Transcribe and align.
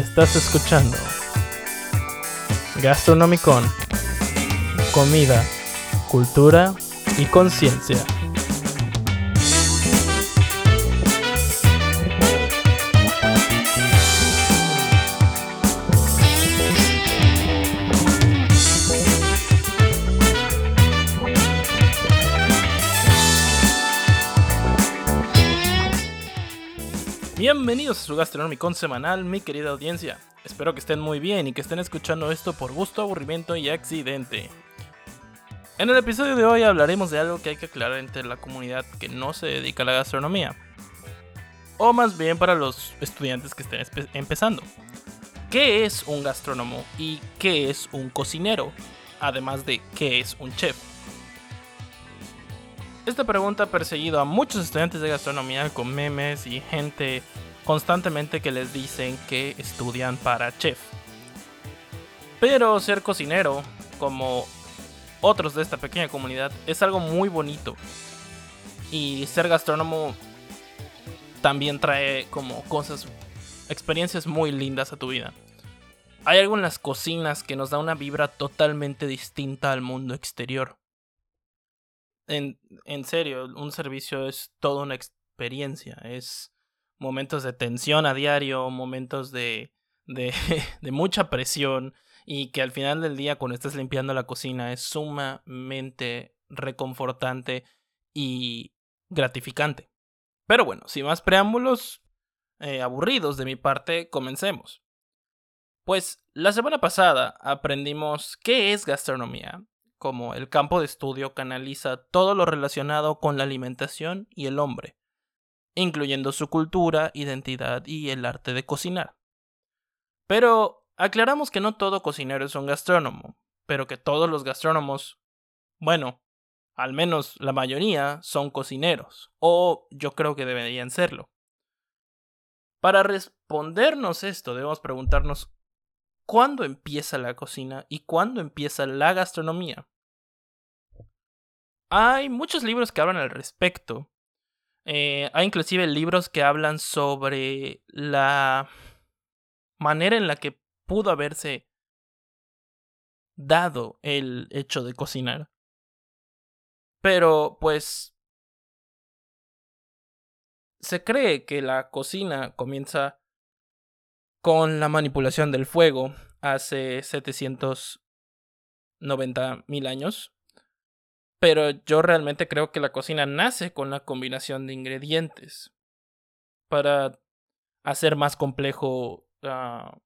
Estás 0.00 0.34
escuchando 0.34 0.96
Gastronomicon. 2.82 3.62
Comida, 4.94 5.44
cultura 6.08 6.72
y 7.18 7.26
conciencia. 7.26 7.98
Bienvenidos 27.60 28.00
a 28.00 28.04
su 28.06 28.16
Gastronomicon 28.16 28.74
semanal, 28.74 29.22
mi 29.22 29.42
querida 29.42 29.68
audiencia. 29.68 30.18
Espero 30.44 30.72
que 30.72 30.80
estén 30.80 30.98
muy 30.98 31.20
bien 31.20 31.46
y 31.46 31.52
que 31.52 31.60
estén 31.60 31.78
escuchando 31.78 32.32
esto 32.32 32.54
por 32.54 32.72
gusto, 32.72 33.02
aburrimiento 33.02 33.54
y 33.54 33.68
accidente. 33.68 34.48
En 35.76 35.90
el 35.90 35.96
episodio 35.98 36.36
de 36.36 36.46
hoy 36.46 36.62
hablaremos 36.62 37.10
de 37.10 37.18
algo 37.18 37.42
que 37.42 37.50
hay 37.50 37.56
que 37.58 37.66
aclarar 37.66 37.98
entre 37.98 38.24
la 38.24 38.38
comunidad 38.38 38.86
que 38.98 39.10
no 39.10 39.34
se 39.34 39.44
dedica 39.44 39.82
a 39.82 39.86
la 39.86 39.92
gastronomía. 39.92 40.56
O 41.76 41.92
más 41.92 42.16
bien 42.16 42.38
para 42.38 42.54
los 42.54 42.94
estudiantes 43.02 43.54
que 43.54 43.62
estén 43.62 44.08
empezando. 44.14 44.62
¿Qué 45.50 45.84
es 45.84 46.04
un 46.04 46.22
gastrónomo 46.22 46.82
y 46.96 47.20
qué 47.38 47.68
es 47.68 47.90
un 47.92 48.08
cocinero? 48.08 48.72
Además 49.20 49.66
de 49.66 49.82
qué 49.94 50.18
es 50.18 50.34
un 50.38 50.56
chef. 50.56 50.78
Esta 53.04 53.24
pregunta 53.24 53.64
ha 53.64 53.66
perseguido 53.66 54.18
a 54.18 54.24
muchos 54.24 54.64
estudiantes 54.64 55.02
de 55.02 55.10
gastronomía 55.10 55.68
con 55.68 55.94
memes 55.94 56.46
y 56.46 56.62
gente 56.62 57.22
constantemente 57.64 58.40
que 58.40 58.52
les 58.52 58.72
dicen 58.72 59.18
que 59.28 59.54
estudian 59.58 60.16
para 60.16 60.56
chef. 60.56 60.78
Pero 62.40 62.80
ser 62.80 63.02
cocinero, 63.02 63.62
como 63.98 64.46
otros 65.20 65.54
de 65.54 65.62
esta 65.62 65.76
pequeña 65.76 66.08
comunidad, 66.08 66.52
es 66.66 66.82
algo 66.82 67.00
muy 67.00 67.28
bonito. 67.28 67.76
Y 68.90 69.26
ser 69.26 69.48
gastrónomo 69.48 70.14
también 71.42 71.78
trae 71.78 72.26
como 72.30 72.62
cosas, 72.64 73.06
experiencias 73.68 74.26
muy 74.26 74.52
lindas 74.52 74.92
a 74.92 74.96
tu 74.96 75.08
vida. 75.08 75.32
Hay 76.24 76.38
algo 76.38 76.56
en 76.56 76.62
las 76.62 76.78
cocinas 76.78 77.42
que 77.42 77.56
nos 77.56 77.70
da 77.70 77.78
una 77.78 77.94
vibra 77.94 78.28
totalmente 78.28 79.06
distinta 79.06 79.72
al 79.72 79.80
mundo 79.80 80.14
exterior 80.14 80.80
en, 82.30 83.04
serio, 83.04 83.44
un 83.56 83.72
servicio 83.72 84.28
es 84.28 84.52
toda 84.60 84.82
una 84.82 84.94
experiencia. 84.94 85.94
Es 86.04 86.52
momentos 87.00 87.42
de 87.42 87.52
tensión 87.52 88.06
a 88.06 88.14
diario, 88.14 88.70
momentos 88.70 89.32
de, 89.32 89.72
de, 90.06 90.32
mucha 90.92 91.30
presión 91.30 91.94
y 92.24 92.52
que 92.52 92.62
al 92.62 92.70
final 92.70 93.00
del 93.00 93.16
día 93.16 93.36
cuando 93.36 93.54
estás 93.54 93.74
limpiando 93.74 94.14
la 94.14 94.26
cocina 94.26 94.72
es 94.72 94.82
sumamente 94.82 96.36
reconfortante 96.48 97.64
y 98.14 98.74
gratificante. 99.08 99.90
Pero 100.46 100.64
bueno, 100.64 100.82
sin 100.86 101.06
más 101.06 101.22
preámbulos 101.22 102.02
eh, 102.60 102.82
aburridos 102.82 103.36
de 103.36 103.44
mi 103.44 103.56
parte, 103.56 104.10
comencemos. 104.10 104.82
Pues 105.84 106.24
la 106.34 106.52
semana 106.52 106.78
pasada 106.78 107.36
aprendimos 107.40 108.36
qué 108.36 108.72
es 108.72 108.84
gastronomía 108.84 109.64
como 110.00 110.34
el 110.34 110.48
campo 110.48 110.80
de 110.80 110.86
estudio 110.86 111.34
canaliza 111.34 112.06
todo 112.06 112.34
lo 112.34 112.46
relacionado 112.46 113.18
con 113.18 113.36
la 113.36 113.44
alimentación 113.44 114.28
y 114.30 114.46
el 114.46 114.58
hombre, 114.58 114.96
incluyendo 115.74 116.32
su 116.32 116.48
cultura, 116.48 117.10
identidad 117.14 117.84
y 117.86 118.10
el 118.10 118.24
arte 118.24 118.52
de 118.52 118.64
cocinar. 118.64 119.16
Pero 120.26 120.86
aclaramos 120.96 121.50
que 121.50 121.60
no 121.60 121.76
todo 121.76 122.02
cocinero 122.02 122.44
es 122.44 122.54
un 122.54 122.66
gastrónomo, 122.66 123.36
pero 123.66 123.86
que 123.86 123.96
todos 123.96 124.28
los 124.28 124.44
gastrónomos, 124.44 125.20
bueno, 125.78 126.22
al 126.76 126.92
menos 126.92 127.34
la 127.40 127.52
mayoría, 127.52 128.20
son 128.22 128.50
cocineros, 128.50 129.32
o 129.38 129.88
yo 129.90 130.12
creo 130.12 130.36
que 130.36 130.46
deberían 130.46 130.90
serlo. 130.90 131.30
Para 132.80 133.02
respondernos 133.02 134.24
esto 134.24 134.54
debemos 134.54 134.80
preguntarnos 134.80 135.52
cuándo 136.26 136.64
empieza 136.64 137.18
la 137.18 137.36
cocina 137.36 137.86
y 137.88 138.00
cuándo 138.00 138.40
empieza 138.40 138.86
la 138.86 139.12
gastronomía. 139.12 139.88
Hay 141.90 142.28
muchos 142.28 142.62
libros 142.62 142.92
que 142.92 143.00
hablan 143.00 143.16
al 143.16 143.30
respecto. 143.30 144.09
Eh, 144.92 145.30
hay 145.34 145.46
inclusive 145.46 145.86
libros 145.86 146.28
que 146.28 146.42
hablan 146.42 146.80
sobre 146.80 147.84
la 147.86 148.68
manera 149.78 150.16
en 150.16 150.26
la 150.26 150.34
que 150.34 150.60
pudo 150.84 151.12
haberse 151.12 151.68
dado 153.36 154.00
el 154.02 154.48
hecho 154.50 154.82
de 154.82 154.94
cocinar. 154.94 155.48
Pero, 157.00 157.58
pues, 157.60 158.16
se 160.80 161.04
cree 161.04 161.44
que 161.44 161.62
la 161.62 161.90
cocina 161.90 162.56
comienza 162.56 163.22
con 164.42 164.80
la 164.80 164.88
manipulación 164.88 165.52
del 165.52 165.66
fuego 165.66 166.16
hace 166.40 167.04
790 167.04 169.62
mil 169.68 169.86
años. 169.86 170.34
Pero 171.40 171.70
yo 171.70 172.02
realmente 172.02 172.46
creo 172.48 172.70
que 172.70 172.80
la 172.80 172.92
cocina 172.92 173.24
nace 173.26 173.72
con 173.72 173.90
la 173.90 174.00
combinación 174.04 174.66
de 174.66 174.74
ingredientes 174.74 175.74
para 176.68 177.18
hacer 177.82 178.14
más 178.14 178.36
complejo, 178.36 179.26
ah, 179.42 179.98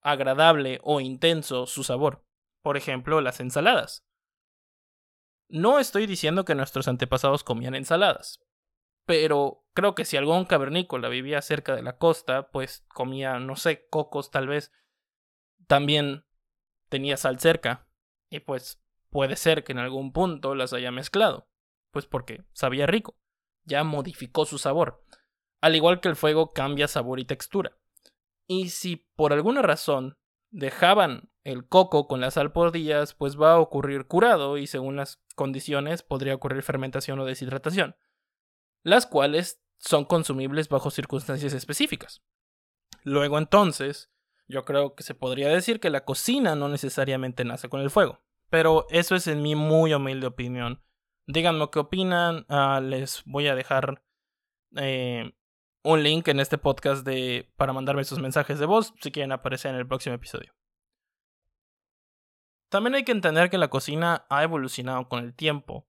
agradable 0.00 0.80
o 0.82 1.00
intenso 1.00 1.66
su 1.66 1.84
sabor. 1.84 2.24
Por 2.62 2.76
ejemplo, 2.76 3.20
las 3.20 3.38
ensaladas. 3.40 4.06
No 5.48 5.78
estoy 5.78 6.06
diciendo 6.06 6.46
que 6.46 6.54
nuestros 6.54 6.88
antepasados 6.88 7.44
comían 7.44 7.74
ensaladas, 7.74 8.42
pero 9.04 9.66
creo 9.74 9.94
que 9.94 10.06
si 10.06 10.16
algún 10.16 10.46
cavernícola 10.46 11.08
vivía 11.08 11.42
cerca 11.42 11.76
de 11.76 11.82
la 11.82 11.98
costa, 11.98 12.50
pues 12.50 12.86
comía, 12.88 13.38
no 13.38 13.56
sé, 13.56 13.86
cocos 13.88 14.30
tal 14.30 14.48
vez, 14.48 14.72
también 15.66 16.24
tenía 16.88 17.18
sal 17.18 17.38
cerca, 17.38 17.86
y 18.30 18.40
pues 18.40 18.81
Puede 19.12 19.36
ser 19.36 19.62
que 19.62 19.72
en 19.72 19.78
algún 19.78 20.10
punto 20.14 20.54
las 20.54 20.72
haya 20.72 20.90
mezclado, 20.90 21.46
pues 21.90 22.06
porque 22.06 22.44
sabía 22.54 22.86
rico, 22.86 23.18
ya 23.64 23.84
modificó 23.84 24.46
su 24.46 24.56
sabor, 24.56 25.04
al 25.60 25.76
igual 25.76 26.00
que 26.00 26.08
el 26.08 26.16
fuego 26.16 26.54
cambia 26.54 26.88
sabor 26.88 27.20
y 27.20 27.26
textura. 27.26 27.76
Y 28.46 28.70
si 28.70 28.96
por 29.14 29.34
alguna 29.34 29.60
razón 29.60 30.16
dejaban 30.50 31.30
el 31.44 31.68
coco 31.68 32.08
con 32.08 32.22
la 32.22 32.30
sal 32.30 32.52
por 32.52 32.72
días, 32.72 33.12
pues 33.12 33.38
va 33.38 33.52
a 33.52 33.58
ocurrir 33.58 34.06
curado 34.06 34.56
y 34.56 34.66
según 34.66 34.96
las 34.96 35.22
condiciones 35.34 36.02
podría 36.02 36.34
ocurrir 36.34 36.62
fermentación 36.62 37.18
o 37.20 37.26
deshidratación, 37.26 37.96
las 38.82 39.04
cuales 39.04 39.62
son 39.76 40.06
consumibles 40.06 40.70
bajo 40.70 40.90
circunstancias 40.90 41.52
específicas. 41.52 42.22
Luego 43.04 43.36
entonces, 43.36 44.10
yo 44.48 44.64
creo 44.64 44.94
que 44.94 45.02
se 45.02 45.14
podría 45.14 45.50
decir 45.50 45.80
que 45.80 45.90
la 45.90 46.06
cocina 46.06 46.54
no 46.54 46.70
necesariamente 46.70 47.44
nace 47.44 47.68
con 47.68 47.82
el 47.82 47.90
fuego. 47.90 48.22
Pero 48.52 48.86
eso 48.90 49.14
es 49.14 49.26
en 49.28 49.40
mi 49.40 49.54
muy 49.54 49.94
humilde 49.94 50.26
opinión. 50.26 50.82
Díganme 51.26 51.70
qué 51.72 51.78
opinan. 51.78 52.44
Ah, 52.50 52.82
les 52.82 53.22
voy 53.24 53.48
a 53.48 53.54
dejar 53.54 54.04
eh, 54.76 55.32
un 55.82 56.02
link 56.02 56.28
en 56.28 56.38
este 56.38 56.58
podcast 56.58 57.02
de, 57.02 57.50
para 57.56 57.72
mandarme 57.72 58.04
sus 58.04 58.18
mensajes 58.18 58.58
de 58.58 58.66
voz 58.66 58.92
si 59.00 59.10
quieren 59.10 59.32
aparecer 59.32 59.70
en 59.70 59.78
el 59.78 59.88
próximo 59.88 60.16
episodio. 60.16 60.52
También 62.70 62.94
hay 62.94 63.04
que 63.04 63.12
entender 63.12 63.48
que 63.48 63.56
la 63.56 63.70
cocina 63.70 64.26
ha 64.28 64.42
evolucionado 64.42 65.08
con 65.08 65.24
el 65.24 65.34
tiempo. 65.34 65.88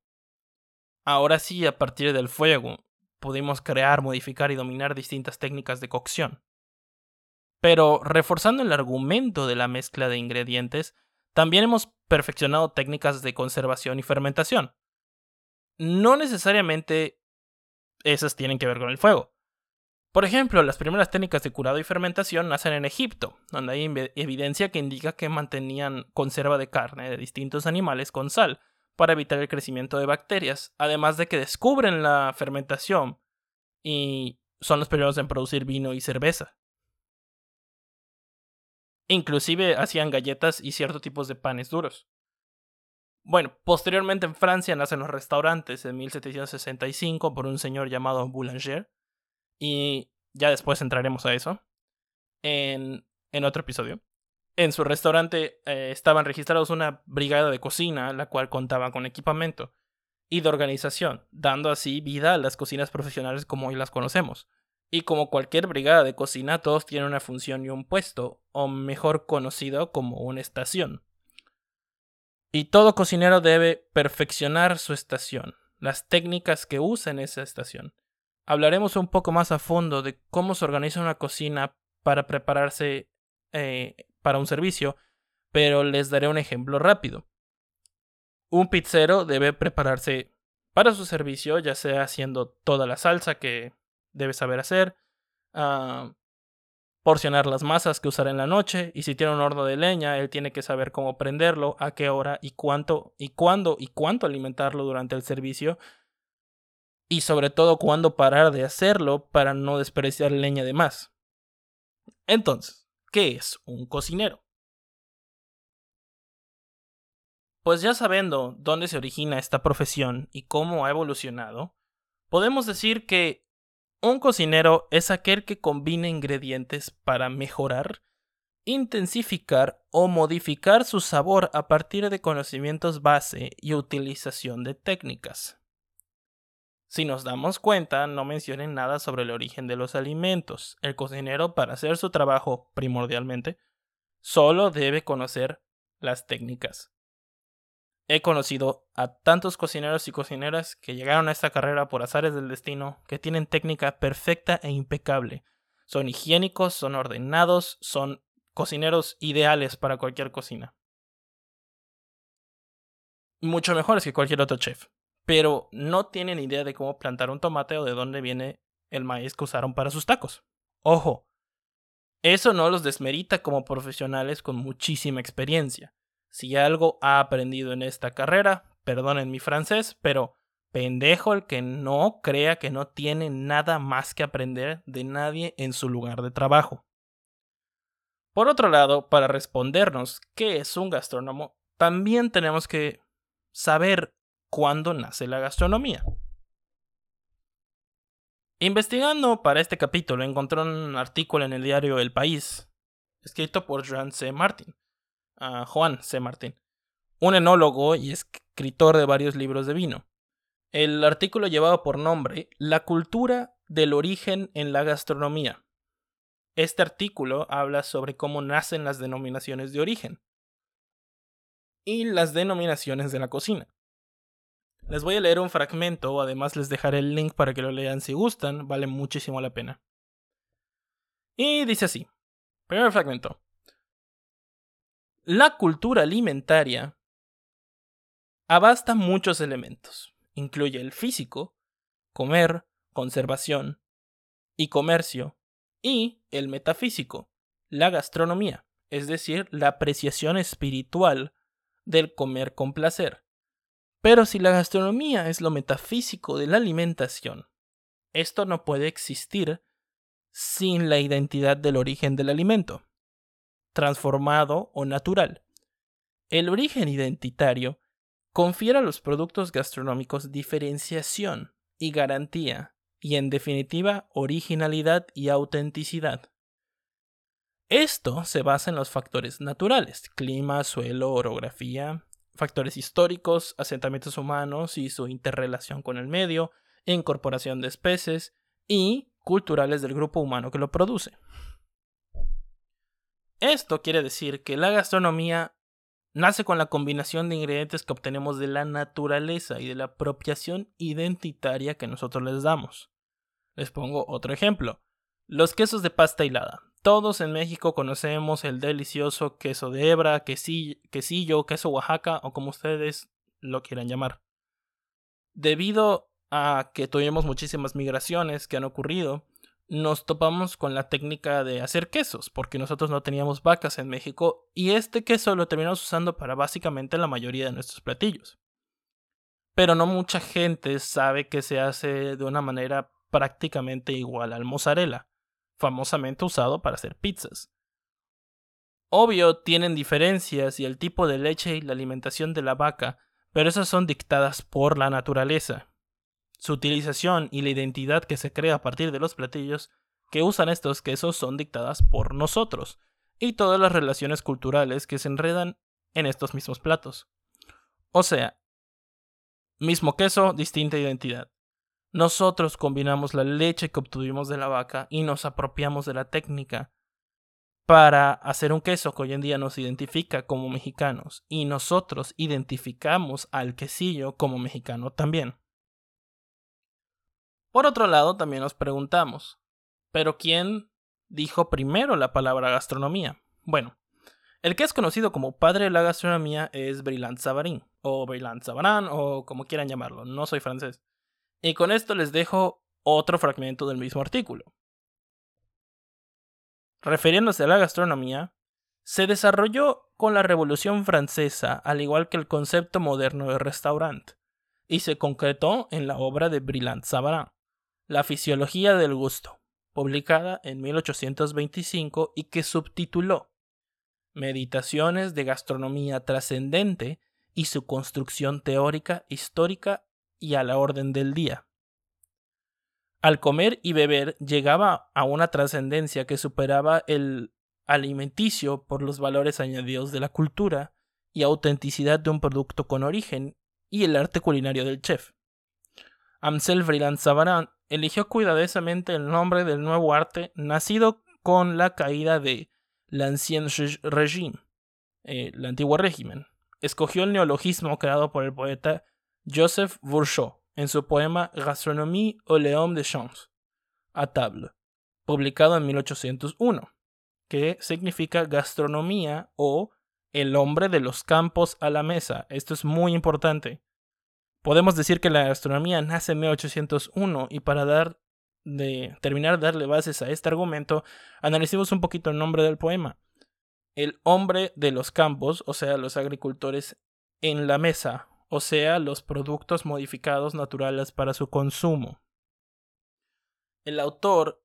Ahora 1.05 1.39
sí, 1.39 1.65
a 1.65 1.77
partir 1.77 2.13
del 2.13 2.29
fuego, 2.29 2.85
pudimos 3.19 3.61
crear, 3.61 4.01
modificar 4.01 4.51
y 4.51 4.55
dominar 4.55 4.95
distintas 4.95 5.37
técnicas 5.37 5.81
de 5.81 5.89
cocción. 5.89 6.41
Pero 7.59 7.99
reforzando 8.05 8.63
el 8.63 8.71
argumento 8.71 9.47
de 9.47 9.57
la 9.57 9.67
mezcla 9.67 10.07
de 10.07 10.17
ingredientes, 10.17 10.95
también 11.33 11.63
hemos 11.63 11.87
perfeccionado 12.07 12.71
técnicas 12.71 13.21
de 13.21 13.33
conservación 13.33 13.99
y 13.99 14.03
fermentación. 14.03 14.73
No 15.77 16.15
necesariamente 16.15 17.19
esas 18.03 18.35
tienen 18.35 18.59
que 18.59 18.67
ver 18.67 18.79
con 18.79 18.89
el 18.89 18.97
fuego. 18.97 19.33
Por 20.11 20.25
ejemplo, 20.25 20.61
las 20.61 20.77
primeras 20.77 21.09
técnicas 21.09 21.41
de 21.41 21.49
curado 21.49 21.79
y 21.79 21.83
fermentación 21.83 22.47
nacen 22.47 22.73
en 22.73 22.85
Egipto, 22.85 23.35
donde 23.51 23.73
hay 23.73 24.11
evidencia 24.15 24.69
que 24.69 24.77
indica 24.77 25.13
que 25.13 25.27
mantenían 25.27 26.05
conserva 26.13 26.59
de 26.59 26.69
carne 26.69 27.09
de 27.09 27.17
distintos 27.17 27.65
animales 27.65 28.11
con 28.11 28.29
sal 28.29 28.59
para 28.95 29.13
evitar 29.13 29.39
el 29.39 29.47
crecimiento 29.47 29.97
de 29.97 30.05
bacterias, 30.05 30.75
además 30.77 31.17
de 31.17 31.27
que 31.27 31.39
descubren 31.39 32.03
la 32.03 32.31
fermentación 32.37 33.19
y 33.81 34.39
son 34.61 34.77
los 34.77 34.87
primeros 34.87 35.17
en 35.17 35.27
producir 35.27 35.65
vino 35.65 35.93
y 35.93 36.01
cerveza. 36.01 36.55
Inclusive 39.13 39.75
hacían 39.75 40.09
galletas 40.09 40.59
y 40.61 40.71
ciertos 40.71 41.01
tipos 41.01 41.27
de 41.27 41.35
panes 41.35 41.69
duros. 41.69 42.07
Bueno, 43.23 43.57
posteriormente 43.63 44.25
en 44.25 44.35
Francia 44.35 44.75
nacen 44.75 44.99
los 44.99 45.09
restaurantes 45.09 45.85
en 45.85 45.97
1765 45.97 47.33
por 47.33 47.45
un 47.45 47.59
señor 47.59 47.89
llamado 47.89 48.27
Boulanger. 48.27 48.91
Y 49.59 50.11
ya 50.33 50.49
después 50.49 50.81
entraremos 50.81 51.25
a 51.25 51.33
eso. 51.33 51.61
En 52.41 53.05
en 53.33 53.43
otro 53.43 53.61
episodio. 53.61 53.99
En 54.55 54.71
su 54.71 54.83
restaurante 54.83 55.59
eh, 55.65 55.89
estaban 55.91 56.25
registrados 56.25 56.69
una 56.69 57.01
brigada 57.05 57.49
de 57.49 57.59
cocina, 57.59 58.13
la 58.13 58.27
cual 58.27 58.49
contaba 58.49 58.91
con 58.91 59.05
equipamiento 59.05 59.73
y 60.29 60.41
de 60.41 60.49
organización, 60.49 61.27
dando 61.31 61.69
así 61.69 61.99
vida 61.99 62.35
a 62.35 62.37
las 62.37 62.55
cocinas 62.55 62.91
profesionales 62.91 63.45
como 63.45 63.67
hoy 63.67 63.75
las 63.75 63.91
conocemos. 63.91 64.47
Y 64.95 65.01
como 65.01 65.31
cualquier 65.31 65.65
brigada 65.65 66.03
de 66.03 66.13
cocina, 66.13 66.59
todos 66.59 66.85
tienen 66.85 67.07
una 67.07 67.19
función 67.19 67.65
y 67.65 67.69
un 67.69 67.83
puesto, 67.83 68.43
o 68.51 68.67
mejor 68.67 69.25
conocido 69.25 69.91
como 69.91 70.17
una 70.17 70.39
estación. 70.39 71.01
Y 72.51 72.65
todo 72.65 72.93
cocinero 72.93 73.41
debe 73.41 73.89
perfeccionar 73.93 74.77
su 74.77 74.93
estación, 74.93 75.55
las 75.79 76.07
técnicas 76.07 76.67
que 76.67 76.79
usa 76.79 77.11
en 77.11 77.17
esa 77.17 77.41
estación. 77.41 77.95
Hablaremos 78.45 78.95
un 78.95 79.07
poco 79.07 79.31
más 79.31 79.51
a 79.51 79.57
fondo 79.57 80.03
de 80.03 80.19
cómo 80.29 80.53
se 80.53 80.65
organiza 80.65 81.01
una 81.01 81.17
cocina 81.17 81.75
para 82.03 82.27
prepararse 82.27 83.09
eh, 83.51 83.95
para 84.21 84.37
un 84.37 84.45
servicio, 84.45 84.95
pero 85.51 85.83
les 85.83 86.11
daré 86.11 86.27
un 86.27 86.37
ejemplo 86.37 86.77
rápido. 86.77 87.25
Un 88.51 88.69
pizzero 88.69 89.25
debe 89.25 89.53
prepararse 89.53 90.35
para 90.71 90.93
su 90.93 91.07
servicio, 91.07 91.57
ya 91.57 91.73
sea 91.73 92.03
haciendo 92.03 92.49
toda 92.63 92.85
la 92.85 92.95
salsa 92.95 93.39
que 93.39 93.73
debe 94.13 94.33
saber 94.33 94.59
hacer, 94.59 94.95
ah, 95.53 96.13
porcionar 97.03 97.45
las 97.45 97.63
masas 97.63 97.99
que 97.99 98.07
usará 98.07 98.31
en 98.31 98.37
la 98.37 98.47
noche, 98.47 98.91
y 98.95 99.03
si 99.03 99.13
tiene 99.13 99.33
un 99.33 99.41
horno 99.41 99.65
de 99.65 99.75
leña, 99.75 100.17
él 100.17 100.29
tiene 100.29 100.53
que 100.53 100.61
saber 100.61 100.91
cómo 100.91 101.17
prenderlo, 101.17 101.75
a 101.79 101.91
qué 101.91 102.09
hora 102.09 102.39
y 102.41 102.51
cuánto, 102.51 103.13
y 103.17 103.29
cuándo 103.29 103.75
y 103.77 103.87
cuánto 103.87 104.25
alimentarlo 104.25 104.83
durante 104.85 105.15
el 105.15 105.23
servicio, 105.23 105.77
y 107.09 107.21
sobre 107.21 107.49
todo 107.49 107.77
cuándo 107.77 108.15
parar 108.15 108.51
de 108.51 108.63
hacerlo 108.63 109.27
para 109.29 109.53
no 109.53 109.77
desperdiciar 109.77 110.31
leña 110.31 110.63
de 110.63 110.73
más. 110.73 111.13
Entonces, 112.25 112.87
¿qué 113.11 113.35
es 113.35 113.59
un 113.65 113.85
cocinero? 113.85 114.43
Pues 117.63 117.81
ya 117.81 117.93
sabiendo 117.93 118.55
dónde 118.57 118.87
se 118.87 118.97
origina 118.97 119.39
esta 119.39 119.61
profesión 119.63 120.29
y 120.31 120.43
cómo 120.43 120.85
ha 120.85 120.89
evolucionado, 120.89 121.75
podemos 122.29 122.65
decir 122.65 123.05
que 123.05 123.45
un 124.03 124.19
cocinero 124.19 124.89
es 124.91 125.11
aquel 125.11 125.45
que 125.45 125.61
combina 125.61 126.09
ingredientes 126.09 126.91
para 126.91 127.29
mejorar, 127.29 128.03
intensificar 128.65 129.81
o 129.91 130.09
modificar 130.09 130.83
su 130.83 130.99
sabor 130.99 131.49
a 131.53 131.69
partir 131.69 132.09
de 132.09 132.19
conocimientos 132.19 133.01
base 133.01 133.51
y 133.61 133.73
utilización 133.73 134.65
de 134.65 134.73
técnicas. 134.73 135.57
Si 136.87 137.05
nos 137.05 137.23
damos 137.23 137.59
cuenta, 137.59 138.05
no 138.05 138.25
mencionen 138.25 138.73
nada 138.73 138.99
sobre 138.99 139.23
el 139.23 139.31
origen 139.31 139.67
de 139.67 139.77
los 139.77 139.95
alimentos. 139.95 140.77
El 140.81 140.97
cocinero, 140.97 141.55
para 141.55 141.73
hacer 141.73 141.95
su 141.95 142.09
trabajo 142.09 142.71
primordialmente, 142.73 143.57
solo 144.19 144.69
debe 144.69 145.05
conocer 145.05 145.61
las 145.99 146.27
técnicas. 146.27 146.91
He 148.07 148.21
conocido 148.21 148.85
a 148.95 149.15
tantos 149.15 149.55
cocineros 149.55 150.07
y 150.07 150.11
cocineras 150.11 150.75
que 150.75 150.95
llegaron 150.95 151.29
a 151.29 151.31
esta 151.31 151.51
carrera 151.51 151.87
por 151.87 152.03
azares 152.03 152.33
del 152.33 152.49
destino, 152.49 153.01
que 153.07 153.19
tienen 153.19 153.45
técnica 153.45 153.97
perfecta 153.99 154.59
e 154.61 154.71
impecable. 154.71 155.43
Son 155.85 156.09
higiénicos, 156.09 156.73
son 156.73 156.95
ordenados, 156.95 157.77
son 157.79 158.21
cocineros 158.53 159.17
ideales 159.19 159.77
para 159.77 159.97
cualquier 159.97 160.31
cocina. 160.31 160.75
Mucho 163.41 163.73
mejores 163.75 164.03
que 164.03 164.13
cualquier 164.13 164.41
otro 164.41 164.57
chef. 164.57 164.87
Pero 165.25 165.69
no 165.71 166.07
tienen 166.07 166.39
idea 166.39 166.65
de 166.65 166.73
cómo 166.73 166.97
plantar 166.97 167.29
un 167.29 167.39
tomate 167.39 167.77
o 167.77 167.85
de 167.85 167.91
dónde 167.91 168.19
viene 168.19 168.59
el 168.89 169.05
maíz 169.05 169.33
que 169.33 169.45
usaron 169.45 169.73
para 169.73 169.89
sus 169.89 170.05
tacos. 170.05 170.43
Ojo, 170.81 171.25
eso 172.21 172.53
no 172.53 172.69
los 172.69 172.83
desmerita 172.83 173.41
como 173.41 173.63
profesionales 173.63 174.41
con 174.41 174.57
muchísima 174.57 175.21
experiencia. 175.21 175.93
Si 176.33 176.55
algo 176.55 176.97
ha 177.03 177.19
aprendido 177.19 177.73
en 177.73 177.83
esta 177.83 178.09
carrera, 178.09 178.63
perdonen 178.83 179.29
mi 179.29 179.37
francés, 179.37 179.99
pero 180.01 180.35
pendejo 180.71 181.33
el 181.33 181.45
que 181.45 181.61
no 181.61 182.21
crea 182.23 182.55
que 182.55 182.71
no 182.71 182.87
tiene 182.87 183.29
nada 183.29 183.77
más 183.77 184.15
que 184.15 184.23
aprender 184.23 184.81
de 184.87 185.03
nadie 185.03 185.53
en 185.59 185.73
su 185.73 185.89
lugar 185.89 186.23
de 186.23 186.31
trabajo. 186.31 186.87
Por 188.33 188.47
otro 188.47 188.69
lado, 188.69 189.09
para 189.09 189.27
respondernos 189.27 190.21
qué 190.33 190.57
es 190.57 190.75
un 190.75 190.89
gastrónomo, 190.89 191.55
también 191.77 192.31
tenemos 192.31 192.67
que 192.67 192.99
saber 193.51 194.15
cuándo 194.49 194.95
nace 194.95 195.27
la 195.27 195.37
gastronomía. 195.37 196.03
Investigando 198.57 199.43
para 199.43 199.61
este 199.61 199.77
capítulo 199.77 200.23
encontré 200.23 200.63
un 200.63 200.95
artículo 200.95 201.45
en 201.45 201.53
el 201.53 201.61
diario 201.61 201.99
El 201.99 202.11
País, 202.11 202.71
escrito 203.21 203.67
por 203.67 203.83
Jean 203.83 204.11
C. 204.11 204.31
Martin, 204.31 204.73
Juan 205.67 206.01
C. 206.01 206.19
Martín, 206.19 206.55
un 207.19 207.35
enólogo 207.35 207.95
y 207.95 208.11
escritor 208.11 208.97
de 208.97 209.05
varios 209.05 209.35
libros 209.35 209.67
de 209.67 209.73
vino. 209.73 210.07
El 210.71 211.03
artículo 211.03 211.47
llevaba 211.47 211.83
por 211.83 211.99
nombre 211.99 212.49
La 212.57 212.83
cultura 212.83 213.55
del 213.67 213.93
origen 213.93 214.51
en 214.53 214.73
la 214.73 214.83
gastronomía. 214.83 215.63
Este 216.55 216.81
artículo 216.81 217.47
habla 217.49 217.83
sobre 217.83 218.15
cómo 218.15 218.41
nacen 218.41 218.83
las 218.83 218.99
denominaciones 218.99 219.73
de 219.73 219.81
origen 219.81 220.21
y 221.85 222.05
las 222.05 222.33
denominaciones 222.33 223.11
de 223.11 223.19
la 223.19 223.29
cocina. 223.29 223.67
Les 224.89 225.03
voy 225.03 225.15
a 225.15 225.21
leer 225.21 225.39
un 225.39 225.49
fragmento, 225.49 226.21
además 226.21 226.55
les 226.55 226.69
dejaré 226.69 226.99
el 226.99 227.15
link 227.15 227.33
para 227.33 227.53
que 227.53 227.61
lo 227.61 227.71
lean 227.71 228.01
si 228.01 228.13
gustan, 228.13 228.67
vale 228.67 228.87
muchísimo 228.87 229.41
la 229.41 229.53
pena. 229.53 229.81
Y 231.37 231.65
dice 231.65 231.85
así. 231.85 232.07
Primer 232.67 232.91
fragmento. 232.91 233.42
La 235.25 235.55
cultura 235.55 236.01
alimentaria 236.01 236.97
abasta 238.49 238.93
muchos 238.93 239.39
elementos. 239.39 240.13
Incluye 240.33 240.81
el 240.81 240.91
físico, 240.91 241.55
comer, 242.11 242.67
conservación 242.91 243.79
y 244.57 244.67
comercio, 244.67 245.37
y 245.81 246.21
el 246.29 246.49
metafísico, 246.49 247.31
la 247.69 247.89
gastronomía, 247.89 248.65
es 248.89 249.07
decir, 249.07 249.47
la 249.49 249.69
apreciación 249.69 250.35
espiritual 250.35 251.33
del 251.85 252.13
comer 252.15 252.53
con 252.53 252.73
placer. 252.73 253.23
Pero 254.01 254.25
si 254.25 254.39
la 254.39 254.51
gastronomía 254.51 255.29
es 255.29 255.39
lo 255.39 255.51
metafísico 255.51 256.37
de 256.37 256.47
la 256.47 256.57
alimentación, 256.57 257.47
esto 258.11 258.43
no 258.43 258.65
puede 258.65 258.87
existir 258.87 259.63
sin 260.33 260.89
la 260.89 260.99
identidad 260.99 261.55
del 261.55 261.77
origen 261.77 262.17
del 262.17 262.27
alimento 262.27 262.83
transformado 263.73 264.71
o 264.73 264.85
natural. 264.85 265.43
El 266.29 266.49
origen 266.49 266.87
identitario 266.87 267.79
confiere 268.31 268.79
a 268.79 268.81
los 268.81 269.01
productos 269.01 269.51
gastronómicos 269.51 270.31
diferenciación 270.31 271.53
y 271.77 271.91
garantía, 271.91 272.75
y 272.99 273.17
en 273.17 273.29
definitiva 273.29 274.07
originalidad 274.13 275.07
y 275.13 275.29
autenticidad. 275.29 276.31
Esto 277.69 278.23
se 278.23 278.41
basa 278.41 278.71
en 278.71 278.75
los 278.75 278.89
factores 278.89 279.41
naturales, 279.41 280.09
clima, 280.15 280.63
suelo, 280.63 281.11
orografía, 281.11 282.05
factores 282.35 282.77
históricos, 282.77 283.55
asentamientos 283.57 284.17
humanos 284.17 284.77
y 284.77 284.89
su 284.89 285.07
interrelación 285.07 285.81
con 285.81 285.97
el 285.97 286.07
medio, 286.07 286.51
incorporación 286.85 287.61
de 287.61 287.67
especies 287.67 288.35
y 288.67 289.11
culturales 289.23 289.81
del 289.81 289.93
grupo 289.93 290.19
humano 290.19 290.51
que 290.51 290.59
lo 290.59 290.71
produce. 290.71 291.17
Esto 293.43 293.81
quiere 293.81 294.01
decir 294.01 294.41
que 294.41 294.55
la 294.55 294.69
gastronomía 294.69 295.53
nace 296.13 296.45
con 296.45 296.57
la 296.57 296.67
combinación 296.67 297.27
de 297.27 297.35
ingredientes 297.35 297.83
que 297.83 297.91
obtenemos 297.91 298.39
de 298.39 298.47
la 298.47 298.63
naturaleza 298.63 299.59
y 299.59 299.67
de 299.67 299.75
la 299.75 299.83
apropiación 299.83 300.73
identitaria 300.77 301.75
que 301.75 301.87
nosotros 301.87 302.23
les 302.23 302.43
damos. 302.43 302.89
Les 303.57 303.69
pongo 303.69 304.05
otro 304.07 304.31
ejemplo. 304.31 304.79
Los 305.27 305.55
quesos 305.55 305.81
de 305.83 305.89
pasta 305.89 306.23
hilada. 306.23 306.61
Todos 306.83 307.19
en 307.19 307.33
México 307.33 307.75
conocemos 307.75 308.45
el 308.45 308.61
delicioso 308.61 309.37
queso 309.37 309.71
de 309.71 309.89
hebra, 309.89 310.23
quesillo, 310.23 311.45
queso 311.45 311.67
Oaxaca 311.67 312.21
o 312.23 312.31
como 312.31 312.49
ustedes 312.49 313.11
lo 313.41 313.61
quieran 313.61 313.89
llamar. 313.89 314.21
Debido 315.33 316.09
a 316.31 316.71
que 316.73 316.87
tuvimos 316.87 317.25
muchísimas 317.25 317.75
migraciones 317.75 318.47
que 318.47 318.55
han 318.55 318.63
ocurrido, 318.63 319.25
nos 319.73 320.05
topamos 320.05 320.55
con 320.55 320.75
la 320.75 320.87
técnica 320.87 321.43
de 321.43 321.61
hacer 321.61 321.89
quesos, 321.89 322.29
porque 322.29 322.59
nosotros 322.59 322.91
no 322.91 323.01
teníamos 323.01 323.41
vacas 323.41 323.79
en 323.79 323.89
México 323.89 324.51
y 324.53 324.71
este 324.71 325.03
queso 325.03 325.35
lo 325.35 325.47
terminamos 325.47 325.81
usando 325.81 326.15
para 326.15 326.35
básicamente 326.35 326.99
la 326.99 327.07
mayoría 327.07 327.45
de 327.45 327.53
nuestros 327.53 327.81
platillos. 327.81 328.39
Pero 329.55 329.73
no 329.73 329.87
mucha 329.87 330.19
gente 330.19 330.77
sabe 330.77 331.27
que 331.27 331.41
se 331.41 331.59
hace 331.59 332.15
de 332.15 332.23
una 332.23 332.41
manera 332.41 332.91
prácticamente 333.09 333.93
igual 333.93 334.31
al 334.33 334.45
mozzarella, 334.45 335.07
famosamente 335.57 336.23
usado 336.23 336.61
para 336.61 336.75
hacer 336.75 336.95
pizzas. 336.95 337.51
Obvio, 338.89 339.37
tienen 339.37 339.73
diferencias 339.73 340.59
y 340.59 340.65
el 340.65 340.77
tipo 340.77 341.07
de 341.07 341.17
leche 341.17 341.55
y 341.55 341.61
la 341.61 341.73
alimentación 341.73 342.35
de 342.35 342.43
la 342.43 342.53
vaca, 342.53 342.99
pero 343.31 343.49
esas 343.49 343.69
son 343.69 343.87
dictadas 343.87 344.43
por 344.43 344.77
la 344.77 344.91
naturaleza 344.91 345.72
su 346.43 346.51
utilización 346.51 347.29
y 347.31 347.41
la 347.41 347.51
identidad 347.51 348.03
que 348.03 348.17
se 348.17 348.33
crea 348.33 348.55
a 348.55 348.61
partir 348.61 348.91
de 348.91 348.99
los 348.99 349.15
platillos 349.15 349.71
que 350.11 350.23
usan 350.23 350.49
estos 350.49 350.81
quesos 350.81 351.15
son 351.15 351.37
dictadas 351.37 351.83
por 351.83 352.13
nosotros. 352.13 352.79
y 353.17 353.33
todas 353.33 353.57
las 353.57 353.71
relaciones 353.71 354.21
culturales 354.21 354.85
que 354.85 354.99
se 354.99 355.07
enredan 355.07 355.57
en 355.93 356.05
estos 356.05 356.33
mismos 356.33 356.59
platos. 356.59 357.07
O 357.91 358.03
sea, 358.03 358.37
mismo 359.59 359.95
queso, 359.95 360.33
distinta 360.33 360.77
identidad. 360.77 361.31
Nosotros 361.93 362.57
combinamos 362.57 363.13
la 363.13 363.23
leche 363.23 363.71
que 363.71 363.79
obtuvimos 363.79 364.27
de 364.27 364.35
la 364.35 364.49
vaca 364.49 364.87
y 364.89 365.03
nos 365.03 365.23
apropiamos 365.23 365.85
de 365.85 365.93
la 365.93 366.09
técnica 366.09 366.73
para 367.65 368.11
hacer 368.11 368.51
un 368.51 368.59
queso 368.59 368.91
que 368.91 369.03
hoy 369.03 369.13
en 369.13 369.21
día 369.21 369.37
nos 369.37 369.57
identifica 369.57 370.25
como 370.25 370.49
mexicanos 370.49 371.23
y 371.29 371.45
nosotros 371.45 372.13
identificamos 372.17 373.29
al 373.31 373.55
quesillo 373.55 374.17
como 374.17 374.39
mexicano 374.39 374.91
también. 374.91 375.35
Por 377.53 377.67
otro 377.67 377.85
lado, 377.85 378.17
también 378.17 378.41
nos 378.41 378.55
preguntamos, 378.55 379.39
¿pero 379.91 380.17
quién 380.17 380.71
dijo 381.07 381.51
primero 381.51 381.95
la 381.95 382.11
palabra 382.11 382.49
gastronomía? 382.49 383.21
Bueno, 383.43 383.77
el 384.41 384.55
que 384.55 384.63
es 384.63 384.73
conocido 384.73 385.11
como 385.11 385.37
padre 385.37 385.65
de 385.65 385.69
la 385.69 385.83
gastronomía 385.83 386.49
es 386.51 386.81
Brillant 386.81 387.19
Savarin, 387.19 387.63
o 387.83 388.07
Brillant 388.07 388.41
Savarin, 388.41 388.87
o 388.89 389.27
como 389.27 389.45
quieran 389.45 389.67
llamarlo, 389.67 390.03
no 390.03 390.25
soy 390.25 390.39
francés. 390.39 390.81
Y 391.43 391.53
con 391.53 391.71
esto 391.71 391.93
les 391.93 392.11
dejo 392.11 392.65
otro 392.81 393.19
fragmento 393.19 393.67
del 393.67 393.77
mismo 393.77 394.01
artículo. 394.01 394.45
Refiriéndose 396.81 397.43
a 397.43 397.47
la 397.47 397.59
gastronomía, 397.59 398.33
se 398.81 399.05
desarrolló 399.05 399.91
con 399.95 400.15
la 400.15 400.23
Revolución 400.23 400.85
Francesa, 400.85 401.53
al 401.53 401.81
igual 401.81 402.09
que 402.09 402.17
el 402.17 402.27
concepto 402.27 402.79
moderno 402.79 403.27
de 403.27 403.37
restaurante, 403.37 404.13
y 404.67 404.79
se 404.79 404.97
concretó 404.97 405.67
en 405.69 405.85
la 405.85 405.99
obra 405.99 406.29
de 406.29 406.39
Brillant 406.39 406.83
Savarin, 406.83 407.27
La 407.87 408.05
fisiología 408.05 408.75
del 408.75 408.95
gusto, 408.95 409.41
publicada 409.73 410.39
en 410.43 410.61
1825 410.61 412.13
y 412.15 412.25
que 412.25 412.43
subtituló 412.43 413.29
Meditaciones 414.13 415.15
de 415.15 415.23
gastronomía 415.23 416.05
trascendente 416.05 416.99
y 417.33 417.45
su 417.45 417.65
construcción 417.65 418.41
teórica, 418.41 419.05
histórica 419.09 419.85
y 420.19 420.35
a 420.35 420.43
la 420.43 420.57
orden 420.57 420.93
del 420.93 421.13
día. 421.13 421.47
Al 423.01 423.19
comer 423.19 423.59
y 423.63 423.73
beber 423.73 424.15
llegaba 424.19 424.91
a 424.93 425.03
una 425.03 425.29
trascendencia 425.29 426.05
que 426.05 426.17
superaba 426.17 426.83
el 426.87 427.33
alimenticio 427.65 428.63
por 428.63 428.81
los 428.81 428.99
valores 428.99 429.39
añadidos 429.39 429.91
de 429.91 429.99
la 429.99 430.09
cultura 430.09 430.73
y 431.11 431.23
autenticidad 431.23 431.99
de 431.99 432.11
un 432.11 432.21
producto 432.21 432.67
con 432.67 432.83
origen 432.83 433.35
y 433.69 433.83
el 433.83 433.95
arte 433.95 434.21
culinario 434.21 434.63
del 434.63 434.81
chef. 434.81 435.11
Amsel 436.21 436.63
Vreeland 436.63 436.99
Savarin 436.99 437.49
eligió 437.69 438.07
cuidadosamente 438.07 438.93
el 438.95 439.07
nombre 439.07 439.43
del 439.43 439.61
nuevo 439.61 439.93
arte 439.93 440.31
nacido 440.35 441.03
con 441.21 441.57
la 441.57 441.75
caída 441.75 442.19
de 442.19 442.49
l'Ancien 442.87 443.47
Régime, 443.83 444.35
eh, 445.03 445.31
el 445.33 445.45
antiguo 445.45 445.77
régimen. 445.77 446.27
Escogió 446.61 447.03
el 447.03 447.13
neologismo 447.13 447.77
creado 447.79 448.11
por 448.11 448.23
el 448.23 448.33
poeta 448.33 448.83
Joseph 449.25 449.77
Bourgeot 449.81 450.35
en 450.55 450.67
su 450.67 450.85
poema 450.85 451.31
Gastronomie 451.33 452.17
au 452.27 452.37
Léon 452.37 452.75
de 452.75 452.83
Champs, 452.83 453.31
a 453.93 454.07
table, 454.07 454.51
publicado 455.05 455.57
en 455.57 455.65
1801, 455.65 456.73
que 457.27 457.57
significa 457.59 458.25
gastronomía 458.25 459.31
o 459.35 459.71
el 460.11 460.35
hombre 460.35 460.69
de 460.69 460.79
los 460.79 461.03
campos 461.03 461.57
a 461.59 461.69
la 461.69 461.83
mesa. 461.83 462.27
Esto 462.29 462.53
es 462.53 462.63
muy 462.63 462.93
importante. 462.93 463.63
Podemos 464.43 464.75
decir 464.75 464.99
que 464.99 465.09
la 465.09 465.23
gastronomía 465.23 465.81
nace 465.81 466.11
en 466.11 466.19
1801 466.19 467.27
y 467.31 467.39
para 467.39 467.63
dar 467.63 467.97
de 468.43 468.97
terminar 468.99 469.39
de 469.39 469.45
darle 469.45 469.65
bases 469.65 470.01
a 470.01 470.09
este 470.09 470.27
argumento, 470.27 470.83
analicemos 471.21 471.71
un 471.71 471.79
poquito 471.79 472.09
el 472.09 472.17
nombre 472.17 472.43
del 472.43 472.57
poema. 472.57 472.97
El 473.73 474.01
hombre 474.03 474.51
de 474.57 474.71
los 474.71 474.91
campos, 474.91 475.45
o 475.47 475.53
sea, 475.53 475.77
los 475.77 475.95
agricultores 475.95 476.77
en 477.21 477.47
la 477.47 477.57
mesa, 477.57 478.09
o 478.27 478.41
sea, 478.41 478.79
los 478.79 479.01
productos 479.01 479.65
modificados 479.65 480.35
naturales 480.35 480.91
para 480.91 481.13
su 481.13 481.29
consumo. 481.29 482.01
El 483.63 483.79
autor, 483.79 484.43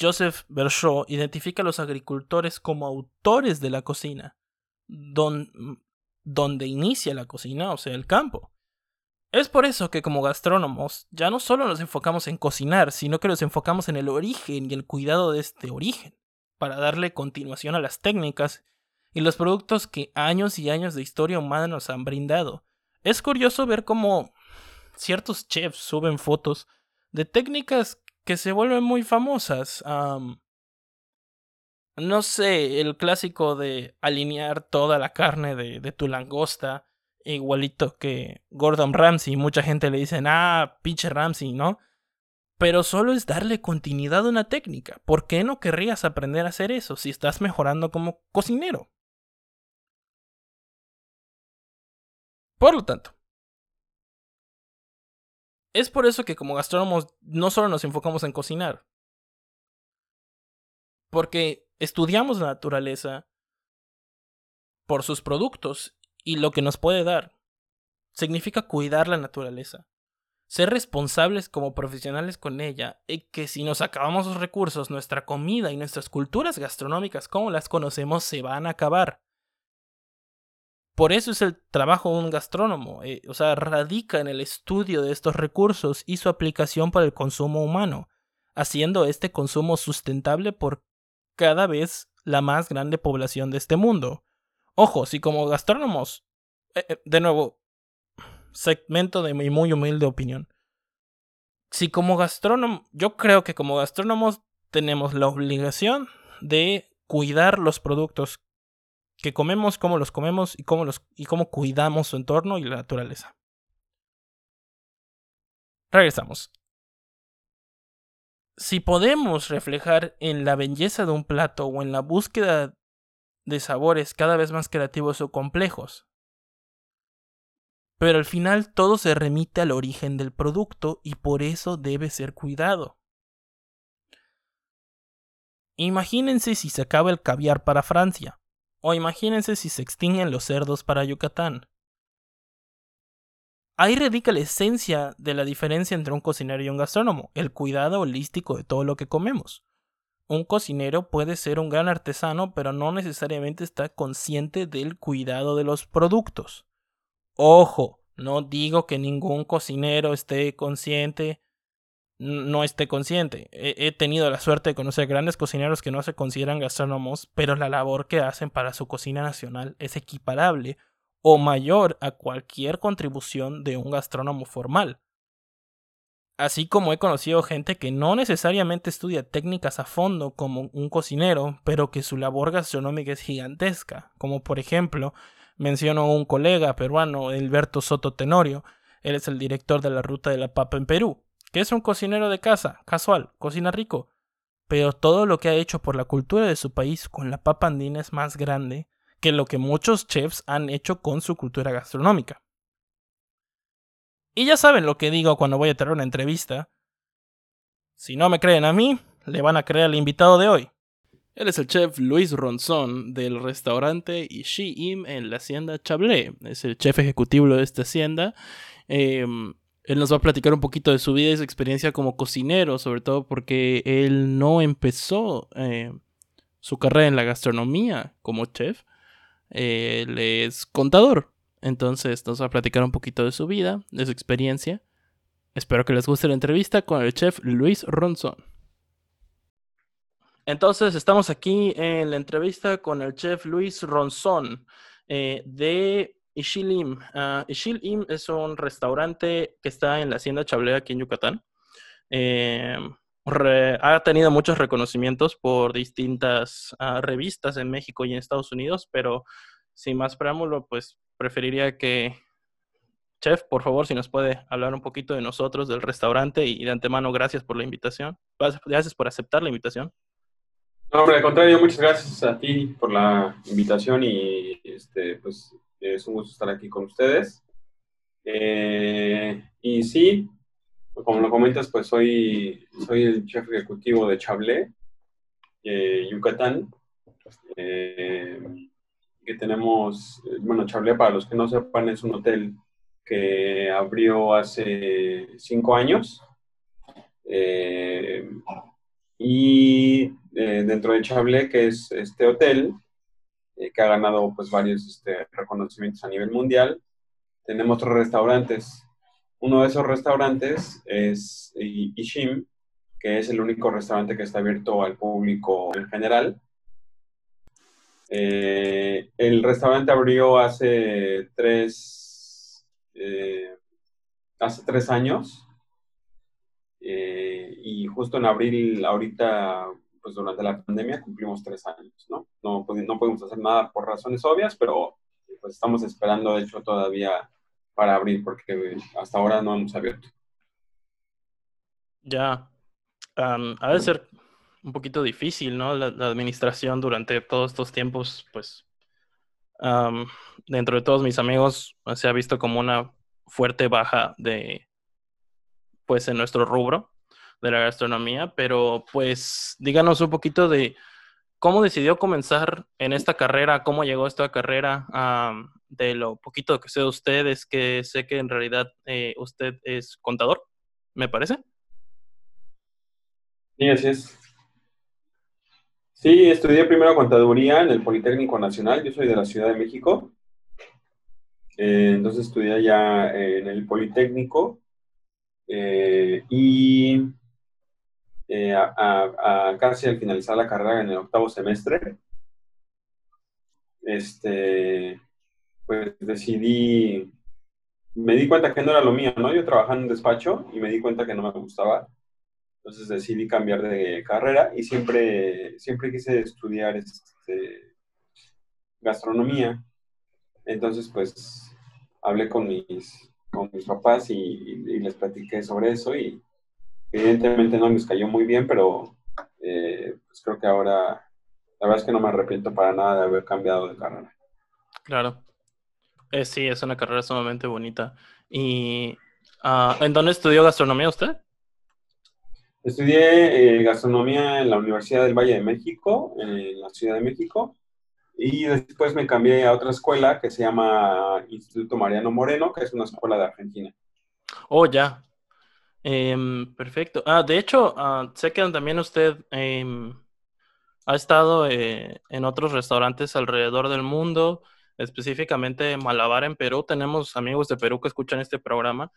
Joseph 0.00 0.44
Berchot, 0.48 1.10
identifica 1.10 1.60
a 1.60 1.66
los 1.66 1.80
agricultores 1.80 2.60
como 2.60 2.86
autores 2.86 3.60
de 3.60 3.68
la 3.68 3.82
cocina, 3.82 4.38
donde 4.86 6.66
inicia 6.66 7.12
la 7.12 7.26
cocina, 7.26 7.72
o 7.72 7.76
sea, 7.76 7.94
el 7.94 8.06
campo. 8.06 8.53
Es 9.34 9.48
por 9.48 9.66
eso 9.66 9.90
que 9.90 10.00
como 10.00 10.22
gastrónomos 10.22 11.08
ya 11.10 11.28
no 11.28 11.40
solo 11.40 11.66
nos 11.66 11.80
enfocamos 11.80 12.28
en 12.28 12.36
cocinar, 12.36 12.92
sino 12.92 13.18
que 13.18 13.26
nos 13.26 13.42
enfocamos 13.42 13.88
en 13.88 13.96
el 13.96 14.08
origen 14.08 14.70
y 14.70 14.74
el 14.74 14.86
cuidado 14.86 15.32
de 15.32 15.40
este 15.40 15.72
origen, 15.72 16.16
para 16.56 16.76
darle 16.76 17.14
continuación 17.14 17.74
a 17.74 17.80
las 17.80 17.98
técnicas 17.98 18.64
y 19.12 19.22
los 19.22 19.34
productos 19.34 19.88
que 19.88 20.12
años 20.14 20.60
y 20.60 20.70
años 20.70 20.94
de 20.94 21.02
historia 21.02 21.40
humana 21.40 21.66
nos 21.66 21.90
han 21.90 22.04
brindado. 22.04 22.64
Es 23.02 23.22
curioso 23.22 23.66
ver 23.66 23.84
cómo 23.84 24.32
ciertos 24.94 25.48
chefs 25.48 25.78
suben 25.78 26.20
fotos 26.20 26.68
de 27.10 27.24
técnicas 27.24 28.00
que 28.24 28.36
se 28.36 28.52
vuelven 28.52 28.84
muy 28.84 29.02
famosas. 29.02 29.82
no 31.96 32.22
sé, 32.22 32.80
el 32.80 32.96
clásico 32.96 33.56
de 33.56 33.96
alinear 34.00 34.62
toda 34.62 35.00
la 35.00 35.12
carne 35.12 35.56
de, 35.56 35.80
de 35.80 35.90
tu 35.90 36.06
langosta 36.06 36.86
igualito 37.24 37.96
que 37.96 38.44
Gordon 38.50 38.92
Ramsay. 38.92 39.36
Mucha 39.36 39.62
gente 39.62 39.90
le 39.90 39.98
dice, 39.98 40.20
ah, 40.26 40.78
pinche 40.82 41.08
Ramsay, 41.08 41.52
¿no? 41.52 41.78
Pero 42.58 42.82
solo 42.82 43.12
es 43.12 43.26
darle 43.26 43.60
continuidad 43.60 44.26
a 44.26 44.28
una 44.28 44.48
técnica. 44.48 45.00
¿Por 45.04 45.26
qué 45.26 45.42
no 45.42 45.58
querrías 45.58 46.04
aprender 46.04 46.46
a 46.46 46.50
hacer 46.50 46.70
eso 46.70 46.96
si 46.96 47.10
estás 47.10 47.40
mejorando 47.40 47.90
como 47.90 48.20
cocinero? 48.32 48.90
Por 52.58 52.74
lo 52.74 52.84
tanto, 52.84 53.14
es 55.74 55.90
por 55.90 56.06
eso 56.06 56.24
que 56.24 56.36
como 56.36 56.54
gastrónomos 56.54 57.08
no 57.20 57.50
solo 57.50 57.68
nos 57.68 57.84
enfocamos 57.84 58.22
en 58.22 58.32
cocinar, 58.32 58.86
porque 61.10 61.68
estudiamos 61.80 62.38
la 62.38 62.46
naturaleza 62.46 63.28
por 64.86 65.02
sus 65.02 65.20
productos 65.20 65.98
y 66.24 66.36
lo 66.36 66.50
que 66.50 66.62
nos 66.62 66.78
puede 66.78 67.04
dar. 67.04 67.36
Significa 68.12 68.62
cuidar 68.62 69.06
la 69.06 69.18
naturaleza, 69.18 69.86
ser 70.46 70.70
responsables 70.70 71.48
como 71.48 71.74
profesionales 71.74 72.38
con 72.38 72.60
ella 72.60 73.00
y 73.06 73.20
que 73.30 73.46
si 73.46 73.62
nos 73.62 73.80
acabamos 73.80 74.26
los 74.26 74.38
recursos, 74.38 74.90
nuestra 74.90 75.24
comida 75.24 75.70
y 75.70 75.76
nuestras 75.76 76.08
culturas 76.08 76.58
gastronómicas 76.58 77.28
como 77.28 77.50
las 77.50 77.68
conocemos 77.68 78.24
se 78.24 78.42
van 78.42 78.66
a 78.66 78.70
acabar. 78.70 79.20
Por 80.94 81.12
eso 81.12 81.32
es 81.32 81.42
el 81.42 81.60
trabajo 81.72 82.12
de 82.12 82.18
un 82.24 82.30
gastrónomo, 82.30 83.02
eh, 83.02 83.20
o 83.28 83.34
sea, 83.34 83.56
radica 83.56 84.20
en 84.20 84.28
el 84.28 84.40
estudio 84.40 85.02
de 85.02 85.10
estos 85.10 85.34
recursos 85.34 86.04
y 86.06 86.18
su 86.18 86.28
aplicación 86.28 86.92
para 86.92 87.04
el 87.04 87.12
consumo 87.12 87.64
humano, 87.64 88.08
haciendo 88.54 89.04
este 89.04 89.32
consumo 89.32 89.76
sustentable 89.76 90.52
por 90.52 90.84
cada 91.34 91.66
vez 91.66 92.12
la 92.22 92.42
más 92.42 92.68
grande 92.68 92.96
población 92.96 93.50
de 93.50 93.58
este 93.58 93.74
mundo. 93.74 94.23
Ojo, 94.76 95.06
si 95.06 95.20
como 95.20 95.46
gastrónomos, 95.46 96.24
eh, 96.74 96.84
eh, 96.88 97.02
de 97.04 97.20
nuevo, 97.20 97.60
segmento 98.52 99.22
de 99.22 99.34
mi 99.34 99.50
muy 99.50 99.72
humilde 99.72 100.06
opinión. 100.06 100.48
Si 101.70 101.90
como 101.90 102.16
gastrónomo, 102.16 102.88
yo 102.92 103.16
creo 103.16 103.44
que 103.44 103.54
como 103.54 103.76
gastrónomos 103.76 104.42
tenemos 104.70 105.14
la 105.14 105.28
obligación 105.28 106.08
de 106.40 106.96
cuidar 107.06 107.58
los 107.58 107.80
productos 107.80 108.40
que 109.16 109.32
comemos, 109.32 109.78
cómo 109.78 109.98
los 109.98 110.10
comemos 110.10 110.58
y 110.58 110.64
cómo, 110.64 110.84
y 111.14 111.24
cómo 111.26 111.50
cuidamos 111.50 112.08
su 112.08 112.16
entorno 112.16 112.58
y 112.58 112.64
la 112.64 112.76
naturaleza. 112.76 113.36
Regresamos. 115.92 116.50
Si 118.56 118.80
podemos 118.80 119.48
reflejar 119.48 120.16
en 120.20 120.44
la 120.44 120.56
belleza 120.56 121.06
de 121.06 121.12
un 121.12 121.24
plato 121.24 121.66
o 121.66 121.82
en 121.82 121.92
la 121.92 122.00
búsqueda 122.00 122.74
de 123.44 123.60
sabores 123.60 124.14
cada 124.14 124.36
vez 124.36 124.52
más 124.52 124.68
creativos 124.68 125.20
o 125.20 125.30
complejos. 125.30 126.06
Pero 127.98 128.18
al 128.18 128.24
final 128.24 128.72
todo 128.72 128.98
se 128.98 129.14
remite 129.14 129.60
al 129.60 129.70
origen 129.70 130.16
del 130.16 130.32
producto 130.32 131.00
y 131.02 131.14
por 131.14 131.42
eso 131.42 131.76
debe 131.76 132.10
ser 132.10 132.34
cuidado. 132.34 132.98
Imagínense 135.76 136.54
si 136.54 136.70
se 136.70 136.82
acaba 136.82 137.10
el 137.10 137.20
caviar 137.20 137.64
para 137.64 137.82
Francia, 137.82 138.40
o 138.80 138.94
imagínense 138.94 139.56
si 139.56 139.68
se 139.68 139.82
extinguen 139.82 140.30
los 140.30 140.44
cerdos 140.44 140.84
para 140.84 141.04
Yucatán. 141.04 141.66
Ahí 143.76 143.96
radica 143.96 144.30
la 144.30 144.40
esencia 144.40 145.14
de 145.18 145.34
la 145.34 145.44
diferencia 145.44 145.96
entre 145.96 146.14
un 146.14 146.20
cocinero 146.20 146.62
y 146.62 146.68
un 146.68 146.76
gastrónomo, 146.76 147.32
el 147.34 147.52
cuidado 147.52 148.00
holístico 148.00 148.56
de 148.56 148.62
todo 148.62 148.84
lo 148.84 148.94
que 148.94 149.08
comemos 149.08 149.64
un 150.28 150.44
cocinero 150.44 151.10
puede 151.10 151.36
ser 151.36 151.58
un 151.58 151.68
gran 151.68 151.88
artesano, 151.88 152.54
pero 152.54 152.72
no 152.72 152.92
necesariamente 152.92 153.64
está 153.64 153.88
consciente 153.88 154.66
del 154.66 154.98
cuidado 154.98 155.56
de 155.56 155.64
los 155.64 155.86
productos. 155.86 156.66
Ojo, 157.36 158.00
no 158.16 158.42
digo 158.42 158.86
que 158.86 158.98
ningún 158.98 159.44
cocinero 159.44 160.12
esté 160.12 160.54
consciente 160.56 161.40
no 162.18 162.64
esté 162.64 162.86
consciente. 162.88 163.48
He, 163.52 163.92
tenido 163.92 164.30
la 164.30 164.40
suerte 164.40 164.70
de 164.70 164.74
conocer 164.74 165.06
grandes 165.06 165.36
cocineros 165.36 165.82
que 165.82 165.90
no 165.90 166.02
se 166.02 166.14
consideran 166.14 166.58
gastrónomos, 166.58 167.30
pero 167.34 167.56
la 167.56 167.68
labor 167.68 168.06
que 168.06 168.20
hacen 168.20 168.50
para 168.50 168.72
su 168.72 168.86
cocina 168.86 169.22
nacional 169.22 169.76
es 169.78 169.96
equiparable 169.96 170.78
o 171.22 171.38
mayor 171.38 171.98
a 172.00 172.12
cualquier 172.12 172.78
contribución 172.78 173.64
de 173.64 173.76
un 173.76 173.90
gastrónomo 173.90 174.44
formal. 174.44 175.00
Así 176.36 176.66
como 176.66 176.92
he 176.92 176.98
conocido 176.98 177.42
gente 177.44 177.76
que 177.76 177.92
no 177.92 178.16
necesariamente 178.16 178.90
estudia 178.90 179.22
técnicas 179.22 179.78
a 179.78 179.84
fondo 179.84 180.32
como 180.32 180.68
un 180.72 180.88
cocinero, 180.88 181.60
pero 181.62 181.92
que 181.92 182.02
su 182.02 182.16
labor 182.16 182.50
gastronómica 182.50 183.12
es 183.12 183.20
gigantesca, 183.20 184.12
como 184.18 184.42
por 184.42 184.58
ejemplo 184.58 185.14
menciono 185.56 186.12
un 186.12 186.24
colega 186.24 186.74
peruano, 186.74 187.28
Alberto 187.28 187.80
Soto 187.80 188.14
Tenorio, 188.14 188.64
él 189.02 189.14
es 189.14 189.28
el 189.28 189.38
director 189.38 189.80
de 189.80 189.90
la 189.90 190.02
Ruta 190.02 190.30
de 190.30 190.38
la 190.38 190.52
Papa 190.52 190.76
en 190.76 190.86
Perú, 190.86 191.22
que 191.52 191.60
es 191.60 191.70
un 191.70 191.80
cocinero 191.80 192.28
de 192.28 192.40
casa, 192.40 192.80
casual, 192.84 193.30
cocina 193.38 193.70
rico, 193.70 194.08
pero 194.66 194.92
todo 194.92 195.26
lo 195.26 195.38
que 195.38 195.48
ha 195.48 195.54
hecho 195.54 195.80
por 195.80 195.94
la 195.94 196.04
cultura 196.04 196.46
de 196.46 196.56
su 196.56 196.72
país 196.72 197.08
con 197.08 197.30
la 197.30 197.42
papa 197.42 197.68
andina 197.68 198.00
es 198.00 198.12
más 198.12 198.36
grande 198.36 198.88
que 199.20 199.30
lo 199.30 199.44
que 199.44 199.58
muchos 199.58 200.06
chefs 200.06 200.42
han 200.46 200.68
hecho 200.68 201.00
con 201.00 201.20
su 201.20 201.36
cultura 201.36 201.70
gastronómica. 201.70 202.42
Y 204.34 204.46
ya 204.46 204.56
saben 204.56 204.86
lo 204.86 204.98
que 204.98 205.10
digo 205.10 205.36
cuando 205.36 205.58
voy 205.58 205.68
a 205.68 205.74
tener 205.74 205.92
una 205.92 206.02
entrevista. 206.02 206.68
Si 207.94 208.16
no 208.16 208.28
me 208.28 208.40
creen 208.40 208.64
a 208.64 208.72
mí, 208.72 208.98
le 209.26 209.42
van 209.42 209.56
a 209.56 209.62
creer 209.62 209.86
al 209.86 209.94
invitado 209.94 210.38
de 210.38 210.48
hoy. 210.48 210.70
Él 211.34 211.48
es 211.48 211.58
el 211.58 211.66
chef 211.66 211.98
Luis 211.98 212.32
Ronzón 212.32 213.12
del 213.12 213.42
restaurante 213.42 214.26
Ishi-Im 214.30 215.06
en 215.06 215.30
la 215.30 215.38
hacienda 215.38 215.80
Chablé. 215.82 216.34
Es 216.42 216.64
el 216.64 216.78
chef 216.78 216.98
ejecutivo 216.98 217.48
de 217.48 217.62
esta 217.62 217.82
hacienda. 217.82 218.34
Em, 218.86 219.54
él 219.84 219.98
nos 219.98 220.12
va 220.12 220.16
a 220.16 220.20
platicar 220.20 220.54
un 220.54 220.60
poquito 220.60 220.92
de 220.92 220.98
su 220.98 221.12
vida 221.12 221.30
y 221.30 221.36
su 221.36 221.42
experiencia 221.42 221.92
como 221.92 222.16
cocinero, 222.16 222.78
sobre 222.78 223.00
todo 223.00 223.26
porque 223.26 223.82
él 223.84 224.38
no 224.38 224.62
empezó 224.62 225.48
eh, 225.56 225.92
su 226.60 226.78
carrera 226.78 227.08
en 227.08 227.16
la 227.16 227.24
gastronomía 227.24 228.14
como 228.22 228.46
chef. 228.46 228.82
Él 229.50 230.18
es 230.18 230.66
contador. 230.66 231.33
Entonces 231.64 232.26
nos 232.26 232.42
va 232.42 232.46
a 232.46 232.50
platicar 232.50 232.84
un 232.84 232.92
poquito 232.92 233.24
de 233.24 233.32
su 233.32 233.46
vida, 233.46 233.80
de 233.90 234.04
su 234.04 234.12
experiencia. 234.12 234.82
Espero 235.54 235.86
que 235.86 235.94
les 235.94 236.06
guste 236.06 236.28
la 236.28 236.34
entrevista 236.34 236.82
con 236.82 237.00
el 237.00 237.14
chef 237.14 237.40
Luis 237.42 237.84
Ronzón. 237.84 238.44
Entonces 240.44 240.94
estamos 240.94 241.30
aquí 241.30 241.72
en 241.74 242.10
la 242.10 242.16
entrevista 242.16 242.76
con 242.82 243.00
el 243.00 243.14
chef 243.14 243.46
Luis 243.46 243.82
Ronzón 243.82 244.66
eh, 245.08 245.42
de 245.46 246.20
Ishilim. 246.34 246.98
Uh, 247.14 247.44
Ishilim 247.48 248.04
es 248.10 248.28
un 248.28 248.58
restaurante 248.58 249.56
que 249.62 249.70
está 249.70 250.02
en 250.02 250.10
la 250.10 250.16
hacienda 250.16 250.44
Chablea 250.44 250.76
aquí 250.76 250.92
en 250.92 250.98
Yucatán. 250.98 251.42
Eh, 252.10 252.76
ha 253.80 254.02
tenido 254.04 254.30
muchos 254.30 254.58
reconocimientos 254.58 255.34
por 255.34 255.72
distintas 255.72 256.76
ah, 256.78 257.00
revistas 257.00 257.56
en 257.56 257.70
México 257.70 258.04
y 258.04 258.12
en 258.12 258.18
Estados 258.18 258.52
Unidos, 258.52 258.86
pero 258.92 259.24
sin 259.72 259.96
más 259.96 260.14
preámbulo, 260.14 260.66
pues 260.66 260.98
preferiría 261.24 261.78
que, 261.78 262.14
chef, 263.22 263.44
por 263.44 263.62
favor, 263.62 263.86
si 263.86 263.94
nos 263.94 264.10
puede 264.10 264.44
hablar 264.50 264.74
un 264.74 264.82
poquito 264.82 265.14
de 265.14 265.22
nosotros, 265.22 265.68
del 265.68 265.80
restaurante 265.80 266.44
y 266.44 266.62
de 266.62 266.70
antemano, 266.70 267.12
gracias 267.12 267.42
por 267.42 267.56
la 267.56 267.64
invitación. 267.64 268.18
Gracias 268.66 268.94
por 268.94 269.08
aceptar 269.08 269.42
la 269.42 269.48
invitación. 269.48 269.90
No, 270.92 271.00
hombre, 271.00 271.16
al 271.16 271.22
contrario, 271.22 271.58
muchas 271.58 271.80
gracias 271.80 272.22
a 272.24 272.38
ti 272.38 272.76
por 272.78 272.92
la 272.92 273.40
invitación 273.46 274.02
y 274.02 274.60
este, 274.62 275.16
pues 275.16 275.56
es 275.80 276.06
un 276.06 276.14
gusto 276.14 276.32
estar 276.32 276.50
aquí 276.50 276.68
con 276.68 276.84
ustedes. 276.84 277.42
Eh, 278.22 279.42
y 279.62 279.82
sí, 279.82 280.28
como 280.92 281.20
lo 281.20 281.30
comentas, 281.30 281.70
pues 281.70 281.86
soy, 281.86 282.68
soy 282.86 283.04
el 283.04 283.24
chef 283.24 283.50
ejecutivo 283.50 284.06
de 284.06 284.18
Chablé, 284.18 284.72
eh, 285.62 286.06
Yucatán. 286.10 286.70
Eh, 287.56 288.68
que 289.24 289.34
tenemos, 289.34 290.22
bueno, 290.40 290.66
Chablé, 290.66 290.94
para 290.94 291.10
los 291.10 291.26
que 291.26 291.36
no 291.36 291.48
sepan, 291.48 291.88
es 291.88 292.02
un 292.02 292.14
hotel 292.14 292.54
que 293.04 293.70
abrió 293.70 294.34
hace 294.34 295.28
cinco 295.36 295.76
años. 295.76 296.22
Eh, 297.24 298.28
y 299.18 300.04
eh, 300.34 300.64
dentro 300.66 300.92
de 300.92 301.02
Chablé, 301.02 301.48
que 301.48 301.68
es 301.68 301.90
este 301.92 302.26
hotel, 302.26 302.74
eh, 303.56 303.70
que 303.72 303.82
ha 303.82 303.86
ganado 303.86 304.32
pues 304.34 304.50
varios 304.50 304.86
este, 304.86 305.26
reconocimientos 305.32 306.02
a 306.04 306.08
nivel 306.08 306.30
mundial, 306.30 306.80
tenemos 307.44 307.78
tres 307.78 307.92
restaurantes. 307.92 308.82
Uno 309.38 309.62
de 309.62 309.68
esos 309.68 309.86
restaurantes 309.86 310.82
es 310.86 311.52
Ishim, 311.56 312.46
que 312.98 313.18
es 313.18 313.28
el 313.28 313.40
único 313.40 313.70
restaurante 313.70 314.16
que 314.16 314.22
está 314.22 314.38
abierto 314.38 314.82
al 314.82 314.96
público 314.96 315.76
en 315.76 315.86
general. 315.88 316.40
Eh, 318.08 319.10
el 319.16 319.42
restaurante 319.42 319.90
abrió 319.90 320.38
hace 320.38 321.30
tres, 321.34 322.66
eh, 322.94 323.56
hace 324.38 324.62
tres 324.64 324.90
años 324.90 325.46
eh, 326.80 327.54
y 327.62 327.86
justo 327.86 328.18
en 328.18 328.26
abril, 328.26 328.84
ahorita, 328.84 329.66
pues 330.02 330.14
durante 330.14 330.42
la 330.42 330.62
pandemia 330.62 331.00
cumplimos 331.00 331.42
tres 331.42 331.66
años, 331.66 332.06
¿no? 332.10 332.26
No, 332.42 332.66
no 332.68 333.24
hacer 333.26 333.38
nada 333.38 333.72
por 333.72 333.86
razones 333.86 334.24
obvias, 334.24 334.54
pero 334.56 334.96
pues 335.40 335.54
estamos 335.54 335.82
esperando, 335.82 336.36
de 336.36 336.42
hecho, 336.42 336.62
todavía 336.62 337.30
para 337.74 337.96
abrir 337.96 338.22
porque 338.22 338.76
hasta 339.00 339.18
ahora 339.18 339.42
no 339.42 339.54
hemos 339.54 339.74
abierto. 339.74 340.08
Ya, 342.02 342.48
ha 343.16 343.72
de 343.72 343.80
ser 343.80 344.08
un 344.64 344.72
poquito 344.72 345.02
difícil, 345.02 345.56
¿no? 345.56 345.74
La, 345.74 345.86
administración 346.06 346.80
durante 346.80 347.20
todos 347.20 347.52
estos 347.52 347.70
tiempos, 347.70 348.26
pues, 348.32 348.66
dentro 350.48 350.76
de 350.76 350.82
todos 350.82 351.02
mis 351.02 351.18
amigos 351.18 351.76
se 351.94 352.08
ha 352.08 352.12
visto 352.12 352.38
como 352.38 352.58
una 352.60 352.92
fuerte 353.26 353.68
baja 353.68 354.14
de, 354.18 354.66
pues, 355.86 356.08
en 356.08 356.16
nuestro 356.16 356.44
rubro 356.44 356.90
de 357.42 357.50
la 357.50 357.60
gastronomía, 357.60 358.34
pero 358.34 358.84
pues 358.90 359.54
díganos 359.58 360.00
un 360.00 360.08
poquito 360.08 360.48
de 360.48 360.76
cómo 361.38 361.62
decidió 361.62 361.98
comenzar 361.98 362.66
en 362.78 362.94
esta 362.94 363.14
carrera, 363.14 363.62
cómo 363.64 363.84
llegó 363.84 364.06
a 364.06 364.08
esta 364.08 364.32
carrera, 364.32 364.86
de 365.68 365.94
lo 365.94 366.16
poquito 366.16 366.58
que 366.58 366.70
sé 366.70 366.80
de 366.80 366.86
usted, 366.86 367.26
es 367.26 367.44
que 367.44 367.82
sé 367.84 368.06
que 368.06 368.18
en 368.18 368.30
realidad 368.30 368.72
eh, 368.86 369.14
usted 369.18 369.56
es 369.62 369.98
contador, 370.00 370.42
me 370.94 371.08
parece. 371.08 371.38
Sí, 373.58 373.68
así 373.68 373.88
es. 373.88 374.23
Sí, 376.04 376.28
estudié 376.30 376.66
primero 376.66 376.94
contaduría 376.94 377.62
en 377.62 377.70
el 377.70 377.82
Politécnico 377.82 378.38
Nacional, 378.38 378.84
yo 378.84 378.92
soy 378.92 379.08
de 379.08 379.16
la 379.16 379.24
Ciudad 379.24 379.48
de 379.48 379.54
México. 379.54 380.12
Eh, 381.56 381.92
entonces 381.94 382.26
estudié 382.26 382.52
allá 382.52 383.10
en 383.18 383.48
el 383.48 383.66
Politécnico 383.66 384.60
eh, 385.48 386.22
y 386.28 387.08
eh, 388.28 388.52
a, 388.54 389.56
casi 389.58 389.88
al 389.88 389.98
finalizar 389.98 390.36
la 390.36 390.46
carrera 390.46 390.82
en 390.82 390.90
el 390.90 390.98
octavo 390.98 391.30
semestre, 391.30 391.96
este, 393.80 395.00
pues 395.64 395.94
decidí, 396.00 397.10
me 397.94 398.14
di 398.14 398.28
cuenta 398.28 398.52
que 398.52 398.62
no 398.62 398.72
era 398.72 398.84
lo 398.84 398.92
mío, 398.92 399.14
¿no? 399.16 399.32
Yo 399.34 399.42
trabajaba 399.42 399.76
en 399.76 399.84
un 399.84 399.88
despacho 399.88 400.50
y 400.52 400.60
me 400.60 400.68
di 400.68 400.82
cuenta 400.82 401.06
que 401.06 401.14
no 401.14 401.22
me 401.22 401.30
gustaba. 401.30 401.88
Entonces 402.64 402.88
decidí 402.88 403.28
cambiar 403.28 403.60
de 403.60 404.02
carrera 404.04 404.50
y 404.56 404.62
siempre, 404.62 405.58
siempre 405.58 405.90
quise 405.90 406.20
estudiar 406.20 406.74
este, 406.76 407.74
gastronomía. 408.80 409.62
Entonces, 410.46 410.88
pues, 410.88 411.54
hablé 412.00 412.26
con 412.30 412.48
mis, 412.48 413.12
con 413.30 413.50
mis 413.52 413.66
papás 413.66 414.08
y, 414.08 414.56
les 414.80 414.94
platiqué 414.94 415.42
sobre 415.42 415.72
eso 415.72 415.94
y 415.94 416.22
evidentemente 416.90 417.58
no 417.58 417.68
les 417.68 417.84
cayó 417.84 418.08
muy 418.08 418.24
bien, 418.24 418.46
pero 418.46 418.96
eh, 419.42 419.96
pues 420.06 420.22
creo 420.22 420.38
que 420.38 420.46
ahora, 420.46 421.06
la 421.60 421.66
verdad 421.66 421.76
es 421.76 421.84
que 421.84 421.92
no 421.92 422.00
me 422.00 422.08
arrepiento 422.08 422.54
para 422.54 422.72
nada 422.72 423.00
de 423.00 423.06
haber 423.08 423.26
cambiado 423.26 423.68
de 423.68 423.76
carrera. 423.76 424.10
Claro. 424.84 425.22
Eh, 426.12 426.24
sí, 426.24 426.46
es 426.46 426.62
una 426.62 426.78
carrera 426.78 427.02
sumamente 427.02 427.46
bonita. 427.46 427.94
¿Y 428.30 428.96
uh, 429.44 429.84
en 429.84 429.92
dónde 429.92 430.12
estudió 430.12 430.42
gastronomía 430.42 430.88
usted? 430.88 431.18
Estudié 432.64 433.58
eh, 433.58 433.62
gastronomía 433.62 434.40
en 434.40 434.48
la 434.48 434.56
Universidad 434.56 435.04
del 435.04 435.12
Valle 435.12 435.34
de 435.34 435.42
México, 435.42 436.16
en 436.18 436.60
la 436.60 436.70
Ciudad 436.70 436.94
de 436.94 437.02
México, 437.02 437.56
y 438.16 438.44
después 438.44 438.94
me 438.94 439.06
cambié 439.06 439.44
a 439.44 439.52
otra 439.52 439.70
escuela 439.70 440.18
que 440.18 440.30
se 440.30 440.42
llama 440.44 441.22
Instituto 441.28 441.76
Mariano 441.76 442.10
Moreno, 442.10 442.52
que 442.54 442.64
es 442.64 442.72
una 442.72 442.84
escuela 442.84 443.18
de 443.18 443.24
Argentina. 443.24 443.74
Oh, 444.48 444.64
ya. 444.64 445.04
Em, 445.82 446.54
perfecto. 446.54 447.02
Ah, 447.04 447.22
de 447.22 447.36
hecho, 447.36 447.74
ah, 447.76 448.10
sé 448.14 448.32
que 448.32 448.40
también 448.50 448.78
usted 448.78 449.18
em, 449.30 449.92
ha 450.86 450.94
estado 450.94 451.46
eh, 451.46 452.00
en 452.08 452.24
otros 452.24 452.52
restaurantes 452.52 453.14
alrededor 453.14 453.68
del 453.68 453.82
mundo. 453.82 454.42
Específicamente 454.78 455.76
Malabar 455.76 456.24
en 456.24 456.36
Perú. 456.36 456.62
Tenemos 456.62 457.16
amigos 457.16 457.48
de 457.48 457.56
Perú 457.56 457.80
que 457.80 457.88
escuchan 457.88 458.20
este 458.20 458.38
programa. 458.38 458.90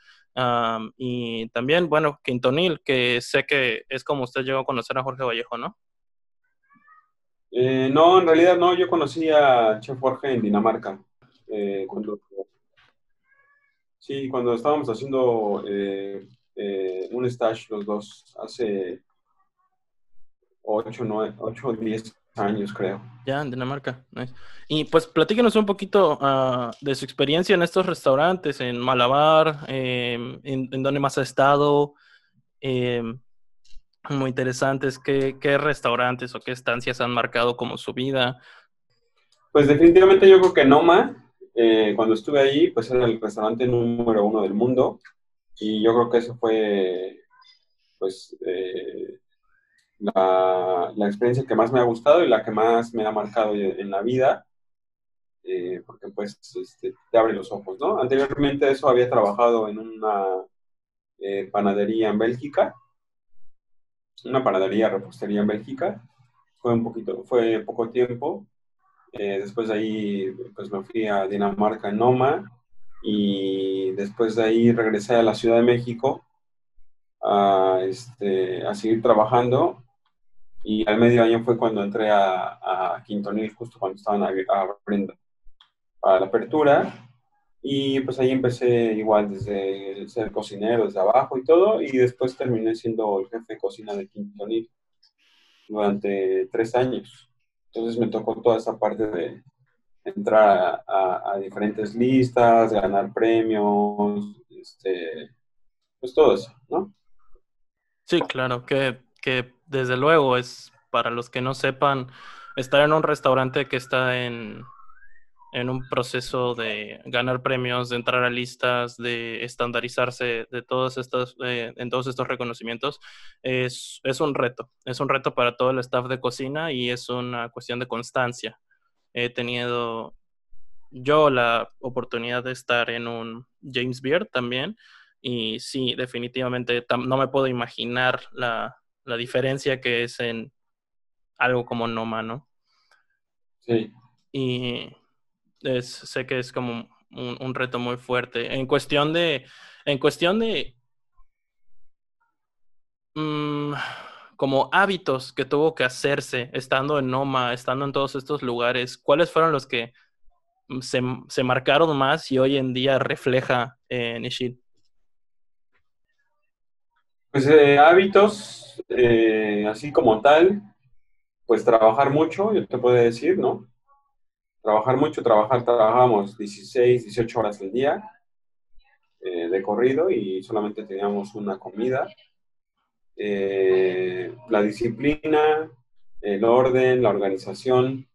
y 0.98 1.50
también, 1.50 1.90
bueno, 1.90 2.20
Quintonil, 2.24 2.82
que 2.84 3.22
sé 3.22 3.46
que 3.46 3.84
es 3.90 4.04
como 4.04 4.24
usted 4.24 4.44
llegó 4.44 4.60
a 4.60 4.66
conocer 4.66 4.98
a 4.98 5.04
Jorge 5.04 5.24
Vallejo, 5.24 5.58
¿no? 5.58 5.78
Eh, 7.52 7.90
no, 7.92 8.20
en 8.20 8.28
realidad 8.28 8.58
no, 8.58 8.76
yo 8.76 8.90
conocí 8.90 9.30
a 9.30 9.80
Chef 9.80 10.00
Jorge 10.00 10.34
en 10.34 10.42
Dinamarca. 10.42 11.02
Eh, 11.48 11.88
sí, 14.00 14.30
cuando 14.30 14.54
estábamos 14.54 14.90
haciendo 14.90 15.63
eh, 15.68 16.28
un 17.12 17.26
stage 17.26 17.68
los 17.70 17.86
dos 17.86 18.36
hace 18.40 19.02
8, 20.63 21.04
9, 21.06 21.36
8 21.40 21.74
10 21.74 22.16
años, 22.39 22.73
creo. 22.73 23.02
Ya, 23.26 23.41
en 23.41 23.52
Dinamarca. 23.52 24.06
Y 24.67 24.86
pues 24.86 25.08
platíquenos 25.08 25.56
un 25.56 25.65
poquito 25.65 26.17
uh, 26.19 26.71
de 26.82 26.95
su 26.95 27.06
experiencia 27.06 27.56
en 27.56 27.62
estos 27.62 27.86
restaurantes, 27.86 28.62
en 28.62 28.80
Malabar, 28.80 29.65
eh, 29.67 30.13
en, 30.43 30.69
en, 30.71 30.84
dónde 30.84 31.00
más 31.00 31.17
ha 31.17 31.21
estado. 31.21 31.93
Eh, 32.62 33.04
muy 34.10 34.30
interesantes. 34.30 35.00
¿Qué, 35.00 35.38
¿Qué, 35.39 35.58
restaurantes 35.58 36.34
o 36.36 36.39
qué 36.39 36.52
estancias 36.52 37.02
han 37.02 37.12
marcado 37.12 37.58
como 37.58 37.78
su 37.78 37.93
vida? 37.93 38.39
Pues 39.52 39.67
definitivamente 39.67 40.30
yo 40.30 40.39
creo 40.39 40.54
que 40.54 40.65
Noma, 40.65 41.32
eh, 41.54 41.93
cuando 41.95 42.13
estuve 42.13 42.39
ahí, 42.39 42.71
pues 42.71 42.89
era 42.91 43.06
el 43.06 43.19
restaurante 43.19 43.67
número 43.67 44.26
uno 44.26 44.41
del 44.41 44.54
mundo. 44.54 45.00
Y 45.60 45.84
yo 45.84 45.93
creo 45.93 46.10
que 46.10 46.17
eso 46.19 46.38
fue, 46.38 47.21
pues, 47.97 48.38
eh, 48.45 49.19
la, 50.00 50.92
la, 50.96 51.08
experiencia 51.08 51.46
que 51.46 51.56
más 51.56 51.72
me 51.72 51.80
ha 51.80 51.84
gustado 51.84 52.24
y 52.24 52.28
la 52.30 52.44
que 52.44 52.52
más 52.52 52.94
me 52.94 53.06
ha 53.06 53.12
marcado 53.12 53.54
en 53.56 53.90
la 53.90 54.02
vida, 54.02 54.46
eh, 55.44 55.82
porque 55.86 56.10
pues 56.10 56.38
este, 56.56 56.94
te 57.12 57.18
abre 57.18 57.34
los 57.34 57.52
ojos, 57.52 57.80
¿no? 57.80 58.00
Anteriormente 58.02 58.70
eso 58.70 58.90
había 58.90 59.10
trabajado 59.10 59.70
en 59.70 59.80
una 59.80 60.26
eh, 61.20 61.50
panadería 61.52 62.10
en 62.10 62.20
Bélgica, 62.20 62.76
una 64.26 64.44
panadería, 64.44 64.90
repostería 64.90 65.42
en 65.42 65.48
Bélgica, 65.48 66.04
fue 66.58 66.74
un 66.74 66.84
poquito, 66.84 67.24
fue 67.24 67.60
poco 67.62 67.90
tiempo, 67.90 68.46
eh, 69.14 69.40
después 69.40 69.70
de 69.70 69.74
ahí 69.74 70.32
pues 70.56 70.72
me 70.72 70.84
fui 70.84 71.08
a 71.08 71.28
Dinamarca 71.28 71.92
Noma 71.92 72.52
y 73.02 73.92
después 73.92 74.36
de 74.36 74.44
ahí 74.44 74.72
regresé 74.74 75.16
a 75.16 75.24
la 75.24 75.34
Ciudad 75.34 75.58
de 75.58 75.64
México 75.64 76.26
a, 77.22 77.80
este, 77.84 78.66
a 78.68 78.76
seguir 78.76 79.02
trabajando 79.02 79.84
y 80.70 80.86
al 80.86 80.98
medio 80.98 81.24
año 81.24 81.46
fue 81.46 81.58
cuando 81.58 81.82
entré 81.82 82.10
a, 82.10 82.96
a 82.98 83.02
Quintonil, 83.02 83.56
justo 83.56 83.80
cuando 83.80 83.96
estaban 83.96 84.22
abriendo 84.22 85.14
a 86.02 86.20
la 86.20 86.26
apertura. 86.26 87.10
Y 87.62 88.02
pues 88.02 88.20
ahí 88.20 88.32
empecé 88.32 88.94
igual 88.94 89.30
desde 89.30 90.06
ser 90.10 90.30
cocinero, 90.30 90.84
desde 90.84 91.00
abajo 91.00 91.38
y 91.38 91.46
todo. 91.46 91.82
Y 91.82 91.96
después 91.96 92.36
terminé 92.36 92.76
siendo 92.76 93.22
el 93.22 93.30
jefe 93.30 93.54
de 93.54 93.58
cocina 93.58 93.96
de 93.96 94.10
Quintonil 94.10 94.70
durante 95.70 96.50
tres 96.52 96.76
años. 96.76 97.32
Entonces 97.68 97.98
me 97.98 98.08
tocó 98.08 98.42
toda 98.42 98.58
esa 98.58 98.78
parte 98.78 99.08
de 99.08 99.44
entrar 100.04 100.84
a, 100.86 101.32
a 101.32 101.40
diferentes 101.40 101.96
listas, 101.96 102.74
ganar 102.74 103.14
premios, 103.14 104.36
este, 104.50 105.30
pues 106.02 106.14
todo 106.14 106.34
eso, 106.34 106.52
¿no? 106.68 106.94
Sí, 108.04 108.20
claro, 108.20 108.66
que 108.66 109.08
que 109.28 109.54
desde 109.68 109.98
luego 109.98 110.38
es, 110.38 110.72
para 110.90 111.12
los 111.12 111.30
que 111.30 111.42
no 111.42 111.54
sepan, 111.54 112.08
estar 112.56 112.82
en 112.82 112.94
un 112.94 113.04
restaurante 113.04 113.68
que 113.68 113.78
está 113.78 114.26
en, 114.26 114.64
en 115.54 115.70
un 115.70 115.88
proceso 115.88 116.56
de 116.56 117.02
ganar 117.06 117.42
premios, 117.42 117.90
de 117.90 117.98
entrar 117.98 118.24
a 118.24 118.30
listas, 118.30 118.98
de 118.98 119.44
estandarizarse 119.44 120.48
de 120.52 120.62
todos 120.62 120.98
estos, 120.98 121.36
eh, 121.44 121.74
en 121.76 121.90
todos 121.90 122.08
estos 122.08 122.28
reconocimientos, 122.28 123.00
es, 123.44 124.00
es, 124.04 124.20
un 124.22 124.34
reto. 124.34 124.70
Es 124.86 125.00
un 125.00 125.10
reto 125.10 125.34
para 125.34 125.56
todo 125.56 125.72
el 125.72 125.80
staff 125.80 126.08
de 126.08 126.20
cocina 126.20 126.72
y 126.72 126.90
es 126.90 127.10
una 127.10 127.50
cuestión 127.50 127.80
de 127.80 127.88
constancia. 127.88 128.60
He 129.14 129.30
tenido 129.30 130.16
yo 130.92 131.30
la 131.30 131.72
oportunidad 131.80 132.44
de 132.44 132.52
estar 132.52 132.90
en 132.90 133.08
un 133.08 133.46
James 133.62 134.02
Beard 134.02 134.28
también 134.28 134.78
y 135.22 135.60
sí, 135.60 135.96
definitivamente 135.96 136.86
no 136.98 137.18
me 137.18 137.28
puedo 137.28 137.48
imaginar 137.48 138.22
la, 138.32 138.78
la 139.08 139.17
diferencia 139.17 139.82
que 139.82 140.04
es 140.04 140.20
en 140.20 140.52
algo 141.38 141.65
como 141.65 141.88
Noma, 141.88 142.22
¿no? 142.22 142.48
Sí. 143.62 143.91
Y 144.32 144.89
es, 145.62 145.89
sé 145.89 146.26
que 146.26 146.39
es 146.39 146.52
como 146.52 146.89
un, 147.12 147.56
reto 147.56 147.80
muy 147.80 147.98
fuerte. 147.98 148.54
En 148.54 148.67
cuestión 148.67 149.13
de, 149.13 149.46
en 149.86 149.98
cuestión 149.98 150.39
de 150.39 150.76
mm, 153.15 153.74
como 154.36 154.70
hábitos 154.72 155.34
que 155.34 155.46
tuvo 155.46 155.74
que 155.74 155.84
hacerse 155.84 156.50
estando 156.54 157.00
en 157.00 157.10
Noma, 157.10 157.54
estando 157.54 157.86
en 157.86 157.93
todos 157.93 158.15
estos 158.15 158.41
lugares, 158.41 158.98
¿cuáles 158.98 159.32
fueron 159.32 159.52
los 159.52 159.65
que 159.65 159.93
se, 160.82 161.02
se 161.30 161.43
marcaron 161.43 161.96
más 161.98 162.32
y 162.32 162.39
hoy 162.39 162.58
en 162.58 162.74
día 162.74 163.00
refleja 163.00 163.78
en 163.89 164.26
Ishid? 164.26 164.58
Pues 167.32 167.46
eh, 167.48 167.78
hábitos, 167.78 168.82
eh, 168.88 169.66
así 169.68 169.92
como 169.92 170.22
tal, 170.22 170.62
pues 171.46 171.63
trabajar 171.63 172.10
mucho, 172.10 172.54
yo 172.54 172.66
te 172.66 172.78
puedo 172.78 172.96
decir, 172.96 173.38
¿no? 173.38 173.68
Trabajar 174.62 174.96
mucho, 174.96 175.22
trabajar, 175.22 175.63
trabajamos 175.63 176.38
16, 176.38 177.04
18 177.04 177.40
horas 177.40 177.62
al 177.62 177.72
día 177.72 178.12
eh, 179.20 179.50
de 179.50 179.62
corrido 179.62 180.10
y 180.10 180.42
solamente 180.42 180.86
teníamos 180.86 181.36
una 181.36 181.60
comida. 181.60 182.08
la 184.50 184.62
disciplina, 184.62 185.70
el 186.22 186.44
orden, 186.44 187.02
la 187.04 187.10
organización, 187.10 188.08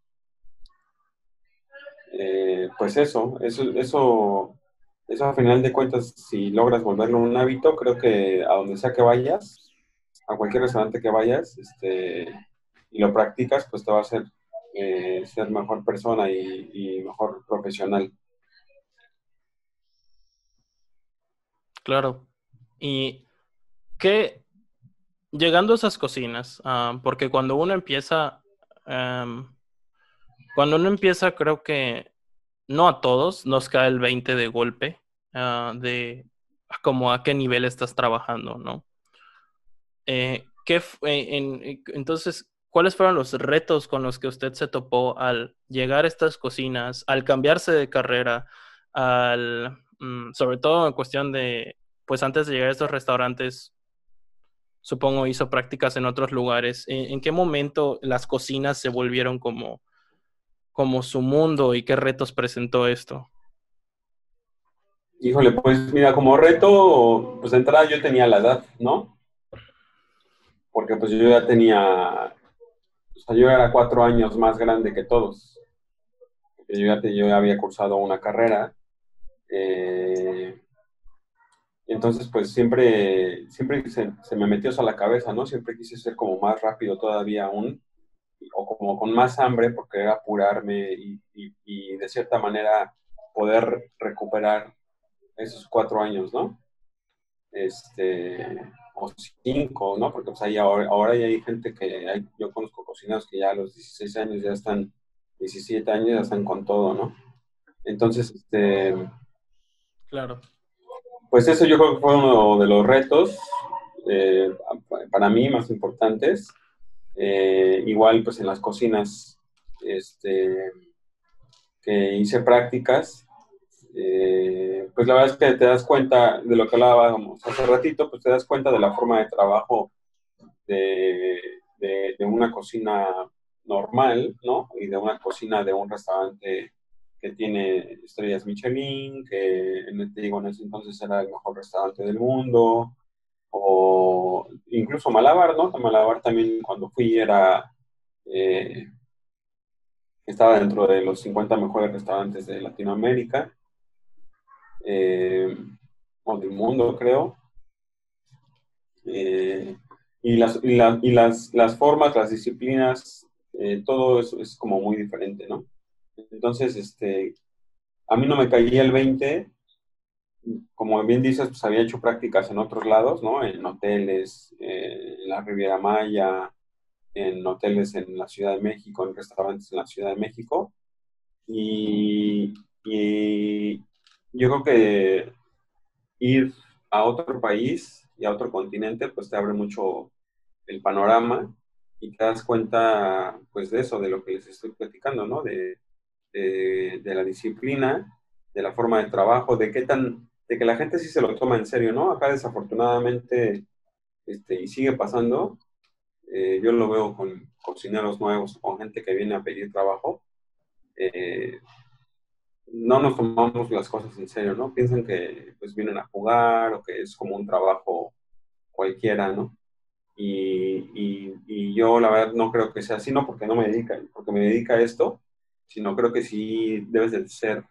pues 2.79 2.97
eso, 2.97 3.39
eso, 3.41 3.63
eso 3.75 4.62
eso 5.13 5.27
a 5.27 5.35
final 5.35 5.61
de 5.63 5.73
cuentas, 5.73 6.15
si 6.17 6.51
logras 6.51 6.83
volverlo 6.83 7.19
un 7.19 7.37
hábito, 7.37 7.77
creo 7.77 7.99
que 7.99 8.43
a 8.43 8.55
donde 8.55 8.79
sea 8.79 8.95
que 8.95 9.03
vayas, 9.03 9.71
a 10.27 10.37
cualquier 10.37 10.63
restaurante 10.63 11.03
que 11.03 11.11
vayas, 11.11 11.59
este, 11.59 12.33
y 12.91 12.99
lo 12.99 13.13
practicas, 13.13 13.67
pues 13.71 13.85
te 13.85 13.93
va 13.93 13.99
a 13.99 14.03
hacer 14.03 14.25
eh, 14.75 15.23
ser 15.27 15.51
mejor 15.51 15.85
persona 15.85 16.31
y, 16.31 17.03
mejor 17.05 17.45
profesional. 17.47 18.11
Claro. 21.83 22.27
Y 22.79 23.27
qué, 23.99 24.43
llegando 25.31 25.75
a 25.75 25.77
esas 25.77 25.99
cocinas, 25.99 26.63
ah, 26.65 27.01
porque 27.03 27.29
cuando 27.29 27.57
uno 27.57 27.75
empieza, 27.75 28.43
cuando 28.87 30.77
uno 30.77 30.89
empieza, 30.89 31.33
creo 31.33 31.63
que 31.63 32.11
no 32.67 32.89
a 32.89 33.03
todos 33.03 33.45
nos 33.45 33.69
cae 33.69 33.89
el 33.89 33.99
20 33.99 34.35
de 34.37 34.49
golpe 34.49 35.02
uh, 35.35 35.79
de 35.79 36.27
como 36.83 37.13
a 37.13 37.23
qué 37.23 37.35
nivel 37.35 37.65
estás 37.65 37.95
trabajando, 37.95 38.57
¿no? 38.57 38.85
Eh, 40.07 40.45
¿qué 40.65 40.83
en, 41.03 41.83
entonces, 41.89 42.51
¿cuáles 42.71 42.97
fueron 42.97 43.15
los 43.15 43.33
retos 43.35 43.89
con 43.89 44.03
los 44.03 44.19
que 44.19 44.29
usted 44.29 44.53
se 44.55 44.69
topó 44.69 45.19
al 45.19 45.57
llegar 45.69 46.05
a 46.05 46.09
estas 46.09 46.39
cocinas, 46.39 47.05
al 47.07 47.25
cambiarse 47.25 47.73
de 47.73 47.91
carrera, 47.91 48.47
al, 48.93 49.79
mm, 50.01 50.33
sobre 50.33 50.59
todo 50.59 50.87
en 50.87 50.93
cuestión 50.95 51.33
de, 51.33 51.77
pues 52.07 52.23
antes 52.23 52.47
de 52.47 52.55
llegar 52.55 52.69
a 52.69 52.73
estos 52.73 52.91
restaurantes, 52.91 53.75
supongo 54.83 55.27
hizo 55.27 55.49
prácticas 55.49 55.97
en 55.97 56.07
otros 56.07 56.33
lugares. 56.33 56.85
¿En, 56.89 57.21
qué 57.21 57.33
momento 57.33 57.99
las 58.03 58.27
cocinas 58.27 58.79
se 58.79 58.89
volvieron 58.89 59.39
como 59.39 59.81
como 60.73 61.03
su 61.03 61.21
mundo 61.21 61.75
y 61.75 61.85
qué 61.85 61.97
retos 61.97 62.33
presentó 62.33 62.89
esto? 62.89 63.32
Híjole, 65.25 65.53
pues 65.53 65.79
mira, 65.93 66.13
como 66.13 66.37
reto, 66.37 67.39
pues 67.41 67.53
de 67.53 67.59
entrada 67.59 67.89
yo 67.89 68.03
tenía 68.03 68.27
la 68.27 68.39
edad, 68.39 68.65
¿no? 68.81 69.17
Porque 70.73 70.97
pues 70.97 71.13
yo 71.13 71.29
ya 71.29 71.47
tenía, 71.47 72.35
o 73.15 73.21
sea, 73.21 73.37
yo 73.37 73.49
era 73.49 73.71
cuatro 73.71 74.03
años 74.03 74.37
más 74.37 74.59
grande 74.59 74.93
que 74.93 75.05
todos. 75.05 75.61
Yo 76.67 76.87
ya, 76.87 77.01
yo 77.09 77.33
había 77.33 77.57
cursado 77.57 77.95
una 77.99 78.19
carrera. 78.19 78.75
Eh, 79.49 80.61
entonces, 81.87 82.29
pues 82.29 82.53
siempre, 82.53 83.49
siempre 83.49 83.89
se, 83.91 84.13
me 84.35 84.49
metió 84.49 84.71
eso 84.71 84.83
a 84.83 84.87
la 84.87 84.97
cabeza, 84.97 85.33
¿no? 85.33 85.47
Siempre 85.47 85.77
quise 85.77 85.97
ser 85.99 86.17
como 86.17 86.41
más 86.41 86.61
rápido 86.61 86.99
todavía 86.99 87.45
aún 87.45 87.81
o 88.57 88.77
como 88.77 88.99
con 88.99 89.13
más 89.13 89.39
hambre 89.39 89.71
por 89.71 89.89
querer 89.89 90.09
apurarme 90.09 90.95
y, 91.35 91.97
de 91.97 92.09
cierta 92.09 92.41
manera 92.41 92.93
poder 93.33 93.93
recuperar 94.01 94.75
esos 95.37 95.67
cuatro 95.69 96.01
años, 96.01 96.33
¿no? 96.33 96.59
Este, 97.51 98.61
o 98.95 99.13
cinco, 99.43 99.97
¿no? 99.99 100.13
Porque 100.13 100.31
pues 100.31 100.43
ahí 100.43 100.57
ahora, 100.57 100.89
ahora 100.89 101.15
ya 101.15 101.27
hay 101.27 101.41
gente 101.41 101.75
que, 101.75 102.09
hay, 102.09 102.27
yo 102.39 102.53
conozco 102.53 102.85
cocineros 102.85 103.27
que 103.29 103.39
ya 103.39 103.51
a 103.51 103.55
los 103.55 103.75
16 103.75 104.17
años 104.17 104.43
ya 104.43 104.53
están, 104.53 104.93
17 105.39 105.91
años 105.91 106.09
ya 106.09 106.21
están 106.21 106.45
con 106.45 106.65
todo, 106.65 106.95
¿no? 106.95 107.17
Entonces, 107.85 108.31
este... 108.31 108.95
Claro. 110.09 110.41
Pues 111.31 111.49
eso 111.49 111.65
yo 111.65 111.79
creo 111.79 111.95
que 111.95 112.01
fue 112.01 112.17
uno 112.17 112.59
de 112.59 112.67
los 112.67 112.87
retos 112.87 113.39
eh, 114.09 114.55
para 115.11 115.31
mí 115.31 115.49
más 115.49 115.71
importantes. 115.71 116.49
Eh, 117.15 117.83
igual, 117.87 118.23
pues 118.23 118.41
en 118.41 118.47
las 118.47 118.61
cocinas 118.61 119.39
este, 119.85 120.73
que 121.83 122.15
hice 122.17 122.41
prácticas, 122.41 123.27
eh, 123.95 124.72
pues 124.95 125.07
la 125.07 125.15
verdad 125.15 125.31
es 125.31 125.37
que 125.37 125.59
te 125.59 125.65
das 125.65 125.85
cuenta 125.85 126.41
de 126.41 126.57
lo 126.57 126.69
que 126.69 126.77
hablábamos 126.77 127.45
hace 127.47 127.67
ratito, 127.67 128.11
pues 128.11 128.23
te 128.23 128.31
das 128.31 128.45
cuenta 128.45 128.71
de 128.71 128.79
la 128.79 128.93
forma 128.93 129.21
de 129.21 129.29
trabajo 129.29 129.91
de, 130.67 131.41
de, 131.79 132.25
una 132.25 132.51
cocina 132.51 133.09
normal, 133.65 134.37
¿no? 134.43 134.69
Y 134.79 134.87
de 134.87 134.97
una 134.97 135.19
cocina 135.19 135.65
de 135.65 135.73
un 135.73 135.91
restaurante 135.91 136.73
que 137.21 137.33
tiene 137.33 138.01
estrellas 138.05 138.47
Michelin, 138.47 139.25
que 139.25 139.85
te 140.15 140.21
digo, 140.21 140.41
en 140.41 140.49
ese 140.49 140.65
entonces 140.65 141.01
era 141.03 141.21
el 141.21 141.29
mejor 141.29 141.57
restaurante 141.57 142.05
del 142.05 142.19
mundo, 142.19 142.95
o 143.51 144.49
incluso 144.71 145.11
Malabar, 145.11 145.57
¿no? 145.57 145.71
Malabar 145.71 146.21
también 146.21 146.61
cuando 146.63 146.91
fui 146.91 147.19
era, 147.19 147.73
eh, 148.27 148.89
estaba 150.27 150.59
dentro 150.59 150.87
de 150.87 151.03
los 151.03 151.21
50 151.21 151.57
mejores 151.57 151.93
restaurantes 151.93 152.47
de 152.47 152.61
Latinoamérica, 152.61 153.53
eh, 154.85 155.57
o 156.25 156.39
del 156.39 156.51
mundo, 156.51 156.97
creo. 156.97 157.37
Eh, 159.05 159.77
y 160.23 160.37
las, 160.37 160.61
y, 160.63 160.77
las, 161.11 161.53
las, 161.53 161.77
formas, 161.77 162.15
las 162.15 162.31
disciplinas, 162.31 163.27
todo 163.85 164.21
eso 164.21 164.41
es 164.41 164.57
como 164.57 164.81
muy 164.81 164.97
diferente, 164.97 165.47
¿no? 165.49 165.65
Entonces, 166.31 166.77
este, 166.77 167.35
a 168.09 168.17
mí 168.17 168.27
no 168.27 168.37
me 168.37 168.49
caía 168.49 168.83
el 168.83 168.93
20 168.93 169.51
como 170.75 171.03
bien 171.05 171.23
dices, 171.23 171.49
pues 171.49 171.65
había 171.65 171.83
hecho 171.83 172.01
prácticas 172.01 172.51
en 172.51 172.59
otros 172.59 172.87
lados, 172.87 173.23
¿no? 173.23 173.45
En 173.45 173.65
hoteles, 173.65 174.55
eh, 174.59 175.17
en 175.23 175.29
la 175.29 175.41
Riviera 175.41 175.79
Maya, 175.79 176.53
en 177.15 177.47
hoteles 177.47 177.95
en 177.95 178.17
la 178.17 178.27
Ciudad 178.27 178.57
de 178.57 178.63
México, 178.63 179.07
en 179.07 179.15
restaurantes 179.15 179.71
en 179.71 179.79
la 179.79 179.87
Ciudad 179.87 180.11
de 180.11 180.21
México. 180.21 180.73
Y, 181.47 182.55
yo 184.33 184.49
creo 184.49 184.65
que 184.65 185.33
ir 186.19 186.53
a 186.91 187.05
otro 187.05 187.41
país 187.41 188.09
y 188.17 188.25
a 188.25 188.31
otro 188.31 188.51
continente, 188.51 189.09
pues 189.09 189.31
te 189.31 189.37
abre 189.37 189.53
mucho 189.53 190.11
el 190.67 190.81
panorama 190.83 191.55
y 192.01 192.17
te 192.17 192.25
das 192.25 192.45
cuenta, 192.45 193.39
pues, 193.53 193.71
de 193.71 193.81
eso, 193.81 194.01
de 194.01 194.09
lo 194.09 194.25
que 194.25 194.33
les 194.33 194.47
estoy 194.47 194.73
platicando, 194.73 195.27
¿no? 195.27 195.43
De, 195.43 195.79
de, 196.33 197.15
la 197.15 197.25
disciplina, 197.25 198.19
de 198.55 198.63
la 198.63 198.73
forma 198.73 199.03
de 199.03 199.11
trabajo, 199.11 199.57
de 199.57 199.71
qué 199.71 199.83
tan 199.83 200.29
de 200.49 200.59
que 200.59 200.65
la 200.65 200.77
gente 200.77 200.99
sí 200.99 201.09
se 201.09 201.21
lo 201.21 201.35
toma 201.37 201.57
en 201.57 201.67
serio, 201.67 201.93
¿no? 201.93 202.13
Acá 202.13 202.31
desafortunadamente, 202.31 203.65
este, 204.27 204.63
y 204.63 204.69
sigue 204.69 204.93
pasando, 204.93 205.59
eh, 206.33 206.61
yo 206.63 206.73
lo 206.73 206.89
veo 206.91 207.15
con 207.17 207.51
cocineros 207.63 208.21
nuevos, 208.21 208.59
con 208.61 208.79
gente 208.79 209.03
que 209.05 209.15
viene 209.15 209.35
a 209.35 209.43
pedir 209.43 209.73
trabajo, 209.73 210.23
eh, 210.97 211.61
no 212.67 213.01
nos 213.01 213.17
tomamos 213.17 213.71
las 213.71 213.89
cosas 213.89 214.17
en 214.19 214.29
serio, 214.29 214.55
¿no? 214.55 214.75
Piensan 214.75 215.05
que 215.05 215.55
pues 215.59 215.75
vienen 215.75 215.99
a 215.99 216.07
jugar 216.07 216.75
o 216.75 216.83
que 216.83 217.03
es 217.03 217.17
como 217.17 217.37
un 217.37 217.47
trabajo 217.47 218.15
cualquiera, 218.71 219.33
¿no? 219.33 219.57
Y, 220.17 220.91
y, 220.95 221.35
y, 221.47 221.75
yo 221.75 221.99
la 222.01 222.11
verdad 222.11 222.35
no 222.35 222.53
creo 222.53 222.73
que 222.73 222.83
sea 222.83 222.97
así, 222.97 223.13
no 223.13 223.27
porque 223.27 223.47
no 223.47 223.55
me 223.57 223.69
dedica, 223.69 224.01
porque 224.13 224.33
me 224.33 224.41
dedica 224.41 224.75
a 224.75 224.83
esto, 224.83 225.21
sino 225.67 225.97
creo 225.97 226.13
que 226.13 226.23
sí 226.23 226.87
debes 226.91 227.13
de 227.13 227.29
ser 227.29 227.65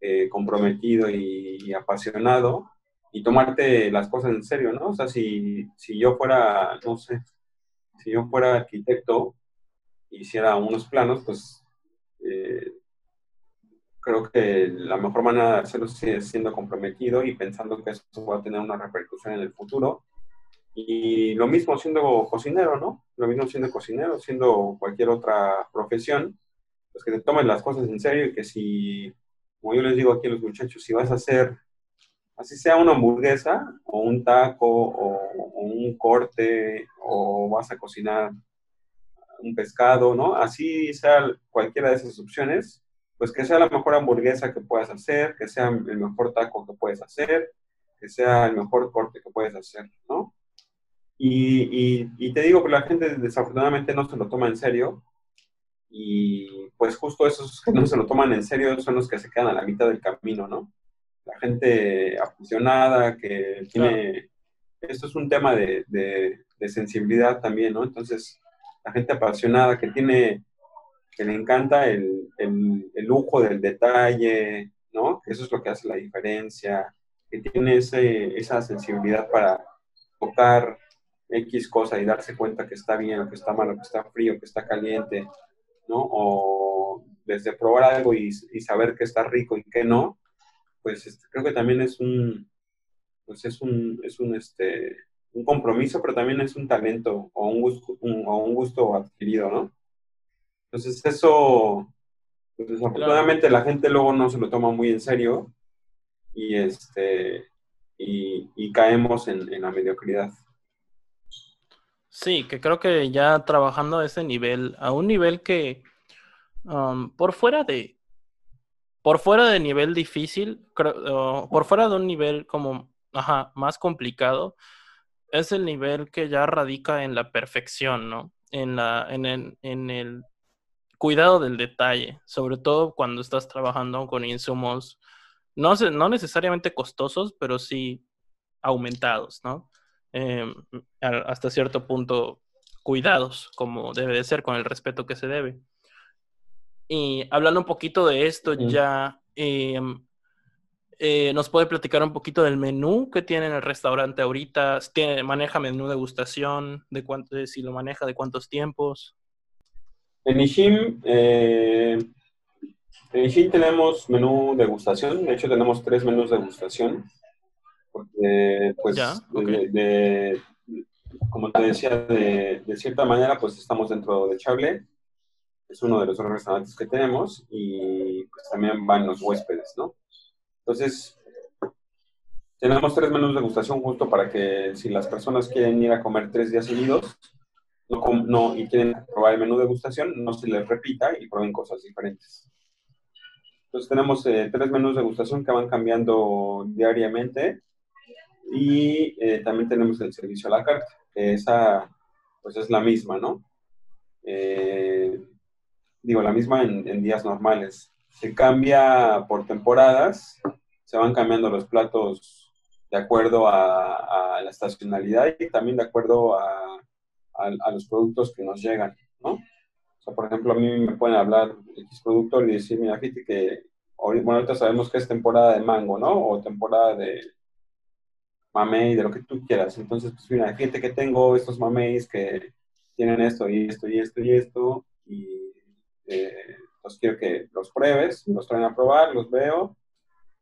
eh, 0.00 0.28
comprometido 0.28 1.08
y, 1.10 1.72
apasionado 1.74 2.70
y 3.12 3.22
tomarte 3.22 3.90
las 3.90 4.08
cosas 4.08 4.32
en 4.32 4.42
serio, 4.42 4.72
¿no? 4.72 4.88
O 4.88 4.94
sea, 4.94 5.06
si, 5.08 5.68
si 5.76 5.98
yo 5.98 6.16
fuera, 6.16 6.80
no 6.84 6.96
sé, 6.96 7.22
si 7.98 8.10
yo 8.12 8.26
fuera 8.26 8.56
arquitecto, 8.56 9.36
hiciera 10.10 10.56
unos 10.56 10.86
planos, 10.88 11.22
pues 11.24 11.64
eh, 12.24 12.72
creo 14.02 14.30
que 14.30 14.68
la 14.68 14.96
mejor 14.96 15.22
manera 15.22 15.54
de 15.54 15.60
hacerlo 15.60 15.86
es 15.86 16.28
siendo 16.28 16.52
comprometido 16.52 17.24
y 17.24 17.36
pensando 17.36 17.82
que 17.82 17.90
eso 17.90 18.26
va 18.26 18.38
a 18.38 18.42
tener 18.42 18.60
una 18.60 18.76
repercusión 18.76 19.34
en 19.34 19.40
el 19.40 19.52
futuro. 19.52 20.04
Y 20.74 21.34
lo 21.34 21.46
mismo 21.46 21.78
siendo 21.78 22.26
cocinero, 22.28 22.78
¿no? 22.78 23.04
Lo 23.16 23.26
mismo 23.26 23.46
siendo 23.46 23.70
cocinero, 23.70 24.18
siendo 24.18 24.76
cualquier 24.78 25.08
otra 25.10 25.68
profesión, 25.72 26.38
pues 26.92 27.04
que 27.04 27.12
te 27.12 27.20
tomes 27.20 27.46
las 27.46 27.62
cosas 27.62 27.88
en 27.88 28.00
serio 28.00 28.26
y 28.26 28.34
que 28.34 28.44
si 28.44 29.14
como 29.62 29.74
yo 29.74 29.82
les 29.82 29.96
digo 29.96 30.12
aquí 30.12 30.26
a 30.26 30.30
los 30.30 30.40
muchachos, 30.40 30.82
si 30.82 30.92
vas 30.92 31.10
a 31.12 31.14
hacer, 31.14 31.56
así 32.36 32.56
sea 32.56 32.76
una 32.76 32.92
hamburguesa 32.92 33.64
o 33.84 34.00
un 34.00 34.24
taco 34.24 34.66
o, 34.66 35.20
un 35.54 35.96
corte 35.96 36.88
o 37.00 37.48
vas 37.48 37.70
a 37.70 37.78
cocinar 37.78 38.32
un 39.38 39.54
pescado, 39.54 40.14
¿no? 40.16 40.34
Así 40.34 40.92
sea 40.92 41.30
cualquiera 41.48 41.90
de 41.90 41.96
esas 41.96 42.18
opciones, 42.18 42.82
pues 43.22 43.30
que 43.30 43.44
sea 43.44 43.60
la 43.60 43.68
mejor 43.68 43.94
hamburguesa 43.94 44.52
que 44.52 44.60
puedas 44.60 44.90
hacer, 44.90 45.36
que 45.38 45.46
sea 45.46 45.68
el 45.68 45.96
mejor 45.96 46.32
taco 46.32 46.66
que 46.66 46.72
puedes 46.72 47.00
hacer, 47.00 47.52
que 48.00 48.08
sea 48.08 48.46
el 48.46 48.56
mejor 48.56 48.90
corte 48.90 49.20
que 49.22 49.30
puedes 49.30 49.54
hacer, 49.54 49.88
¿no? 50.08 50.34
Y, 51.16 52.10
y 52.18 52.32
te 52.32 52.40
digo 52.40 52.64
que 52.64 52.70
la 52.70 52.82
gente 52.82 53.14
desafortunadamente 53.18 53.94
no 53.94 54.08
se 54.08 54.16
lo 54.16 54.28
toma 54.28 54.48
en 54.48 54.56
serio 54.56 55.04
y 55.88 56.68
pues 56.76 56.96
justo 56.96 57.24
esos 57.24 57.62
que 57.62 57.70
no 57.70 57.86
se 57.86 57.96
lo 57.96 58.06
toman 58.06 58.32
en 58.32 58.42
serio 58.42 58.76
son 58.80 58.96
los 58.96 59.08
que 59.08 59.20
se 59.20 59.30
quedan 59.30 59.46
a 59.46 59.52
la 59.52 59.62
mitad 59.62 59.86
del 59.86 60.00
camino, 60.00 60.48
¿no? 60.48 60.72
La 61.24 61.38
gente 61.38 62.18
apasionada 62.18 63.16
que 63.16 63.68
tiene... 63.70 64.30
Esto 64.80 65.06
es 65.06 65.14
un 65.14 65.28
tema 65.28 65.54
de, 65.54 65.84
de, 65.86 66.68
sensibilidad 66.68 67.40
también, 67.40 67.74
¿no? 67.74 67.84
Entonces, 67.84 68.40
la 68.84 68.90
gente 68.90 69.12
apasionada 69.12 69.78
que 69.78 69.92
tiene, 69.92 70.42
que 71.14 71.24
le 71.24 71.34
encanta 71.34 71.88
el, 71.88 72.30
el, 72.38 73.04
lujo 73.04 73.42
del 73.42 73.60
detalle, 73.60 74.72
¿no? 74.92 75.22
Eso 75.26 75.44
es 75.44 75.52
lo 75.52 75.62
que 75.62 75.68
hace 75.68 75.88
la 75.88 75.96
diferencia, 75.96 76.94
que 77.30 77.40
tiene 77.40 77.76
ese, 77.76 78.36
esa 78.36 78.62
sensibilidad 78.62 79.30
para 79.30 79.62
tocar 80.18 80.78
X 81.28 81.68
cosa 81.68 82.00
y 82.00 82.04
darse 82.04 82.36
cuenta 82.36 82.66
que 82.66 82.74
está 82.74 82.96
bien, 82.96 83.20
o 83.20 83.28
que 83.28 83.34
está 83.34 83.52
mal, 83.52 83.74
que 83.74 83.82
está 83.82 84.04
frío, 84.04 84.38
que 84.38 84.46
está 84.46 84.66
caliente, 84.66 85.26
¿no? 85.88 86.08
O 86.10 87.04
desde 87.24 87.52
probar 87.52 87.84
algo 87.84 88.14
y, 88.14 88.32
saber 88.32 88.94
que 88.94 89.04
está 89.04 89.24
rico 89.24 89.56
y 89.56 89.64
que 89.64 89.84
no, 89.84 90.18
pues 90.82 91.06
este, 91.06 91.26
creo 91.30 91.44
que 91.44 91.52
también 91.52 91.80
es 91.82 92.00
un, 92.00 92.50
pues 93.26 93.44
es 93.44 93.60
un, 93.60 94.00
es 94.02 94.18
un, 94.18 94.34
este, 94.34 94.96
un 95.32 95.44
compromiso, 95.44 96.00
pero 96.00 96.14
también 96.14 96.40
es 96.40 96.56
un 96.56 96.66
talento 96.66 97.30
o 97.32 97.48
un 97.48 97.60
gusto, 97.60 97.98
o 98.00 98.36
un 98.38 98.54
gusto 98.54 98.94
adquirido, 98.94 99.50
¿no? 99.50 99.72
Entonces 100.72 101.04
eso, 101.04 101.92
pues 102.56 102.70
desafortunadamente 102.70 103.50
la 103.50 103.60
gente 103.60 103.90
luego 103.90 104.14
no 104.14 104.30
se 104.30 104.38
lo 104.38 104.48
toma 104.48 104.70
muy 104.70 104.88
en 104.88 105.02
serio 105.02 105.52
y, 106.32 106.54
este, 106.56 107.50
y, 107.98 108.72
caemos 108.72 109.28
en, 109.28 109.52
en 109.52 109.60
la 109.60 109.70
mediocridad. 109.70 110.30
Sí, 112.08 112.44
que 112.48 112.58
creo 112.58 112.80
que 112.80 113.10
ya 113.10 113.44
trabajando 113.44 113.98
a 113.98 114.06
ese 114.06 114.24
nivel, 114.24 114.74
a 114.78 114.92
un 114.92 115.06
nivel 115.06 115.42
que 115.42 115.82
um, 116.64 117.14
por 117.14 117.34
fuera 117.34 117.64
de 117.64 117.98
por 119.02 119.18
fuera 119.18 119.48
de 119.48 119.60
nivel 119.60 119.94
difícil, 119.94 120.64
por 120.74 121.64
fuera 121.64 121.88
de 121.88 121.96
un 121.96 122.06
nivel 122.06 122.46
como 122.46 122.90
ajá, 123.12 123.52
más 123.56 123.76
complicado, 123.76 124.56
es 125.28 125.52
el 125.52 125.64
nivel 125.64 126.10
que 126.10 126.28
ya 126.28 126.46
radica 126.46 127.04
en 127.04 127.14
la 127.14 127.30
perfección, 127.30 128.08
¿no? 128.08 128.32
En 128.52 128.76
la, 128.76 129.06
en 129.10 129.26
el, 129.26 129.58
en 129.62 129.90
el 129.90 130.24
cuidado 131.02 131.40
del 131.40 131.56
detalle, 131.56 132.20
sobre 132.26 132.56
todo 132.58 132.94
cuando 132.94 133.22
estás 133.22 133.48
trabajando 133.48 134.06
con 134.06 134.24
insumos 134.24 135.00
no, 135.56 135.74
no 135.74 136.08
necesariamente 136.08 136.72
costosos, 136.72 137.34
pero 137.40 137.58
sí 137.58 138.06
aumentados, 138.62 139.40
¿no? 139.42 139.68
Em, 140.12 140.54
hasta 141.00 141.50
cierto 141.50 141.88
punto 141.88 142.40
cuidados, 142.84 143.50
como 143.56 143.92
debe 143.92 144.14
de 144.14 144.22
ser, 144.22 144.44
con 144.44 144.54
el 144.54 144.64
respeto 144.64 145.04
que 145.04 145.16
se 145.16 145.26
debe. 145.26 145.58
Y 146.86 147.26
hablando 147.32 147.58
un 147.58 147.66
poquito 147.66 148.06
de 148.06 148.28
esto, 148.28 148.54
ya 148.54 149.20
em, 149.34 150.06
eh, 151.00 151.32
nos 151.34 151.48
puede 151.48 151.66
platicar 151.66 152.04
un 152.04 152.12
poquito 152.12 152.44
del 152.44 152.58
menú 152.58 153.10
que 153.10 153.22
tiene 153.22 153.46
en 153.46 153.54
el 153.54 153.62
restaurante 153.62 154.22
ahorita. 154.22 154.78
¿Tiene, 154.94 155.24
¿Maneja 155.24 155.58
menú 155.58 155.88
degustación? 155.88 156.86
¿De 156.90 157.02
cuánto, 157.02 157.44
si 157.48 157.60
lo 157.60 157.72
maneja, 157.72 158.06
de 158.06 158.14
cuántos 158.14 158.48
tiempos? 158.48 159.16
En 160.24 160.40
Ishim, 160.40 161.00
eh, 161.04 161.98
en 163.12 163.24
Ishim 163.24 163.50
tenemos 163.50 164.08
menú 164.08 164.54
degustación. 164.56 165.24
De 165.24 165.34
hecho, 165.34 165.48
tenemos 165.48 165.82
tres 165.82 166.04
menús 166.04 166.30
de 166.30 166.38
degustación 166.38 167.04
porque 167.92 168.74
pues 168.82 168.96
de, 168.96 170.40
como 171.30 171.52
te 171.52 171.62
decía, 171.62 171.90
de, 171.90 172.76
cierta 172.76 173.04
manera 173.04 173.38
pues 173.38 173.58
estamos 173.58 173.90
dentro 173.90 174.28
de 174.28 174.38
Chable, 174.38 174.86
es 175.68 175.82
uno 175.82 176.00
de 176.00 176.06
los 176.06 176.18
restaurantes 176.18 176.74
que 176.74 176.86
tenemos 176.86 177.44
y 177.50 178.24
pues, 178.24 178.50
también 178.50 178.86
van 178.86 179.06
los 179.06 179.20
huéspedes, 179.20 179.74
¿no? 179.76 179.94
Entonces, 180.60 181.18
tenemos 182.58 182.94
tres 182.94 183.10
menús 183.10 183.30
de 183.30 183.40
degustación 183.40 183.82
justo 183.82 184.08
para 184.08 184.30
que 184.30 184.72
si 184.74 184.88
las 184.88 185.06
personas 185.06 185.48
quieren 185.48 185.82
ir 185.82 185.92
a 185.92 186.02
comer 186.02 186.30
tres 186.30 186.50
días 186.50 186.66
seguidos 186.66 187.18
no, 187.92 188.24
no, 188.24 188.56
y 188.56 188.66
quieren 188.68 188.96
probar 189.06 189.34
el 189.34 189.40
menú 189.40 189.56
de 189.56 189.64
degustación, 189.64 190.24
no 190.24 190.32
se 190.32 190.48
les 190.48 190.66
repita 190.66 191.10
y 191.18 191.28
prueben 191.28 191.52
cosas 191.52 191.82
diferentes. 191.82 192.48
Entonces 193.66 193.88
tenemos 193.88 194.24
eh, 194.26 194.50
tres 194.52 194.70
menús 194.70 194.94
de 194.94 195.02
degustación 195.02 195.44
que 195.44 195.52
van 195.52 195.68
cambiando 195.68 196.64
diariamente 196.68 197.62
y 198.52 199.16
eh, 199.18 199.40
también 199.44 199.68
tenemos 199.68 200.00
el 200.00 200.12
servicio 200.12 200.48
a 200.48 200.58
la 200.58 200.64
carta, 200.64 200.86
que 201.14 201.34
esa 201.34 201.90
pues 202.42 202.56
es 202.56 202.68
la 202.70 202.80
misma, 202.80 203.18
¿no? 203.18 203.42
Eh, 204.24 205.20
digo, 206.02 206.22
la 206.22 206.32
misma 206.32 206.62
en, 206.62 207.02
días 207.02 207.24
normales. 207.24 207.92
Se 208.08 208.34
cambia 208.34 209.24
por 209.28 209.46
temporadas, 209.46 210.40
se 210.84 210.98
van 210.98 211.14
cambiando 211.14 211.48
los 211.48 211.64
platos 211.64 212.52
de 212.90 212.98
acuerdo 212.98 213.48
a, 213.48 214.40
la 214.42 214.50
estacionalidad 214.50 215.36
y 215.38 215.48
también 215.50 215.76
de 215.76 215.84
acuerdo 215.84 216.38
a, 216.38 216.82
a, 217.42 217.70
los 217.70 217.86
productos 217.86 218.32
que 218.34 218.42
nos 218.42 218.60
llegan, 218.62 218.96
¿no? 219.20 219.32
O 219.32 220.02
sea, 220.04 220.14
por 220.14 220.26
ejemplo, 220.26 220.52
a 220.52 220.56
mí 220.56 220.80
me 220.80 220.96
pueden 220.96 221.16
hablar 221.16 221.54
X 221.76 222.00
productor 222.02 222.48
y 222.48 222.54
decir, 222.54 222.78
mira, 222.80 222.98
fíjate 222.98 223.24
que 223.24 223.62
bueno, 224.02 224.32
ahorita 224.32 224.54
sabemos 224.54 224.90
que 224.90 224.98
es 224.98 225.06
temporada 225.06 225.54
de 225.54 225.64
mango, 225.64 225.98
¿no? 225.98 226.26
O 226.28 226.42
temporada 226.42 226.96
de 226.96 227.22
mamey, 228.52 228.94
de 228.94 229.02
lo 229.02 229.10
que 229.10 229.22
tú 229.22 229.44
quieras. 229.46 229.78
Entonces, 229.78 230.12
pues 230.12 230.30
mira, 230.30 230.54
fíjate 230.54 230.80
que 230.80 230.90
tengo 230.90 231.36
estos 231.36 231.58
mameis 231.58 232.08
que 232.08 232.52
tienen 232.96 233.20
esto 233.20 233.48
y 233.48 233.68
esto 233.68 233.88
y 233.88 233.98
esto 233.98 234.20
y 234.20 234.32
esto 234.32 234.84
y 235.06 235.52
eh, 236.06 236.56
pues 236.82 236.98
quiero 236.98 237.16
que 237.16 237.48
los 237.52 237.70
pruebes, 237.70 238.26
los 238.26 238.46
traen 238.46 238.64
a 238.64 238.74
probar, 238.74 239.14
los 239.14 239.30
veo 239.30 239.76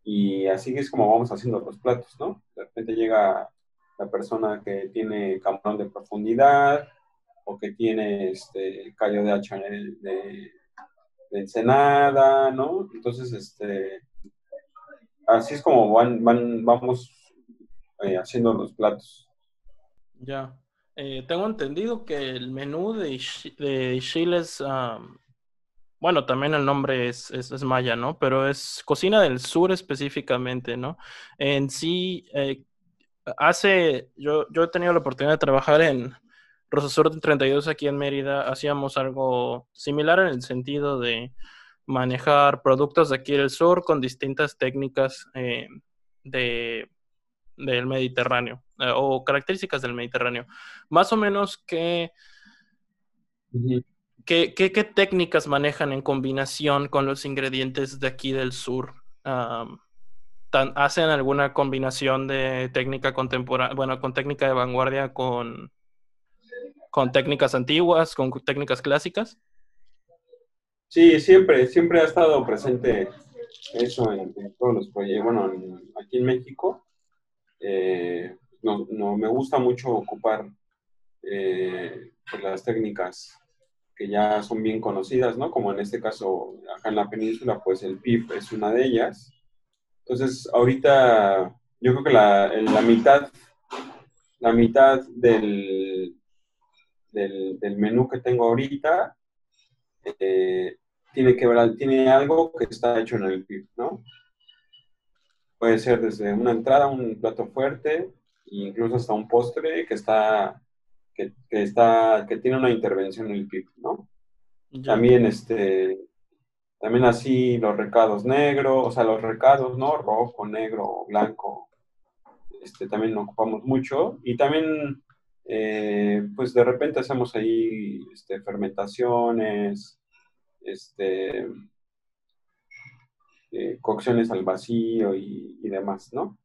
y 0.02 0.46
así 0.46 0.76
es 0.76 0.90
como 0.90 1.10
vamos 1.10 1.30
haciendo 1.30 1.60
los 1.60 1.78
platos, 1.78 2.18
¿no? 2.18 2.42
De 2.56 2.64
repente 2.64 2.94
llega 2.94 3.48
la 4.00 4.10
persona 4.10 4.62
que 4.64 4.88
tiene 4.94 5.38
camarón 5.40 5.76
de 5.76 5.90
profundidad 5.90 6.88
o 7.44 7.58
que 7.58 7.72
tiene 7.72 8.30
este 8.30 8.94
callo 8.96 9.22
de 9.22 9.30
hacha 9.30 9.56
de, 9.56 10.50
ensenada, 11.32 12.50
¿no? 12.50 12.88
Entonces, 12.94 13.32
este, 13.32 14.00
así 15.26 15.54
es 15.54 15.62
como 15.62 15.92
van, 15.92 16.24
van, 16.24 16.64
vamos 16.64 17.12
eh, 18.02 18.16
haciendo 18.16 18.54
los 18.54 18.72
platos. 18.72 19.28
Ya. 20.18 20.58
Eh, 20.96 21.24
tengo 21.28 21.46
entendido 21.46 22.04
que 22.04 22.30
el 22.30 22.50
menú 22.50 22.94
de, 22.94 23.20
de 23.58 23.98
Chiles, 24.00 24.62
bueno, 26.00 26.24
también 26.24 26.54
el 26.54 26.64
nombre 26.64 27.08
es, 27.08 27.30
es, 27.30 27.62
maya, 27.62 27.94
¿no? 27.96 28.18
Pero 28.18 28.48
es 28.48 28.82
cocina 28.84 29.20
del 29.20 29.38
sur 29.38 29.70
específicamente, 29.70 30.76
¿no? 30.76 30.96
En 31.38 31.68
sí, 31.70 32.26
eh, 32.34 32.64
hace, 33.36 34.10
yo, 34.16 34.46
yo 34.50 34.64
he 34.64 34.68
tenido 34.68 34.92
la 34.92 35.00
oportunidad 35.00 35.34
de 35.34 35.38
trabajar 35.38 35.80
en 35.82 36.14
Rosasur 36.70 37.18
32 37.18 37.68
aquí 37.68 37.88
en 37.88 37.98
Mérida, 37.98 38.48
hacíamos 38.48 38.96
algo 38.96 39.68
similar 39.72 40.20
en 40.20 40.28
el 40.28 40.42
sentido 40.42 41.00
de 41.00 41.32
manejar 41.86 42.62
productos 42.62 43.10
de 43.10 43.16
aquí 43.16 43.32
del 43.32 43.50
sur 43.50 43.82
con 43.82 44.00
distintas 44.00 44.56
técnicas 44.56 45.26
eh, 45.34 45.66
de, 46.22 46.88
del 47.56 47.86
Mediterráneo 47.86 48.62
eh, 48.78 48.92
o 48.94 49.24
características 49.24 49.82
del 49.82 49.94
Mediterráneo. 49.94 50.46
Más 50.88 51.12
o 51.12 51.16
menos, 51.16 51.58
¿qué, 51.66 52.12
qué, 54.24 54.54
qué, 54.54 54.84
técnicas 54.84 55.48
manejan 55.48 55.92
en 55.92 56.02
combinación 56.02 56.88
con 56.88 57.04
los 57.04 57.24
ingredientes 57.24 57.98
de 57.98 58.06
aquí 58.06 58.32
del 58.32 58.52
sur? 58.52 58.94
¿Hacen 60.52 61.04
alguna 61.04 61.52
combinación 61.52 62.26
de 62.26 62.70
técnica 62.72 63.14
contemporánea, 63.14 63.74
bueno, 63.74 64.00
con 64.00 64.12
técnica 64.12 64.46
de 64.46 64.52
vanguardia 64.52 65.12
con, 65.12 65.70
con 66.90 67.12
técnicas 67.12 67.54
antiguas, 67.54 68.14
con 68.14 68.30
técnicas 68.44 68.82
clásicas? 68.82 69.38
Sí, 70.88 71.20
siempre, 71.20 71.68
siempre 71.68 72.00
ha 72.00 72.04
estado 72.04 72.44
presente 72.44 73.08
eso 73.74 74.12
en, 74.12 74.34
todos 74.58 74.74
los 74.74 74.88
proyectos. 74.88 75.24
Bueno, 75.24 75.80
aquí 76.02 76.18
en 76.18 76.24
México, 76.24 76.84
eh, 77.60 78.36
no, 78.62 78.86
no, 78.90 79.16
me 79.16 79.28
gusta 79.28 79.58
mucho 79.58 79.90
ocupar 79.90 80.50
eh, 81.22 82.10
pues, 82.28 82.42
las 82.42 82.64
técnicas 82.64 83.38
que 83.94 84.08
ya 84.08 84.42
son 84.42 84.62
bien 84.62 84.80
conocidas, 84.80 85.36
¿no? 85.36 85.50
Como 85.50 85.72
en 85.72 85.80
este 85.80 86.00
caso, 86.00 86.54
acá 86.76 86.88
en 86.88 86.96
la 86.96 87.08
península, 87.08 87.60
pues 87.62 87.82
el 87.82 87.98
PIB 87.98 88.32
es 88.32 88.50
una 88.50 88.72
de 88.72 88.84
ellas. 88.84 89.30
Entonces, 90.04 90.48
ahorita 90.52 91.54
yo 91.80 91.92
creo 91.92 92.04
que 92.04 92.12
la, 92.12 92.48
la 92.48 92.80
mitad, 92.82 93.30
la 94.40 94.52
mitad 94.52 95.00
del, 95.08 96.14
del, 97.12 97.76
menú 97.76 98.08
que 98.08 98.18
tengo 98.18 98.44
ahorita 98.44 99.16
eh, 100.18 100.76
tiene 101.12 101.36
que 101.36 101.46
ver, 101.46 101.76
tiene 101.76 102.08
algo 102.08 102.52
que 102.52 102.64
está 102.64 103.00
hecho 103.00 103.16
en 103.16 103.24
el 103.24 103.44
PIB, 103.44 103.66
¿no? 103.76 104.04
Puede 105.58 105.78
ser 105.78 106.00
desde 106.00 106.32
una 106.32 106.52
entrada, 106.52 106.86
un 106.86 107.20
plato 107.20 107.46
fuerte, 107.46 108.10
incluso 108.46 108.96
hasta 108.96 109.12
un 109.12 109.28
postre 109.28 109.86
que 109.86 109.94
está, 109.94 110.60
que, 111.14 111.32
está, 111.50 112.26
que 112.28 112.38
tiene 112.38 112.56
una 112.56 112.70
intervención 112.70 113.26
en 113.26 113.34
el 113.34 113.48
PIB, 113.48 113.66
¿no? 113.76 114.08
También 114.84 115.26
este, 115.26 115.98
también 116.80 117.04
así 117.04 117.58
los 117.58 117.76
recados 117.76 118.24
negros, 118.24 118.86
o 118.86 118.90
sea, 118.90 119.04
los 119.04 119.20
recados, 119.20 119.76
¿no? 119.76 119.98
Rojo, 119.98 120.46
negro, 120.46 121.04
blanco, 121.06 121.68
este, 122.62 122.88
también 122.88 123.16
ocupamos 123.18 123.62
mucho. 123.64 124.18
Y 124.24 124.36
también, 124.36 125.02
eh, 125.44 126.26
pues 126.34 126.54
de 126.54 126.64
repente 126.64 127.00
hacemos 127.00 127.36
ahí 127.36 128.00
este, 128.14 128.40
fermentaciones, 128.40 130.00
este, 130.62 131.48
eh, 133.52 133.78
cocciones 133.82 134.30
al 134.30 134.42
vacío 134.42 135.14
y, 135.14 135.58
demás, 135.68 136.12
¿no? 136.14 136.38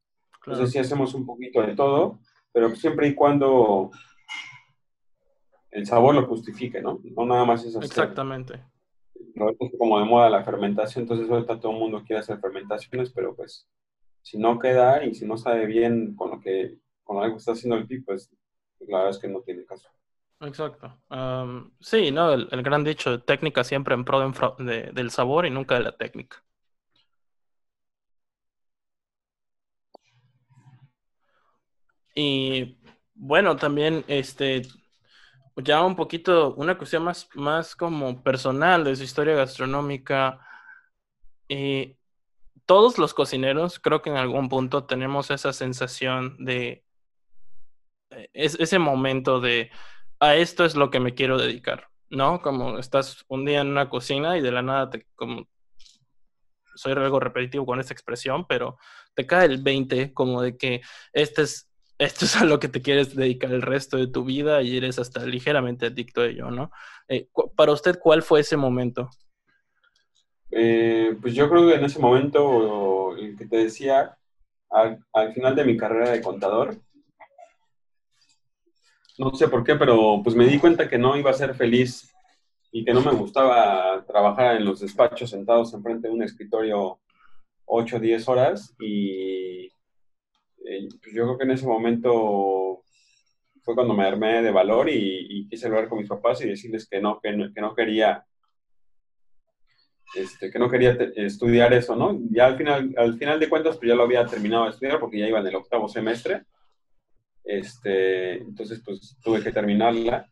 Entonces 0.46 0.72
sí 0.72 0.80
hacemos 0.80 1.14
un 1.16 1.26
poquito 1.26 1.62
de 1.62 1.76
todo, 1.76 2.20
pero 2.52 2.76
siempre 2.76 3.08
y 3.08 3.16
cuando 3.16 3.90
el 5.72 5.86
sabor 5.88 6.14
lo 6.14 6.28
justifique, 6.28 6.82
¿no? 6.82 7.00
No 7.16 7.26
nada 7.26 7.46
más 7.46 7.66
es 7.66 7.76
Exactamente 7.78 8.75
como 9.78 10.00
de 10.00 10.06
moda 10.06 10.30
la 10.30 10.44
fermentación, 10.44 11.04
entonces 11.04 11.30
ahorita 11.30 11.60
todo 11.60 11.72
el 11.72 11.80
mundo 11.80 12.04
quiere 12.06 12.22
hacer 12.22 12.40
fermentaciones, 12.40 13.12
pero 13.12 13.36
pues 13.36 13.68
si 14.22 14.38
no 14.38 14.60
queda 14.60 15.06
y 15.06 15.14
si 15.14 15.26
no 15.26 15.38
sabe 15.38 15.66
bien 15.66 16.16
con 16.16 16.32
lo 16.32 16.40
que, 16.40 16.78
con 17.04 17.18
lo 17.18 17.30
que 17.30 17.38
está 17.38 17.52
haciendo 17.52 17.78
el 17.78 17.88
PIB, 17.88 18.06
pues, 18.06 18.32
la 18.88 18.98
verdad 18.98 19.12
es 19.12 19.20
que 19.20 19.28
no 19.28 19.42
tiene 19.42 19.66
caso. 19.66 19.88
Exacto. 20.42 21.00
sí, 21.80 22.12
¿no? 22.12 22.34
El, 22.34 22.64
gran 22.64 22.84
dicho 22.84 23.12
de 23.12 23.20
técnica 23.20 23.64
siempre 23.64 23.96
en 23.96 24.04
pro 24.04 24.20
del 24.60 25.12
sabor 25.12 25.46
y 25.46 25.50
nunca 25.50 25.76
de 25.76 25.84
la 25.84 25.96
técnica. 25.96 26.44
Y 32.16 32.78
bueno, 33.14 33.56
también 33.58 34.04
este 34.08 34.64
ya 35.58 35.84
un 35.84 35.96
poquito, 35.96 36.54
una 36.56 36.78
cuestión 36.78 37.04
más, 37.04 37.30
más 37.36 37.76
como 37.76 38.24
personal 38.24 38.84
de 38.84 38.96
su 38.96 39.04
historia 39.04 39.36
gastronómica. 39.36 40.40
Eh, 41.50 41.98
todos 42.66 42.98
los 42.98 43.14
cocineros, 43.14 43.80
creo 43.80 44.02
que 44.02 44.10
en 44.10 44.18
algún 44.18 44.50
punto 44.50 44.86
tenemos 44.86 45.32
esa 45.32 45.54
sensación 45.54 46.36
de 46.44 46.84
eh, 48.12 48.30
ese 48.34 48.80
momento 48.80 49.40
de 49.40 49.72
a 50.20 50.36
esto 50.36 50.66
es 50.66 50.76
lo 50.76 50.90
que 50.90 51.00
me 51.00 51.14
quiero 51.14 51.38
dedicar, 51.38 51.90
¿no? 52.10 52.42
Como 52.42 52.80
estás 52.80 53.26
un 53.28 53.46
día 53.46 53.62
en 53.62 53.68
una 53.68 53.90
cocina 53.90 54.38
y 54.38 54.42
de 54.42 54.52
la 54.52 54.62
nada 54.62 54.90
te 54.90 55.08
como 55.16 55.48
soy 56.76 56.92
algo 56.94 57.20
repetitivo 57.20 57.66
con 57.66 57.80
esta 57.80 57.94
expresión, 57.94 58.46
pero 58.48 58.78
te 59.14 59.26
cae 59.26 59.46
el 59.46 59.62
20 59.64 60.14
como 60.14 60.42
de 60.42 60.58
que 60.58 60.82
este 61.14 61.44
es 61.44 61.70
esto 61.98 62.26
es 62.26 62.36
a 62.36 62.46
lo 62.46 62.60
que 62.60 62.68
te 62.68 62.82
quieres 62.82 63.16
dedicar 63.16 63.52
el 63.52 63.62
resto 63.62 63.98
de 63.98 64.08
tu 64.08 64.26
vida 64.26 64.62
y 64.62 64.78
eres 64.78 65.00
hasta 65.00 65.26
ligeramente 65.26 65.86
adicto 65.86 66.22
a 66.22 66.28
ello, 66.28 66.52
¿no? 66.52 66.72
Eh, 67.08 67.30
para 67.56 67.72
usted, 67.72 68.00
¿cuál 68.00 68.22
fue 68.22 68.42
ese 68.42 68.58
momento? 68.58 69.10
Eh, 70.52 71.18
pues 71.22 71.34
yo 71.34 71.50
creo 71.50 71.68
que 71.68 71.76
en 71.76 71.86
ese 71.86 72.00
momento, 72.00 73.16
el 73.18 73.38
que 73.38 73.46
te 73.46 73.58
decía, 73.58 74.18
al, 74.70 75.34
final 75.34 75.56
de 75.56 75.64
mi 75.64 75.78
carrera 75.78 76.12
de 76.12 76.22
contador, 76.22 76.78
no 79.18 79.34
sé 79.36 79.48
por 79.48 79.64
qué, 79.64 79.76
pero 79.76 80.22
pues 80.24 80.36
me 80.36 80.48
di 80.48 80.60
cuenta 80.60 80.90
que 80.90 80.98
no 80.98 81.16
iba 81.16 81.32
a 81.32 81.36
ser 81.36 81.56
feliz 81.56 82.14
y 82.72 82.84
que 82.84 82.94
no 82.94 83.02
me 83.02 83.12
gustaba 83.12 84.04
trabajar 84.06 84.58
en 84.58 84.66
los 84.66 84.82
despachos 84.82 85.30
sentados 85.30 85.74
enfrente 85.74 86.10
de 86.10 86.14
un 86.14 86.24
escritorio 86.24 87.00
8 87.66 87.96
o 87.96 88.00
10 88.00 88.28
horas 88.28 88.76
y 88.80 89.72
eh, 90.68 90.88
pues 91.02 91.14
yo 91.14 91.24
creo 91.24 91.38
que 91.38 91.44
en 91.44 91.52
ese 91.52 91.68
momento 91.68 92.84
fue 93.66 93.76
cuando 93.76 93.94
me 93.94 94.06
armé 94.06 94.44
de 94.44 94.52
valor 94.52 94.90
y, 94.90 95.48
quise 95.50 95.68
hablar 95.68 95.90
con 95.90 95.98
mis 95.98 96.08
papás 96.08 96.42
y 96.42 96.50
decirles 96.50 96.88
que 96.88 97.02
no, 97.02 97.20
que 97.20 97.34
no, 97.34 97.74
quería 97.74 98.24
este, 100.16 100.52
que 100.52 100.60
no 100.60 100.70
quería 100.70 100.92
estudiar 101.16 101.74
eso, 101.74 101.96
¿no? 101.96 102.18
Ya 102.30 102.46
al 102.46 102.58
final, 102.58 102.94
al 102.96 103.18
final 103.18 103.40
de 103.40 103.50
cuentas, 103.50 103.78
pues 103.78 103.90
ya 103.90 103.96
lo 103.96 104.04
había 104.04 104.26
terminado 104.26 104.66
de 104.66 104.70
estudiar 104.72 105.00
porque 105.00 105.20
ya 105.20 105.28
iba 105.28 105.40
en 105.40 105.48
el 105.48 105.56
octavo 105.56 105.90
semestre. 105.90 106.44
Este, 107.44 108.38
entonces, 108.38 108.82
pues 108.84 109.18
tuve 109.24 109.44
que 109.44 109.52
terminarla. 109.52 110.30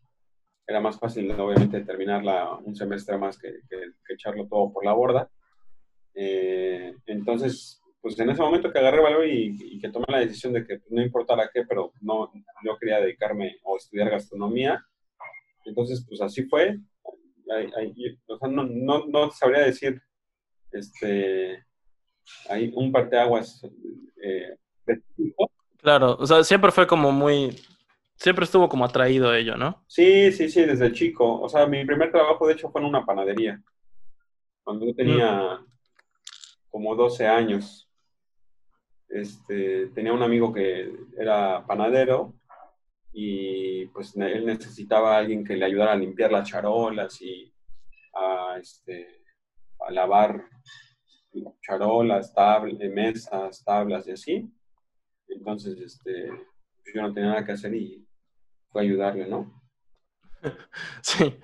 Era 0.66 0.80
más 0.80 0.98
fácil, 0.98 1.30
obviamente, 1.32 1.82
terminarla 1.82 2.56
un 2.58 2.76
semestre 2.76 3.18
más 3.18 3.38
que, 3.38 3.62
que, 3.70 4.14
echarlo 4.14 4.48
todo 4.48 4.72
por 4.72 4.86
la 4.86 4.94
borda. 4.94 5.30
Eh, 6.14 6.94
entonces, 7.08 7.83
pues 8.04 8.20
en 8.20 8.30
ese 8.30 8.42
momento 8.42 8.70
que 8.70 8.80
agarré 8.80 9.02
valor 9.02 9.26
y, 9.26 9.80
que 9.80 9.90
tomé 9.90 10.06
la 10.10 10.20
decisión 10.20 10.52
de 10.52 10.68
que 10.68 10.82
no 10.90 11.02
importara 11.02 11.50
qué, 11.54 11.64
pero 11.64 11.94
no, 12.02 12.30
yo 12.66 12.78
quería 12.78 13.00
dedicarme 13.00 13.56
o 13.64 13.78
estudiar 13.78 14.10
gastronomía. 14.10 14.86
Entonces, 15.64 16.06
pues 16.06 16.20
así 16.20 16.44
fue. 16.44 16.78
o 18.28 18.38
sea, 18.38 18.50
no, 18.50 18.64
no, 18.66 19.06
no 19.08 19.32
sabría 19.32 19.62
decir, 19.62 20.02
este, 20.74 21.66
hay 22.50 22.74
un 22.76 22.92
parteaguas 22.92 23.66
eh, 24.22 24.58
Claro, 25.78 26.18
o 26.20 26.26
sea, 26.26 26.44
siempre 26.44 26.72
fue 26.74 26.86
como 26.86 27.10
muy, 27.14 27.56
siempre 28.18 28.44
estuvo 28.44 28.68
como 28.68 28.84
atraído 28.84 29.30
a 29.30 29.38
ello, 29.38 29.56
¿no? 29.56 29.82
Sí, 29.88 30.30
sí, 30.34 30.50
sí, 30.50 30.66
desde 30.66 30.92
chico. 30.92 31.40
O 31.40 31.48
sea, 31.48 31.68
mi 31.68 31.86
primer 31.86 32.12
trabajo, 32.12 32.48
de 32.48 32.54
hecho, 32.54 32.70
fue 32.70 32.82
en 32.82 32.88
una 32.88 33.06
panadería. 33.06 33.64
Cuando 34.62 34.86
yo 34.86 34.94
tenía 34.94 35.58
mm. 35.58 35.66
como 36.70 36.96
12 36.98 37.28
años. 37.28 37.90
Este, 39.14 39.90
tenía 39.90 40.12
un 40.12 40.24
amigo 40.24 40.52
que 40.52 40.92
era 41.16 41.64
panadero 41.68 42.34
y 43.12 43.86
pues 43.88 44.16
él 44.16 44.44
necesitaba 44.44 45.16
a 45.16 45.20
alguien 45.20 45.46
que 45.46 45.56
le 45.56 45.66
ayudara 45.66 45.92
a 45.92 45.96
limpiar 45.96 46.32
las 46.32 46.50
charolas 46.50 47.22
y 47.22 47.54
a, 48.16 48.58
este, 48.60 49.22
a 49.88 49.92
lavar 49.92 50.44
charolas, 51.62 52.34
tablas, 52.34 52.80
mesas, 52.90 53.64
tablas 53.64 54.08
y 54.08 54.12
así. 54.12 54.52
Entonces, 55.28 55.80
este, 55.80 56.30
yo 56.92 57.02
no 57.04 57.14
tenía 57.14 57.30
nada 57.30 57.46
que 57.46 57.52
hacer 57.52 57.76
y 57.76 58.08
fue 58.70 58.82
ayudarle, 58.82 59.28
¿no? 59.28 59.62
Sí, 61.02 61.40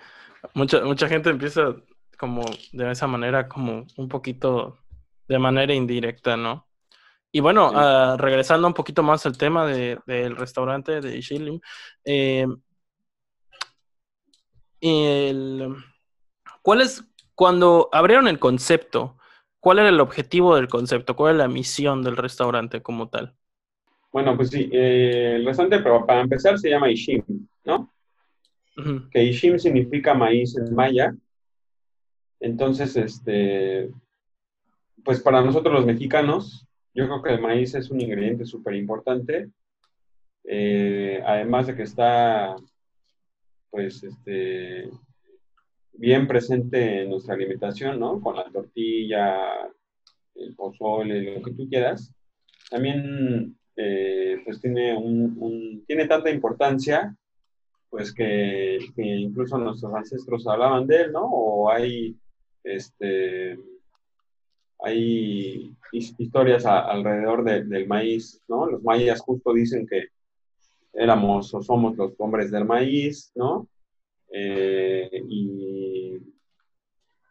mucha, 0.55 0.83
mucha 0.83 1.07
gente 1.07 1.29
empieza 1.29 1.75
como 2.17 2.43
de 2.71 2.91
esa 2.91 3.05
manera, 3.05 3.47
como 3.47 3.85
un 3.95 4.09
poquito 4.09 4.79
de 5.27 5.37
manera 5.37 5.73
indirecta, 5.73 6.35
¿no? 6.35 6.68
Y 7.31 7.41
bueno, 7.41 7.71
ah, 7.73 8.15
regresando 8.17 8.67
un 8.67 8.73
poquito 8.73 9.03
más 9.03 9.25
al 9.25 9.37
tema 9.37 9.67
del 9.67 9.99
de, 10.05 10.29
restaurante 10.29 10.99
de 10.99 11.21
Shilim, 11.21 11.59
eh, 12.03 12.47
¿cuál 16.61 16.81
es, 16.81 17.03
cuando 17.35 17.89
abrieron 17.91 18.27
el 18.27 18.39
concepto, 18.39 19.17
cuál 19.59 19.79
era 19.79 19.89
el 19.89 19.99
objetivo 19.99 20.55
del 20.55 20.67
concepto? 20.67 21.15
¿Cuál 21.15 21.33
es 21.33 21.37
la 21.37 21.47
misión 21.47 22.01
del 22.01 22.17
restaurante 22.17 22.81
como 22.81 23.09
tal? 23.09 23.35
Bueno, 24.11 24.35
pues 24.35 24.49
sí, 24.49 24.67
eh, 24.73 25.35
el 25.35 25.45
restaurante, 25.45 25.83
pero 25.83 26.05
para 26.05 26.21
empezar 26.21 26.57
se 26.57 26.69
llama 26.69 26.89
Ishim, 26.89 27.23
¿no? 27.63 27.93
Que 29.11 29.23
Ishim 29.23 29.59
significa 29.59 30.13
maíz 30.13 30.57
en 30.57 30.73
maya. 30.73 31.13
Entonces, 32.39 32.95
este, 32.95 33.91
pues 35.03 35.21
para 35.21 35.41
nosotros 35.41 35.73
los 35.73 35.85
mexicanos, 35.85 36.65
yo 36.99 37.05
creo 37.05 37.21
que 37.21 37.33
el 37.33 37.41
maíz 37.41 37.73
es 37.75 37.89
un 37.89 38.01
ingrediente 38.01 38.43
súper 38.43 38.75
importante. 38.75 39.49
Eh, 40.43 41.21
además 41.25 41.67
de 41.67 41.75
que 41.75 41.83
está, 41.83 42.57
pues, 43.69 44.03
este, 44.03 44.89
bien 45.93 46.27
presente 46.27 47.03
en 47.03 47.11
nuestra 47.11 47.35
alimentación, 47.35 47.99
¿no? 47.99 48.19
Con 48.19 48.35
la 48.35 48.51
tortilla, 48.51 49.37
el 50.35 50.55
pozole, 50.55 51.35
lo 51.35 51.41
que 51.41 51.53
tú 51.53 51.69
quieras. 51.69 52.13
También 52.69 53.57
eh, 53.77 54.41
pues 54.43 54.59
tiene, 54.59 54.93
un, 54.97 55.85
tiene 55.87 56.05
tanta 56.05 56.29
importancia, 56.29 57.15
pues 57.89 58.13
que, 58.13 58.77
incluso 58.97 59.57
nuestros 59.57 59.93
ancestros 59.93 60.45
hablaban 60.47 60.85
de 60.85 61.03
él, 61.03 61.13
¿no? 61.13 61.23
O 61.23 61.71
hay, 61.71 62.17
este, 62.61 63.57
hay 64.83 65.75
historias 65.91 66.65
alrededor 66.65 67.43
del 67.43 67.87
maíz, 67.87 68.41
¿no? 68.47 68.65
Los 68.65 68.83
mayas 68.83 69.21
justo 69.21 69.53
dicen 69.53 69.85
que 69.87 70.07
éramos 70.93 71.53
o 71.53 71.61
somos 71.61 71.97
los 71.97 72.13
hombres 72.17 72.51
del 72.51 72.65
maíz, 72.65 73.31
¿no? 73.35 73.67
Eh, 74.31 75.09
y 75.27 76.17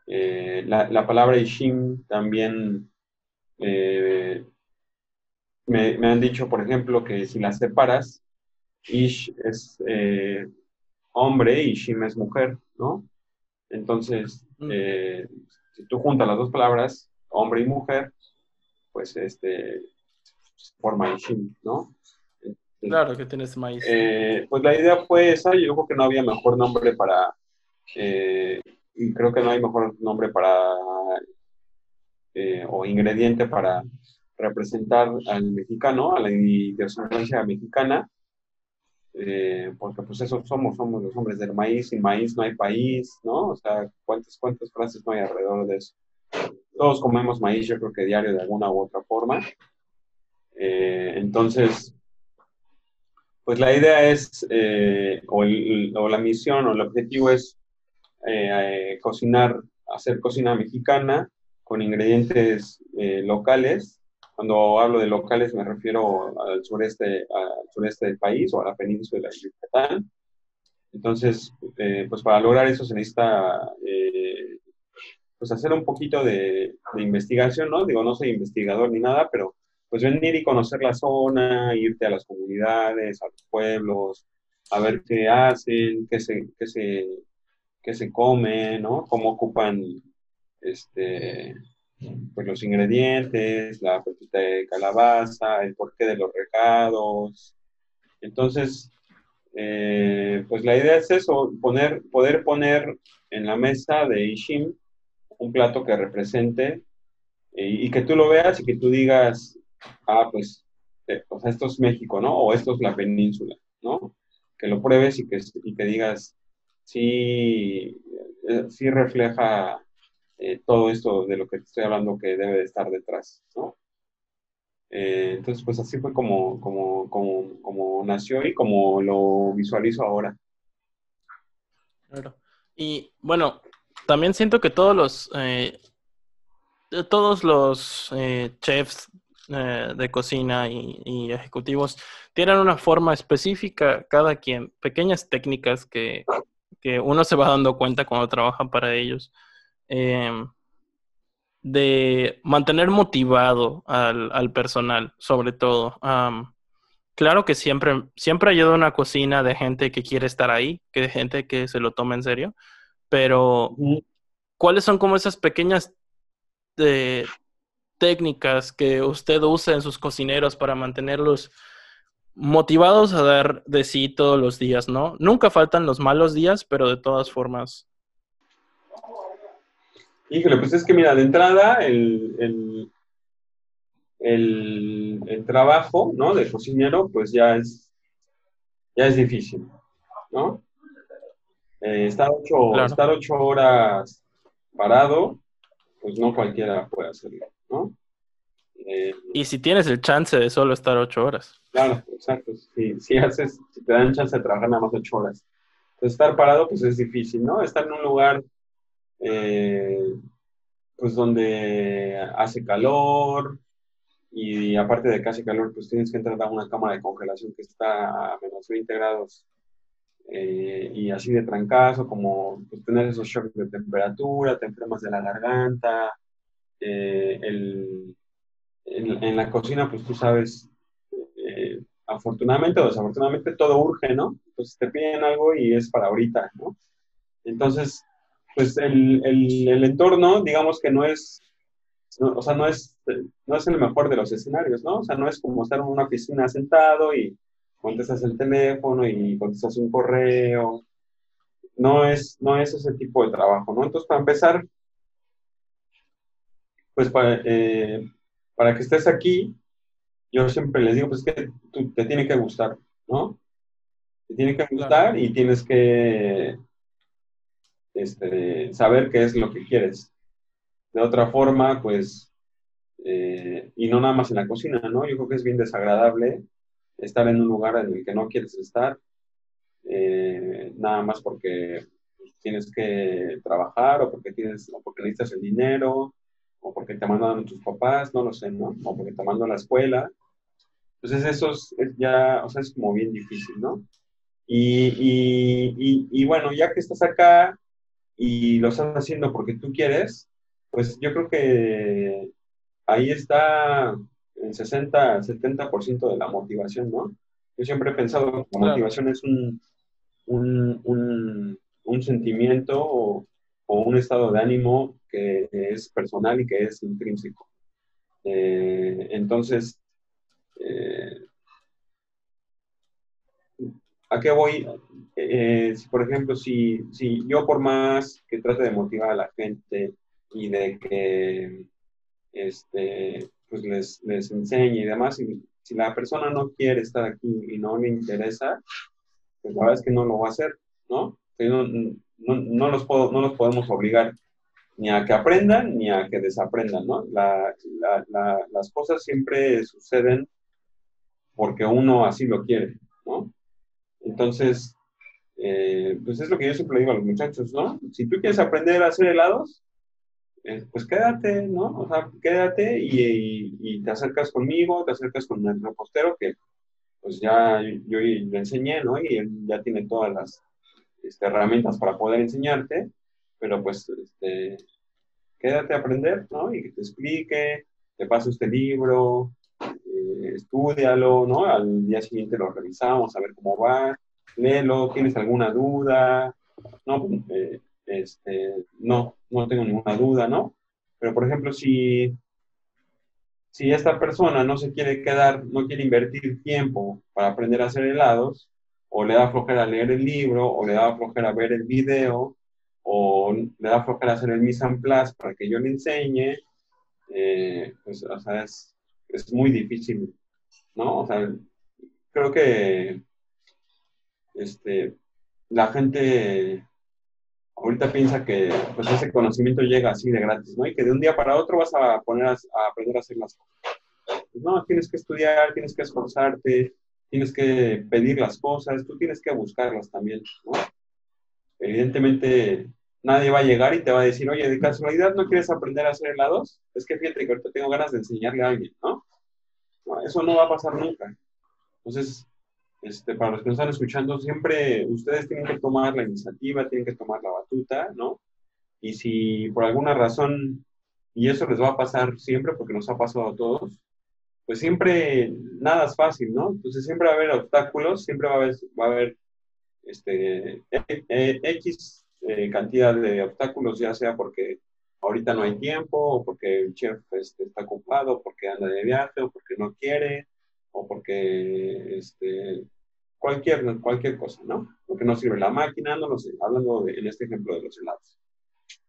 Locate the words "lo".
108.15-108.29, 114.69-114.81, 121.37-121.49, 129.03-129.53, 161.81-161.91, 269.37-269.51, 288.25-288.33, 298.59-298.69, 340.05-340.19, 352.27-352.45, 356.29-356.39, 382.37-382.51, 476.09-476.19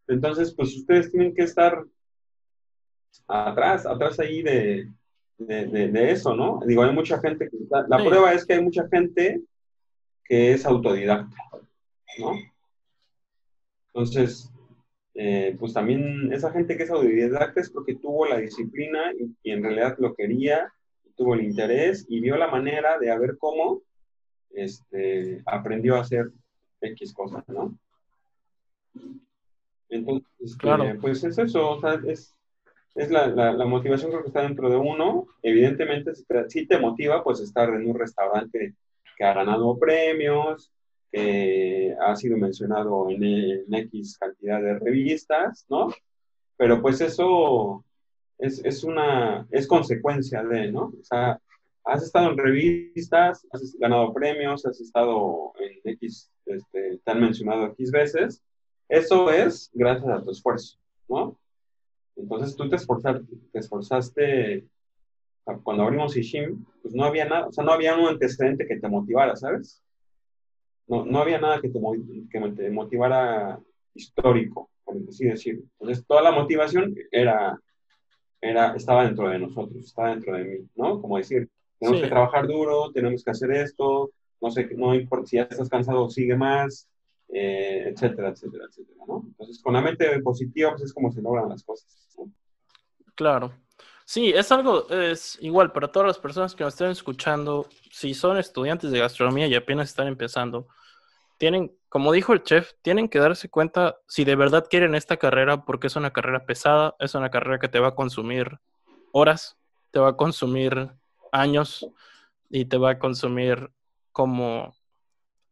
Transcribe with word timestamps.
Entonces, 0.08 0.54
pues 0.54 0.76
ustedes 0.76 1.12
tienen 1.12 1.34
que 1.34 1.44
estar 1.44 1.84
atrás, 3.28 3.86
atrás 3.86 4.20
ahí 4.20 4.42
de, 4.42 4.90
de, 5.38 6.12
eso, 6.12 6.36
¿no? 6.36 6.60
Digo, 6.66 6.84
hay 6.84 6.94
mucha 6.94 7.20
gente 7.20 7.50
que 7.50 7.58
la 7.88 7.98
prueba 7.98 8.34
es 8.34 8.46
que 8.46 8.54
hay 8.54 8.64
mucha 8.64 8.88
gente 8.90 9.42
que 10.24 10.54
es 10.54 10.66
autodidacta, 10.66 11.36
¿no? 12.20 12.34
Entonces, 13.88 14.52
eh, 15.16 15.56
pues 15.60 15.74
también 15.74 16.32
esa 16.32 16.52
gente 16.52 16.78
que 16.78 16.84
es 16.84 16.92
autodidacta 16.92 17.62
es 17.62 17.70
porque 17.70 17.96
tuvo 17.96 18.26
la 18.26 18.38
disciplina 18.38 19.12
y, 19.20 19.36
y, 19.44 19.52
en 19.52 19.64
realidad 19.64 19.96
lo 20.00 20.16
quería, 20.16 20.72
tuvo 21.20 21.36
el 21.36 21.44
interés 21.44 22.06
y 22.08 22.22
vio 22.22 22.38
la 22.38 22.48
manera 22.48 22.98
de 22.98 23.12
a 23.12 23.20
ver 23.20 23.38
cómo 23.38 23.82
este, 24.52 25.44
aprendió 25.46 25.98
a 25.98 26.02
hacer 26.02 26.32
X 26.80 27.14
cosas, 27.14 27.44
¿no? 27.50 27.78
Entonces, 29.90 30.30
este, 30.40 30.96
pues 31.02 31.24
es 31.26 31.38
eso, 31.38 31.72
o 31.72 31.80
sea, 31.82 32.00
es, 32.08 32.34
es 32.96 33.12
la, 33.12 33.28
la, 33.28 33.66
motivación 33.66 34.12
creo 34.12 34.22
que 34.24 34.30
está 34.30 34.44
dentro 34.44 34.70
de 34.70 34.78
uno. 34.78 35.28
Evidentemente, 35.44 36.14
si 36.48 36.66
te, 36.66 36.80
motiva, 36.80 37.22
pues 37.22 37.42
estar 37.42 37.68
en 37.70 37.90
un 37.90 38.00
restaurante 38.00 38.76
que 39.18 39.24
ha 39.26 39.34
ganado 39.34 39.78
premios, 39.78 40.72
que 41.12 41.98
ha 42.00 42.16
sido 42.16 42.38
mencionado 42.38 43.10
en, 43.10 43.22
en 43.24 43.74
X 43.74 44.18
cantidad 44.18 44.62
de 44.62 44.80
revistas, 44.80 45.66
¿no? 45.70 45.90
Pero 46.56 46.82
pues 46.82 47.02
eso 47.02 47.84
es, 48.40 48.64
es, 48.66 48.84
una, 48.84 49.48
es 49.52 49.68
consecuencia 49.68 50.44
de, 50.44 50.72
¿no? 50.72 50.94
O 51.00 51.04
sea, 51.04 51.40
has 51.86 52.04
estado 52.04 52.32
en 52.32 52.38
revistas, 52.38 53.46
has 53.52 53.76
ganado 53.78 54.14
premios, 54.14 54.66
has 54.66 54.80
estado 54.80 55.54
en 55.60 55.94
X, 55.94 56.32
este, 56.46 57.00
te 57.04 57.12
han 57.12 57.22
mencionado 57.22 57.68
X 57.68 57.92
veces. 57.92 58.42
Eso 58.88 59.30
es 59.32 59.70
gracias 59.74 60.10
a 60.10 60.24
tu 60.24 60.32
esfuerzo, 60.32 60.78
¿no? 61.08 61.38
Entonces 62.16 62.56
tú 62.56 62.68
te 62.70 62.76
esforzaste, 62.76 63.26
te 63.52 63.60
esforzaste 63.60 64.68
cuando 65.64 65.84
abrimos 65.84 66.16
Ishim, 66.16 66.64
pues 66.82 66.94
no 66.94 67.06
había 67.06 67.26
nada, 67.26 67.48
o 67.48 67.52
sea, 67.52 67.64
no 67.64 67.72
había 67.72 67.96
un 67.96 68.08
antecedente 68.08 68.68
que 68.68 68.80
te 68.80 68.88
motivara, 68.88 69.36
¿sabes? 69.36 69.84
No, 70.88 71.06
no 71.06 71.20
había 71.20 71.40
nada 71.40 71.62
que 71.62 71.70
te, 71.70 71.80
que 72.30 72.52
te 72.52 72.70
motivara 72.70 73.60
histórico, 73.94 74.70
por 74.84 74.98
así 75.08 75.26
decirlo. 75.26 75.64
Entonces 75.80 76.06
toda 76.06 76.22
la 76.22 76.32
motivación 76.32 76.96
era, 77.12 77.60
era, 78.42 78.76
estaba 78.76 79.06
dentro 79.06 79.30
de 79.30 79.40
nosotros, 79.40 79.86
estaba 79.86 80.10
dentro 80.10 80.36
de 80.36 80.44
mí, 80.44 80.58
¿no? 80.76 81.02
Como 81.02 81.18
decir, 81.18 81.50
tenemos 81.80 82.02
que 82.02 82.08
trabajar 82.08 82.48
duro, 82.48 82.92
tenemos 82.92 83.24
que 83.24 83.32
hacer 83.32 83.52
esto, 83.52 84.12
no 84.42 84.52
sé, 84.52 84.70
no 84.76 84.96
importa 84.96 85.28
si 85.28 85.38
ya 85.38 85.44
estás 85.44 85.70
cansado, 85.70 86.10
sigue 86.10 86.36
más, 86.36 86.88
eh, 87.30 87.92
etcétera, 87.94 88.30
etcétera, 88.30 88.66
etcétera, 88.70 89.04
¿no? 89.08 89.24
Entonces, 89.28 89.62
con 89.62 89.74
la 89.74 89.82
mente 89.82 90.20
positiva, 90.22 90.72
pues 90.72 90.84
es 90.84 90.94
como 90.94 91.12
se 91.12 91.22
logran 91.22 91.50
las 91.50 91.64
cosas. 91.64 92.08
Claro. 93.16 93.52
Sí, 94.06 94.32
es 94.36 94.52
algo, 94.52 94.90
es 94.90 95.38
igual 95.42 95.72
para 95.72 95.92
todas 95.92 96.08
las 96.08 96.18
personas 96.18 96.56
que 96.56 96.64
nos 96.64 96.74
estén 96.74 96.90
escuchando, 96.90 97.68
si 97.92 98.16
son 98.16 98.38
estudiantes 98.38 98.90
de 98.90 99.00
gastronomía 99.00 99.46
y 99.46 99.54
apenas 99.54 99.90
están 99.90 100.08
empezando, 100.08 100.68
tienen, 101.40 101.76
como 101.88 102.12
dijo 102.12 102.34
el 102.34 102.44
chef, 102.44 102.74
tienen 102.84 103.10
que 103.10 103.18
darse 103.18 103.50
cuenta 103.50 103.98
si 104.08 104.26
de 104.26 104.36
verdad 104.36 104.68
quieren 104.70 104.94
esta 104.94 105.18
carrera, 105.18 105.66
porque 105.66 105.88
es 105.88 105.96
una 105.96 106.12
carrera 106.12 106.46
pesada, 106.46 106.96
es 107.00 107.16
una 107.16 107.32
carrera 107.32 107.60
que 107.60 107.70
te 107.70 107.80
va 107.80 107.88
a 107.90 107.96
consumir 107.96 108.60
horas, 109.14 109.58
te 109.90 110.00
va 110.00 110.10
a 110.10 110.18
consumir 110.18 110.92
años 111.32 111.90
y 112.50 112.66
te 112.66 112.78
va 112.78 112.92
a 112.92 113.00
consumir 113.00 113.72
como 114.12 114.76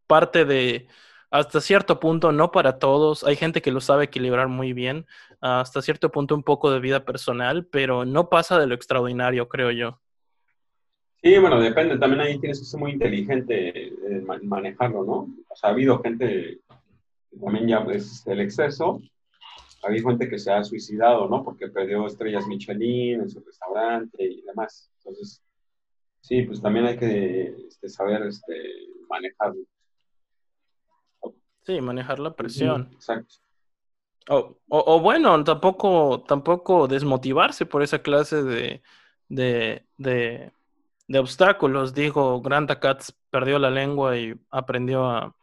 parte 0.07 0.45
de, 0.45 0.87
hasta 1.31 1.61
cierto 1.61 1.99
punto, 1.99 2.31
no 2.33 2.51
para 2.51 2.79
todos, 2.79 3.23
hay 3.23 3.37
gente 3.37 3.61
que 3.61 3.71
lo 3.71 3.79
sabe 3.79 4.05
equilibrar 4.05 4.49
muy 4.49 4.73
bien, 4.73 5.07
hasta 5.39 5.81
cierto 5.81 6.11
punto 6.11 6.35
un 6.35 6.43
poco 6.43 6.69
de 6.69 6.79
vida 6.79 7.05
personal, 7.05 7.65
pero 7.65 8.03
no 8.03 8.29
pasa 8.29 8.59
de 8.59 8.67
lo 8.67 8.75
extraordinario, 8.75 9.47
creo 9.47 9.71
yo. 9.71 10.01
Sí, 11.21 11.37
bueno, 11.39 11.59
depende, 11.59 11.97
también 11.97 12.21
ahí 12.21 12.39
tienes 12.39 12.59
que 12.59 12.65
ser 12.65 12.79
muy 12.79 12.91
inteligente 12.91 13.87
en 13.87 14.25
manejarlo, 14.43 15.03
¿no? 15.03 15.35
O 15.49 15.55
sea, 15.55 15.69
ha 15.69 15.73
habido 15.73 15.99
gente, 15.99 16.59
también 17.43 17.67
ya 17.67 17.83
pues 17.83 18.25
el 18.27 18.39
exceso, 18.39 19.01
ha 19.83 19.87
habido 19.87 20.09
gente 20.09 20.29
que 20.29 20.37
se 20.37 20.51
ha 20.51 20.63
suicidado, 20.63 21.27
¿no? 21.27 21.43
Porque 21.43 21.67
perdió 21.67 22.05
estrellas 22.05 22.47
Michelin 22.47 23.21
en 23.21 23.29
su 23.29 23.39
restaurante 23.41 24.23
y 24.23 24.41
demás. 24.43 24.91
Entonces, 24.99 25.41
Sí, 26.27 26.41
pues 26.41 26.61
también 26.61 26.85
hay 26.85 26.97
que 26.97 27.55
este, 27.69 27.87
saber 27.87 28.23
este, 28.23 28.53
manejarlo. 29.09 29.61
Sí, 31.63 31.79
manejar 31.79 32.19
la 32.19 32.35
presión. 32.35 32.89
exacto. 32.93 33.35
O, 34.29 34.99
bueno, 34.99 35.41
tampoco, 35.45 36.25
tampoco 36.27 36.89
desmotivarse 36.89 37.65
por 37.65 37.81
esa 37.81 37.99
clase 37.99 38.43
de, 38.43 38.81
de, 39.29 39.85
de, 39.97 40.51
obstáculos. 41.15 41.93
Digo, 41.93 42.41
Granta 42.41 42.79
Katz 42.79 43.13
perdió 43.29 43.59
la 43.59 43.69
lengua 43.69 44.17
y 44.17 44.35
aprendió 44.49 45.05
a, 45.05 45.35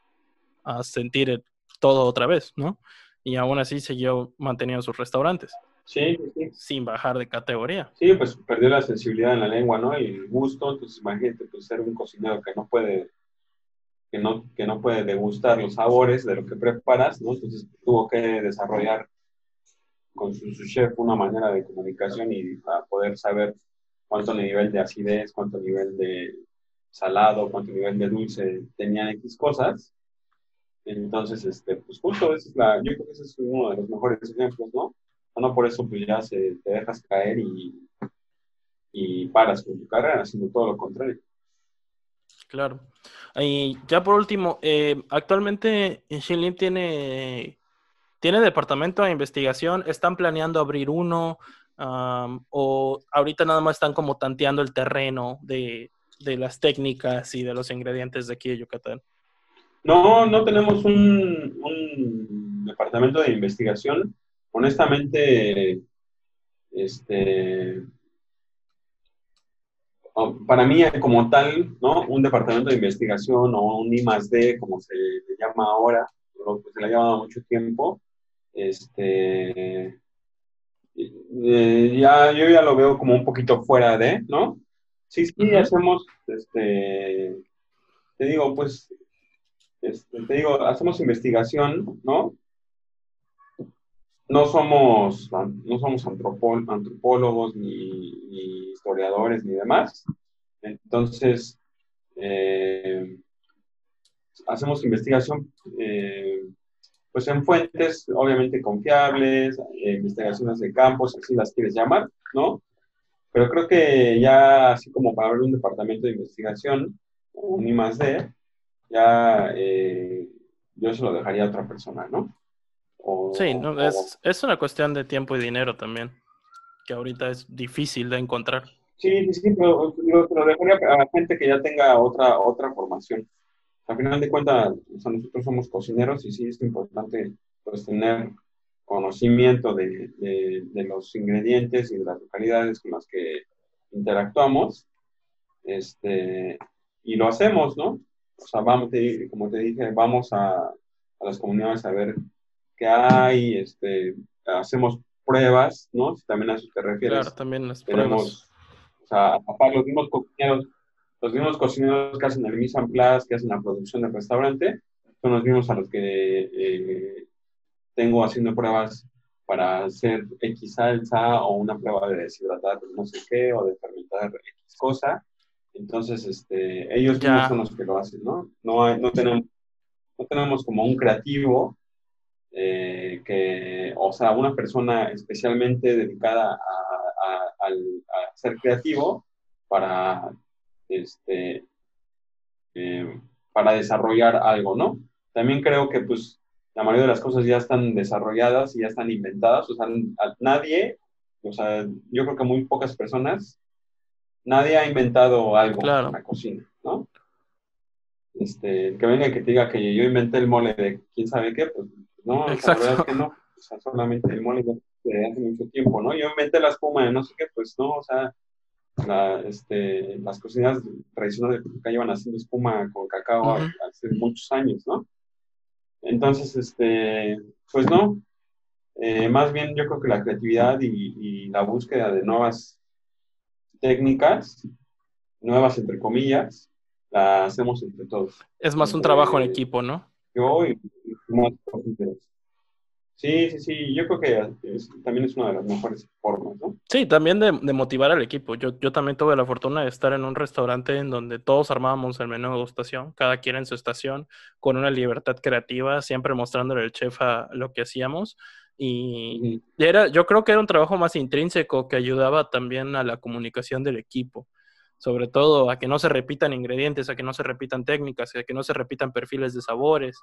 a 0.64 0.82
sentir 0.82 1.42
todo 1.80 2.04
otra 2.04 2.26
vez, 2.26 2.52
¿no? 2.56 2.78
Y 3.22 3.36
aún 3.36 3.58
así 3.58 3.80
siguió 3.80 4.34
manteniendo 4.38 4.82
sus 4.82 4.96
restaurantes. 4.96 5.52
Sí, 5.84 6.18
sí. 6.34 6.50
Sin 6.52 6.84
bajar 6.84 7.18
de 7.18 7.28
categoría. 7.28 7.90
Sí, 7.94 8.14
pues 8.14 8.36
perdió 8.36 8.68
la 8.68 8.82
sensibilidad 8.82 9.34
en 9.34 9.40
la 9.40 9.48
lengua, 9.48 9.78
¿no? 9.78 9.98
Y 9.98 10.06
el 10.06 10.28
gusto, 10.28 10.72
entonces 10.72 10.98
imagínate, 11.00 11.44
pues 11.44 11.66
ser 11.66 11.80
un 11.80 11.94
cocinero 11.94 12.40
que 12.40 12.52
no 12.56 12.66
puede, 12.66 13.10
que 14.10 14.18
no, 14.18 14.44
que 14.56 14.66
no 14.66 14.80
puede 14.80 15.04
degustar 15.04 15.60
los 15.60 15.74
sabores 15.74 16.24
de 16.24 16.36
lo 16.36 16.46
que 16.46 16.56
preparas, 16.56 17.20
¿no? 17.20 17.32
Entonces 17.32 17.66
tuvo 17.84 18.08
que 18.08 18.18
desarrollar 18.18 19.08
con 20.14 20.34
su, 20.34 20.52
chef 20.66 20.92
una 20.96 21.16
manera 21.16 21.52
de 21.52 21.64
comunicación 21.64 22.32
y 22.32 22.56
para 22.56 22.84
poder 22.84 23.18
saber 23.18 23.54
cuánto 24.08 24.34
nivel 24.34 24.70
de 24.72 24.80
acidez, 24.80 25.32
cuánto 25.32 25.58
nivel 25.58 25.96
de 25.96 26.34
salado, 26.90 27.50
cuánto 27.50 27.72
nivel 27.72 27.98
de 27.98 28.08
dulce 28.08 28.62
tenían 28.76 29.08
X 29.08 29.36
cosas. 29.36 29.92
Entonces, 30.84 31.44
este, 31.44 31.76
pues 31.76 31.98
justo 32.00 32.34
es 32.34 32.54
la, 32.54 32.76
yo 32.78 32.92
creo 32.92 33.06
que 33.06 33.12
ese 33.12 33.22
es 33.22 33.34
uno 33.38 33.70
de 33.70 33.76
los 33.76 33.88
mejores 33.88 34.30
ejemplos, 34.30 34.68
¿no? 34.72 34.94
no 35.36 35.54
por 35.54 35.66
eso 35.66 35.88
pues 35.88 36.06
ya 36.06 36.20
se, 36.22 36.56
te 36.62 36.70
dejas 36.70 37.02
caer 37.08 37.38
y, 37.38 37.74
y 38.92 39.26
paras 39.28 39.64
con 39.64 39.78
tu 39.78 39.86
carrera, 39.86 40.22
haciendo 40.22 40.48
todo 40.52 40.68
lo 40.68 40.76
contrario. 40.76 41.18
Claro. 42.48 42.80
Y 43.36 43.76
ya 43.88 44.04
por 44.04 44.14
último, 44.14 44.58
eh, 44.62 45.02
actualmente 45.10 46.04
Shinlin 46.08 46.54
tiene, 46.54 47.58
tiene 48.20 48.40
departamento 48.40 49.02
de 49.02 49.10
investigación, 49.10 49.82
están 49.86 50.16
planeando 50.16 50.60
abrir 50.60 50.88
uno, 50.88 51.38
o 51.76 53.02
ahorita 53.12 53.44
nada 53.44 53.60
más 53.60 53.76
están 53.76 53.92
como 53.92 54.16
tanteando 54.16 54.62
el 54.62 54.72
terreno 54.72 55.38
de, 55.42 55.90
de, 56.20 56.36
las 56.36 56.60
técnicas 56.60 57.34
y 57.34 57.42
de 57.42 57.54
los 57.54 57.70
ingredientes 57.70 58.26
de 58.26 58.34
aquí 58.34 58.50
de 58.50 58.58
Yucatán. 58.58 59.02
No, 59.82 60.26
no 60.26 60.44
tenemos 60.44 60.84
un, 60.84 62.64
departamento 62.64 63.20
de 63.20 63.32
investigación 63.32 64.14
honestamente, 64.50 65.80
este, 66.70 67.82
para 70.46 70.64
mí 70.64 70.82
como 71.00 71.28
tal, 71.28 71.76
¿no? 71.80 72.06
Un 72.06 72.22
departamento 72.22 72.70
de 72.70 72.76
investigación 72.76 73.54
o 73.54 73.78
un 73.78 73.92
I 73.92 74.04
D, 74.30 74.58
como 74.60 74.80
se 74.80 74.94
le 74.94 75.36
llama 75.38 75.64
ahora, 75.64 76.06
se 76.32 76.80
le 76.80 76.86
ha 76.86 76.88
llamado 76.88 77.18
mucho 77.24 77.40
tiempo, 77.48 78.00
este, 78.52 79.98
eh, 80.96 81.96
ya, 81.98 82.32
yo 82.32 82.48
ya 82.48 82.62
lo 82.62 82.76
veo 82.76 82.98
como 82.98 83.14
un 83.14 83.24
poquito 83.24 83.62
fuera 83.62 83.98
de, 83.98 84.22
¿no? 84.28 84.58
Sí, 85.08 85.26
sí, 85.26 85.54
hacemos, 85.54 86.06
este, 86.26 87.36
te 88.18 88.24
digo, 88.24 88.54
pues, 88.54 88.92
este, 89.82 90.22
te 90.26 90.34
digo, 90.34 90.62
hacemos 90.64 91.00
investigación, 91.00 92.00
¿no? 92.02 92.34
no 94.28 94.46
somos, 94.46 95.30
no 95.30 95.78
somos 95.78 96.06
antropólogos 96.06 97.54
ni, 97.54 98.72
historiadores 98.72 99.44
ni 99.44 99.52
demás. 99.54 100.04
Entonces, 100.62 101.58
eh, 102.16 103.16
hacemos 104.46 104.84
investigación, 104.84 105.52
eh, 105.78 106.42
pues 107.14 107.28
en 107.28 107.44
fuentes 107.44 108.06
obviamente 108.12 108.60
confiables, 108.60 109.56
eh, 109.72 109.92
investigaciones 109.92 110.58
de 110.58 110.72
campos, 110.72 111.16
así 111.16 111.36
las 111.36 111.52
quieres 111.52 111.72
llamar, 111.72 112.08
¿no? 112.34 112.60
Pero 113.30 113.48
creo 113.50 113.68
que 113.68 114.18
ya 114.18 114.72
así 114.72 114.90
como 114.90 115.14
para 115.14 115.28
abrir 115.28 115.44
un 115.44 115.52
departamento 115.52 116.08
de 116.08 116.14
investigación, 116.14 116.98
un 117.34 117.68
I 117.68 117.72
más 117.72 117.98
D, 117.98 118.32
ya 118.90 119.52
eh, 119.54 120.26
yo 120.74 120.92
se 120.92 121.04
lo 121.04 121.12
dejaría 121.12 121.44
a 121.44 121.48
otra 121.48 121.68
persona, 121.68 122.08
¿no? 122.10 122.34
sí, 123.34 123.54
no, 123.54 123.80
es, 123.80 124.18
es 124.20 124.42
una 124.42 124.58
cuestión 124.58 124.92
de 124.92 125.04
tiempo 125.04 125.36
y 125.36 125.40
dinero 125.40 125.76
también, 125.76 126.10
que 126.84 126.94
ahorita 126.94 127.30
es 127.30 127.46
difícil 127.48 128.10
de 128.10 128.18
encontrar. 128.18 128.64
Sí, 128.96 129.32
sí, 129.32 129.34
sí, 129.34 129.50
pero 129.54 129.94
lo, 129.96 130.26
lo 130.28 130.46
dejaría 130.46 130.74
a 130.74 131.06
gente 131.12 131.38
que 131.38 131.46
ya 131.46 131.62
tenga 131.62 131.96
otra, 131.96 132.40
otra 132.40 132.74
formación 132.74 133.28
al 133.86 133.96
final 133.96 134.20
de 134.20 134.30
cuentas, 134.30 134.74
nosotros 134.88 135.44
somos 135.44 135.68
cocineros 135.68 136.24
y 136.24 136.32
sí 136.32 136.46
es 136.46 136.60
importante 136.62 137.32
pues, 137.62 137.84
tener 137.84 138.30
conocimiento 138.84 139.74
de, 139.74 140.12
de, 140.18 140.84
los 140.84 141.14
ingredientes 141.14 141.90
y 141.90 141.96
de 141.96 142.04
las 142.04 142.20
localidades 142.20 142.80
con 142.80 142.92
las 142.92 143.06
que 143.06 143.42
interactuamos. 143.92 144.86
Este, 145.64 146.58
y 147.02 147.16
lo 147.16 147.28
hacemos, 147.28 147.76
¿no? 147.76 148.00
O 148.36 148.46
sea, 148.46 148.60
vamos, 148.60 148.90
como 149.30 149.50
te 149.50 149.58
dije, 149.58 149.90
vamos 149.92 150.32
a, 150.32 150.50
a, 150.58 150.74
las 151.20 151.38
comunidades 151.38 151.84
a 151.84 151.90
ver 151.90 152.14
qué 152.76 152.86
hay, 152.86 153.58
este, 153.58 154.14
hacemos 154.46 154.98
pruebas, 155.24 155.88
¿no? 155.92 156.16
Si 156.16 156.24
también 156.26 156.50
a 156.50 156.54
eso 156.56 156.68
te 156.74 156.82
refieres. 156.82 157.20
Claro, 157.20 157.36
también 157.36 157.68
las 157.68 157.84
pruebas. 157.84 158.50
O 159.02 159.06
sea, 159.06 159.34
a 159.34 159.68
los 159.74 159.84
mismos 159.84 160.08
cocineros 160.10 160.66
los 161.24 161.32
mismos 161.32 161.56
cocineros 161.56 162.18
que 162.18 162.26
hacen 162.26 162.44
el 162.44 162.58
mise 162.58 162.78
en 162.78 162.92
place, 162.92 163.26
que 163.26 163.36
hacen 163.36 163.48
la 163.48 163.62
producción 163.62 164.02
del 164.02 164.12
restaurante, 164.12 164.82
son 165.22 165.32
los 165.32 165.42
mismos 165.42 165.70
a 165.70 165.74
los 165.74 165.88
que 165.88 166.50
eh, 166.52 167.26
tengo 167.94 168.22
haciendo 168.22 168.54
pruebas 168.54 169.08
para 169.46 169.86
hacer 169.86 170.26
X 170.38 170.74
salsa 170.74 171.42
o 171.42 171.56
una 171.56 171.78
prueba 171.78 172.08
de 172.08 172.24
deshidratar 172.24 172.78
no 172.94 173.06
sé 173.06 173.20
qué 173.26 173.54
o 173.54 173.64
de 173.64 173.74
fermentar 173.76 174.26
X 174.34 174.76
cosa. 174.76 175.24
Entonces, 175.72 176.26
este, 176.26 176.94
ellos 176.94 177.18
mismos 177.18 177.48
son 177.48 177.58
los 177.58 177.74
que 177.74 177.84
lo 177.84 177.96
hacen, 177.96 178.22
¿no? 178.22 178.50
No, 178.62 178.94
no, 178.98 179.10
tenemos, 179.10 179.44
no 180.18 180.26
tenemos 180.26 180.62
como 180.62 180.84
un 180.84 180.94
creativo 180.94 181.78
eh, 182.50 183.22
que, 183.24 183.94
o 183.96 184.12
sea, 184.12 184.32
una 184.32 184.54
persona 184.54 185.04
especialmente 185.04 185.96
dedicada 185.96 186.52
a, 186.52 187.66
a 187.66 188.34
ser 188.34 188.56
creativo 188.56 189.24
para 189.68 190.30
este, 191.02 191.64
eh, 192.74 193.20
para 193.52 193.72
desarrollar 193.72 194.36
algo, 194.36 194.76
¿no? 194.76 194.98
También 195.32 195.62
creo 195.62 195.88
que 195.88 196.00
pues 196.00 196.40
la 196.74 196.82
mayoría 196.82 197.02
de 197.02 197.08
las 197.08 197.20
cosas 197.20 197.44
ya 197.44 197.58
están 197.58 197.94
desarrolladas 197.94 198.74
y 198.74 198.80
ya 198.80 198.88
están 198.88 199.10
inventadas, 199.10 199.70
o 199.70 199.74
sea, 199.74 199.86
nadie, 200.40 200.98
o 201.42 201.52
sea, 201.52 201.86
yo 202.10 202.24
creo 202.24 202.36
que 202.36 202.44
muy 202.44 202.64
pocas 202.64 202.96
personas, 202.96 203.60
nadie 204.44 204.76
ha 204.76 204.86
inventado 204.86 205.56
algo 205.56 205.80
en 205.82 206.12
la 206.12 206.22
cocina, 206.22 206.68
¿no? 206.82 207.06
Este, 208.34 208.96
que 208.98 209.06
venga 209.06 209.28
y 209.28 209.32
que 209.32 209.40
te 209.40 209.52
diga 209.52 209.70
que 209.70 209.94
yo 209.94 210.02
inventé 210.02 210.38
el 210.38 210.48
mole 210.48 210.74
de 210.74 211.00
quién 211.14 211.28
sabe 211.28 211.54
qué, 211.54 211.66
pues 211.66 211.88
no, 212.24 212.48
la 212.48 212.54
verdad 212.54 212.98
es 212.98 213.04
que 213.04 213.14
no, 213.14 213.26
o 213.26 213.60
sea, 213.60 213.78
solamente 213.78 214.32
el 214.32 214.42
mole 214.42 214.64
de 215.04 215.26
hace 215.26 215.40
mucho 215.40 215.64
tiempo, 215.70 216.02
¿no? 216.02 216.12
Yo 216.12 216.30
inventé 216.30 216.58
la 216.58 216.70
espuma 216.70 217.04
de 217.04 217.12
no 217.12 217.22
sé 217.22 217.34
qué, 217.38 217.44
pues 217.54 217.76
no, 217.78 217.92
o 217.92 218.02
sea, 218.02 218.34
este, 219.44 220.18
las 220.18 220.40
cocinas 220.40 220.82
tradicionales 221.14 221.64
de 221.64 221.78
acá 221.78 221.90
llevan 221.90 222.10
haciendo 222.10 222.36
espuma 222.36 222.90
con 222.92 223.08
cacao 223.08 223.56
hace 223.88 224.08
muchos 224.10 224.50
años, 224.52 224.86
¿no? 224.86 225.06
Entonces, 226.02 226.54
este, 226.56 227.38
pues 227.72 227.90
no, 227.90 228.20
eh, 228.96 229.28
más 229.28 229.52
bien 229.52 229.74
yo 229.74 229.86
creo 229.86 230.00
que 230.00 230.08
la 230.08 230.22
creatividad 230.22 230.80
y, 230.80 231.48
la 231.48 231.62
búsqueda 231.62 232.10
de 232.10 232.22
nuevas 232.22 232.80
técnicas, 233.80 234.66
nuevas 235.40 235.78
entre 235.78 235.98
comillas, 235.98 236.68
la 237.10 237.44
hacemos 237.44 237.82
entre 237.82 238.06
todos. 238.06 238.36
Es 238.58 238.74
más 238.74 238.92
un 238.92 239.02
trabajo 239.02 239.38
en 239.38 239.48
equipo, 239.48 239.82
¿no? 239.82 240.10
Yo 240.34 240.66
y, 240.66 240.72
y 241.04 241.14
Sí, 243.16 243.50
sí, 243.50 243.60
sí, 243.60 243.94
yo 243.94 244.06
creo 244.08 244.20
que 244.20 244.54
también 245.04 245.26
es 245.26 245.36
una 245.36 245.48
de 245.48 245.54
las 245.54 245.64
mejores 245.64 246.08
formas, 246.20 246.56
¿no? 246.60 246.73
Sí, 246.88 247.06
también 247.06 247.40
de, 247.40 247.50
motivar 247.52 248.10
al 248.12 248.22
equipo. 248.22 248.54
Yo, 248.54 248.78
yo 248.78 248.92
también 248.92 249.16
tuve 249.16 249.34
la 249.34 249.46
fortuna 249.46 249.82
de 249.82 249.88
estar 249.88 250.12
en 250.12 250.24
un 250.24 250.34
restaurante 250.34 250.96
en 250.96 251.10
donde 251.10 251.38
todos 251.38 251.70
armábamos 251.70 252.20
el 252.20 252.28
menú 252.28 252.50
de 252.50 252.58
gustación, 252.58 253.12
cada 253.12 253.38
quien 253.38 253.56
en 253.56 253.66
su 253.66 253.74
estación, 253.74 254.28
con 254.60 254.76
una 254.76 254.90
libertad 254.90 255.36
creativa, 255.42 256.02
siempre 256.02 256.34
mostrándole 256.34 256.82
al 256.82 256.92
chef 256.92 257.20
a 257.20 257.48
lo 257.52 257.72
que 257.72 257.82
hacíamos. 257.82 258.36
Y 258.76 259.62
era, 259.78 260.08
yo 260.08 260.26
creo 260.26 260.44
que 260.44 260.52
era 260.52 260.60
un 260.60 260.66
trabajo 260.66 260.96
más 260.96 261.16
intrínseco 261.16 261.88
que 261.88 261.96
ayudaba 261.96 262.50
también 262.50 262.96
a 262.96 263.04
la 263.04 263.16
comunicación 263.16 263.82
del 263.82 263.96
equipo 263.96 264.46
sobre 264.96 265.28
todo 265.28 265.70
a 265.70 265.78
que 265.78 265.86
no 265.86 265.98
se 265.98 266.08
repitan 266.08 266.54
ingredientes, 266.54 267.10
a 267.10 267.16
que 267.16 267.22
no 267.22 267.34
se 267.34 267.42
repitan 267.42 267.84
técnicas, 267.84 268.34
a 268.36 268.44
que 268.44 268.54
no 268.54 268.62
se 268.62 268.72
repitan 268.72 269.12
perfiles 269.12 269.52
de 269.52 269.60
sabores, 269.60 270.18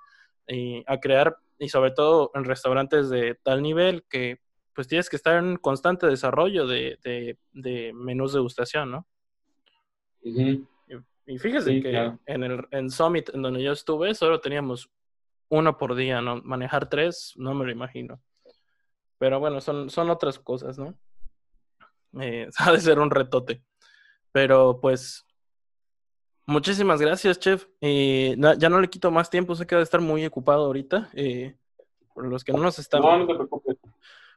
y 0.47 0.84
a 0.88 0.99
crear, 0.99 1.38
y 1.59 1.70
sobre 1.70 1.91
todo 1.91 2.32
en 2.34 2.45
restaurantes 2.45 3.09
de 3.09 3.36
tal 3.43 3.62
nivel 3.62 4.03
que 4.09 4.39
pues 4.74 4.88
tienes 4.88 5.09
que 5.09 5.15
estar 5.15 5.38
en 5.43 5.57
constante 5.57 6.07
desarrollo 6.07 6.65
de, 6.67 6.97
de, 7.53 7.93
menús 7.93 8.34
de 8.34 8.39
gustación, 8.39 8.91
¿no? 8.91 9.07
y, 10.24 10.63
fíjese 11.38 11.82
que 11.82 12.13
en 12.26 12.43
el 12.43 12.67
en 12.72 12.89
Summit, 12.89 13.30
en 13.34 13.41
donde 13.41 13.63
yo 13.63 13.72
estuve, 13.72 14.13
solo 14.13 14.39
teníamos 14.39 14.89
uno 15.49 15.78
por 15.78 15.95
día, 15.95 16.22
¿no? 16.22 16.41
Manejar 16.43 16.89
tres, 16.89 17.34
no 17.36 17.53
me 17.53 17.65
lo 17.65 17.72
imagino. 17.72 18.22
Pero 19.17 19.39
bueno, 19.39 19.61
son, 19.61 19.89
son 19.89 20.09
otras 20.09 20.39
cosas, 20.39 20.80
¿no? 20.80 20.97
Eh, 22.19 22.49
ha 22.57 22.72
de 22.72 22.80
ser 22.80 22.99
un 22.99 23.11
retote. 23.11 23.63
Pero 24.32 24.80
pues, 24.82 25.26
muchísimas 26.45 27.01
gracias, 27.01 27.38
chef. 27.39 27.67
Eh, 27.82 28.36
ya 28.57 28.69
no 28.69 28.80
le 28.80 28.89
quito 28.89 29.11
más 29.11 29.30
tiempo, 29.30 29.55
sé 29.55 29.67
que 29.67 29.76
va 29.76 29.82
a 29.82 29.84
estar 29.84 30.01
muy 30.01 30.26
ocupado 30.26 30.65
ahorita. 30.65 31.09
Eh, 31.13 31.55
por 32.13 32.28
los 32.28 32.43
que 32.43 32.53
no 32.53 32.59
nos 32.59 32.80
están... 32.80 33.01
No, 33.01 33.17
no 33.17 33.28
te 33.28 33.36
preocupes. 33.36 33.61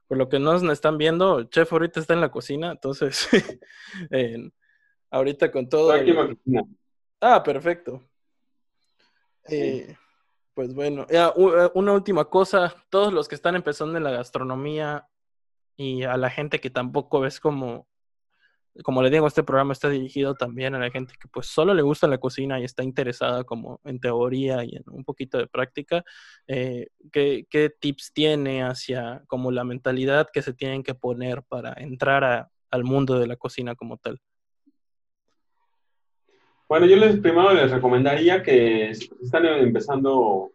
Por 0.07 0.19
lo 0.19 0.29
que 0.29 0.39
no 0.39 0.53
nos 0.53 0.73
están 0.73 0.99
viendo, 0.99 1.45
chef 1.45 1.73
ahorita 1.73 2.01
está 2.01 2.15
en 2.15 2.21
la 2.21 2.31
cocina, 2.31 2.73
entonces, 2.73 3.29
ahorita 5.11 5.51
con 5.51 5.69
todo... 5.69 5.93
Aquí. 5.93 6.15
Ah, 7.21 7.43
perfecto. 7.43 8.03
Eh, 9.49 9.97
pues 10.55 10.75
bueno, 10.75 11.07
una 11.75 11.93
última 11.93 12.27
cosa, 12.27 12.75
todos 12.91 13.13
los 13.13 13.29
que 13.29 13.35
están 13.35 13.57
empezando 13.57 13.97
en 13.97 14.05
la 14.05 14.11
gastronomía 14.11 15.09
y 15.77 16.05
a 16.05 16.17
la 16.17 16.31
gente 16.31 16.61
que 16.61 16.71
tampoco 16.71 17.21
ves 17.21 17.41
como 17.41 17.89
como 18.83 19.03
le 19.03 19.11
digo, 19.11 19.27
este 19.27 19.45
programa 19.45 19.73
está 19.73 19.89
dirigido 19.89 20.35
también 20.35 20.75
a 20.75 20.79
la 20.79 20.91
gente 20.91 21.15
que 21.21 21.29
pues 21.29 21.47
solo 21.47 21.75
le 21.75 21.83
gusta 21.83 22.09
la 22.09 22.19
cocina 22.19 22.59
y 22.59 22.65
está 22.65 22.83
interesada 22.83 23.45
como 23.45 23.81
en 23.85 24.01
teoría 24.01 24.65
y 24.65 24.75
en 24.75 24.83
un 24.91 25.05
poquito 25.05 25.39
de 25.39 25.47
práctica. 25.47 26.05
Eh, 26.49 26.89
¿qué, 27.13 27.75
tips 27.79 28.13
tiene 28.13 28.65
hacia 28.65 29.23
como 29.29 29.53
la 29.53 29.63
mentalidad 29.63 30.29
que 30.33 30.43
se 30.43 30.55
tienen 30.55 30.83
que 30.83 30.95
poner 30.95 31.43
para 31.45 31.75
entrar 31.77 32.49
al 32.71 32.85
mundo 32.85 33.19
de 33.19 33.29
la 33.29 33.37
cocina 33.37 33.77
como 33.77 33.97
tal? 33.97 34.21
Bueno, 36.69 36.87
yo 36.87 36.97
les 36.97 37.21
primero 37.21 37.53
les 37.53 37.71
recomendaría 37.71 38.43
que 38.43 38.93
si 38.95 39.09
están 39.23 39.45
empezando, 39.47 40.51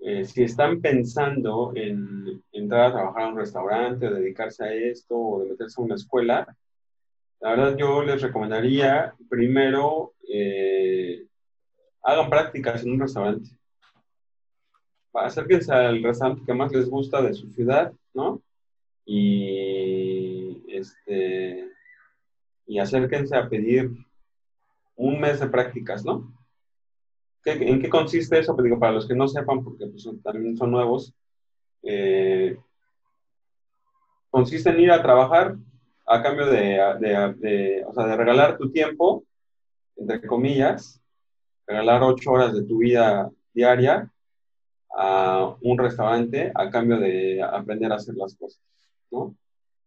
eh, 0.00 0.24
si 0.24 0.44
están 0.44 0.80
pensando 0.80 1.72
en 1.74 2.44
entrar 2.52 2.82
a 2.82 2.92
trabajar 2.92 3.22
a 3.22 3.28
un 3.28 3.38
restaurante 3.38 4.06
o 4.06 4.14
dedicarse 4.14 4.62
a 4.62 4.72
esto 4.72 5.16
o 5.16 5.42
de 5.42 5.50
meterse 5.50 5.80
a 5.80 5.84
una 5.84 5.96
escuela, 5.96 6.56
la 7.40 7.50
verdad 7.50 7.76
yo 7.76 8.02
les 8.02 8.20
recomendaría 8.20 9.14
primero 9.28 10.14
eh, 10.28 11.26
hagan 12.02 12.30
prácticas 12.30 12.82
en 12.82 12.92
un 12.92 13.00
restaurante. 13.00 13.50
Acérquense 15.12 15.72
al 15.72 16.02
restaurante 16.02 16.44
que 16.44 16.54
más 16.54 16.72
les 16.72 16.88
gusta 16.88 17.20
de 17.22 17.34
su 17.34 17.50
ciudad, 17.50 17.92
¿no? 18.14 18.42
Y 19.04 20.62
este 20.68 21.68
y 22.66 22.78
acérquense 22.78 23.34
a 23.36 23.48
pedir 23.48 23.90
un 24.96 25.20
mes 25.20 25.40
de 25.40 25.48
prácticas, 25.48 26.04
¿no? 26.04 26.32
¿En 27.44 27.80
qué 27.80 27.88
consiste 27.88 28.38
eso? 28.38 28.54
Pues 28.54 28.64
digo, 28.64 28.78
para 28.78 28.92
los 28.92 29.08
que 29.08 29.14
no 29.14 29.26
sepan, 29.26 29.64
porque 29.64 29.86
pues, 29.86 30.06
también 30.22 30.56
son 30.56 30.70
nuevos, 30.70 31.14
eh, 31.82 32.58
consiste 34.28 34.68
en 34.68 34.80
ir 34.80 34.90
a 34.90 35.02
trabajar 35.02 35.56
a 36.08 36.22
cambio 36.22 36.46
de, 36.46 37.84
o 37.86 37.92
sea, 37.92 38.06
de 38.06 38.16
regalar 38.16 38.56
tu 38.56 38.70
tiempo, 38.70 39.24
entre 39.96 40.26
comillas, 40.26 41.00
regalar 41.66 42.02
ocho 42.02 42.30
horas 42.32 42.54
de 42.54 42.62
tu 42.62 42.78
vida 42.78 43.30
diaria 43.52 44.10
a 44.96 45.54
un 45.60 45.76
restaurante 45.76 46.50
a 46.54 46.70
cambio 46.70 46.98
de 46.98 47.42
aprender 47.42 47.92
a 47.92 47.96
hacer 47.96 48.14
las 48.14 48.34
cosas, 48.34 48.62
¿no? 49.10 49.34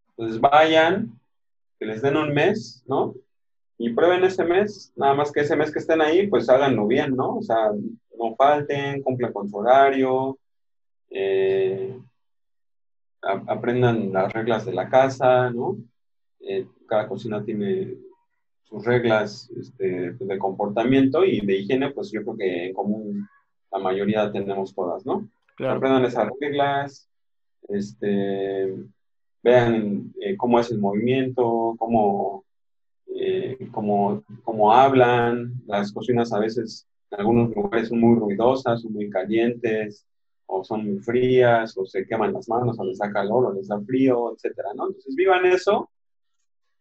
Entonces 0.09 0.39
vayan, 0.39 1.19
que 1.79 1.87
les 1.87 2.03
den 2.03 2.15
un 2.15 2.31
mes, 2.31 2.83
¿no? 2.85 3.15
Y 3.79 3.91
prueben 3.91 4.23
ese 4.23 4.43
mes, 4.43 4.93
nada 4.95 5.15
más 5.15 5.31
que 5.31 5.39
ese 5.39 5.55
mes 5.55 5.71
que 5.71 5.79
estén 5.79 6.01
ahí, 6.01 6.27
pues 6.27 6.47
háganlo 6.49 6.85
bien, 6.85 7.15
¿no? 7.15 7.37
O 7.37 7.41
sea, 7.41 7.71
no 8.19 8.35
falten, 8.35 9.01
cumplan 9.01 9.33
con 9.33 9.49
su 9.49 9.57
horario, 9.57 10.37
eh, 11.09 11.99
aprendan 13.23 14.13
las 14.13 14.31
reglas 14.31 14.65
de 14.65 14.73
la 14.73 14.87
casa, 14.87 15.49
¿no? 15.49 15.77
Eh, 16.43 16.67
cada 16.87 17.07
cocina 17.07 17.43
tiene 17.43 17.97
sus 18.63 18.85
reglas 18.85 19.51
este, 19.57 20.13
pues, 20.13 20.27
de 20.27 20.37
comportamiento 20.37 21.25
y 21.25 21.45
de 21.45 21.57
higiene, 21.57 21.91
pues 21.91 22.11
yo 22.11 22.23
creo 22.23 22.37
que 22.37 22.65
en 22.67 22.73
común 22.73 23.27
la 23.71 23.79
mayoría 23.79 24.31
tenemos 24.31 24.73
todas, 24.73 25.05
¿no? 25.05 25.29
Aprendan 25.59 26.05
esas 26.05 26.29
reglas, 26.39 27.09
este, 27.67 28.73
vean 29.43 30.11
eh, 30.19 30.35
cómo 30.37 30.59
es 30.59 30.71
el 30.71 30.79
movimiento, 30.79 31.75
cómo, 31.77 32.45
eh, 33.15 33.67
cómo, 33.71 34.23
cómo, 34.43 34.73
hablan, 34.73 35.53
las 35.67 35.91
cocinas 35.91 36.33
a 36.33 36.39
veces 36.39 36.87
en 37.11 37.19
algunos 37.19 37.55
lugares 37.55 37.89
son 37.89 37.99
muy 37.99 38.17
ruidosas, 38.17 38.81
son 38.81 38.93
muy 38.93 39.09
calientes, 39.09 40.07
o 40.47 40.63
son 40.63 40.85
muy 40.85 40.99
frías, 40.99 41.77
o 41.77 41.85
se 41.85 42.05
queman 42.05 42.33
las 42.33 42.49
manos, 42.49 42.79
o 42.79 42.83
les 42.83 42.97
da 42.97 43.11
calor, 43.11 43.45
o 43.45 43.53
les 43.53 43.67
da 43.67 43.79
frío, 43.81 44.33
etcétera, 44.33 44.69
¿no? 44.75 44.87
Entonces 44.87 45.15
vivan 45.15 45.45
eso 45.45 45.89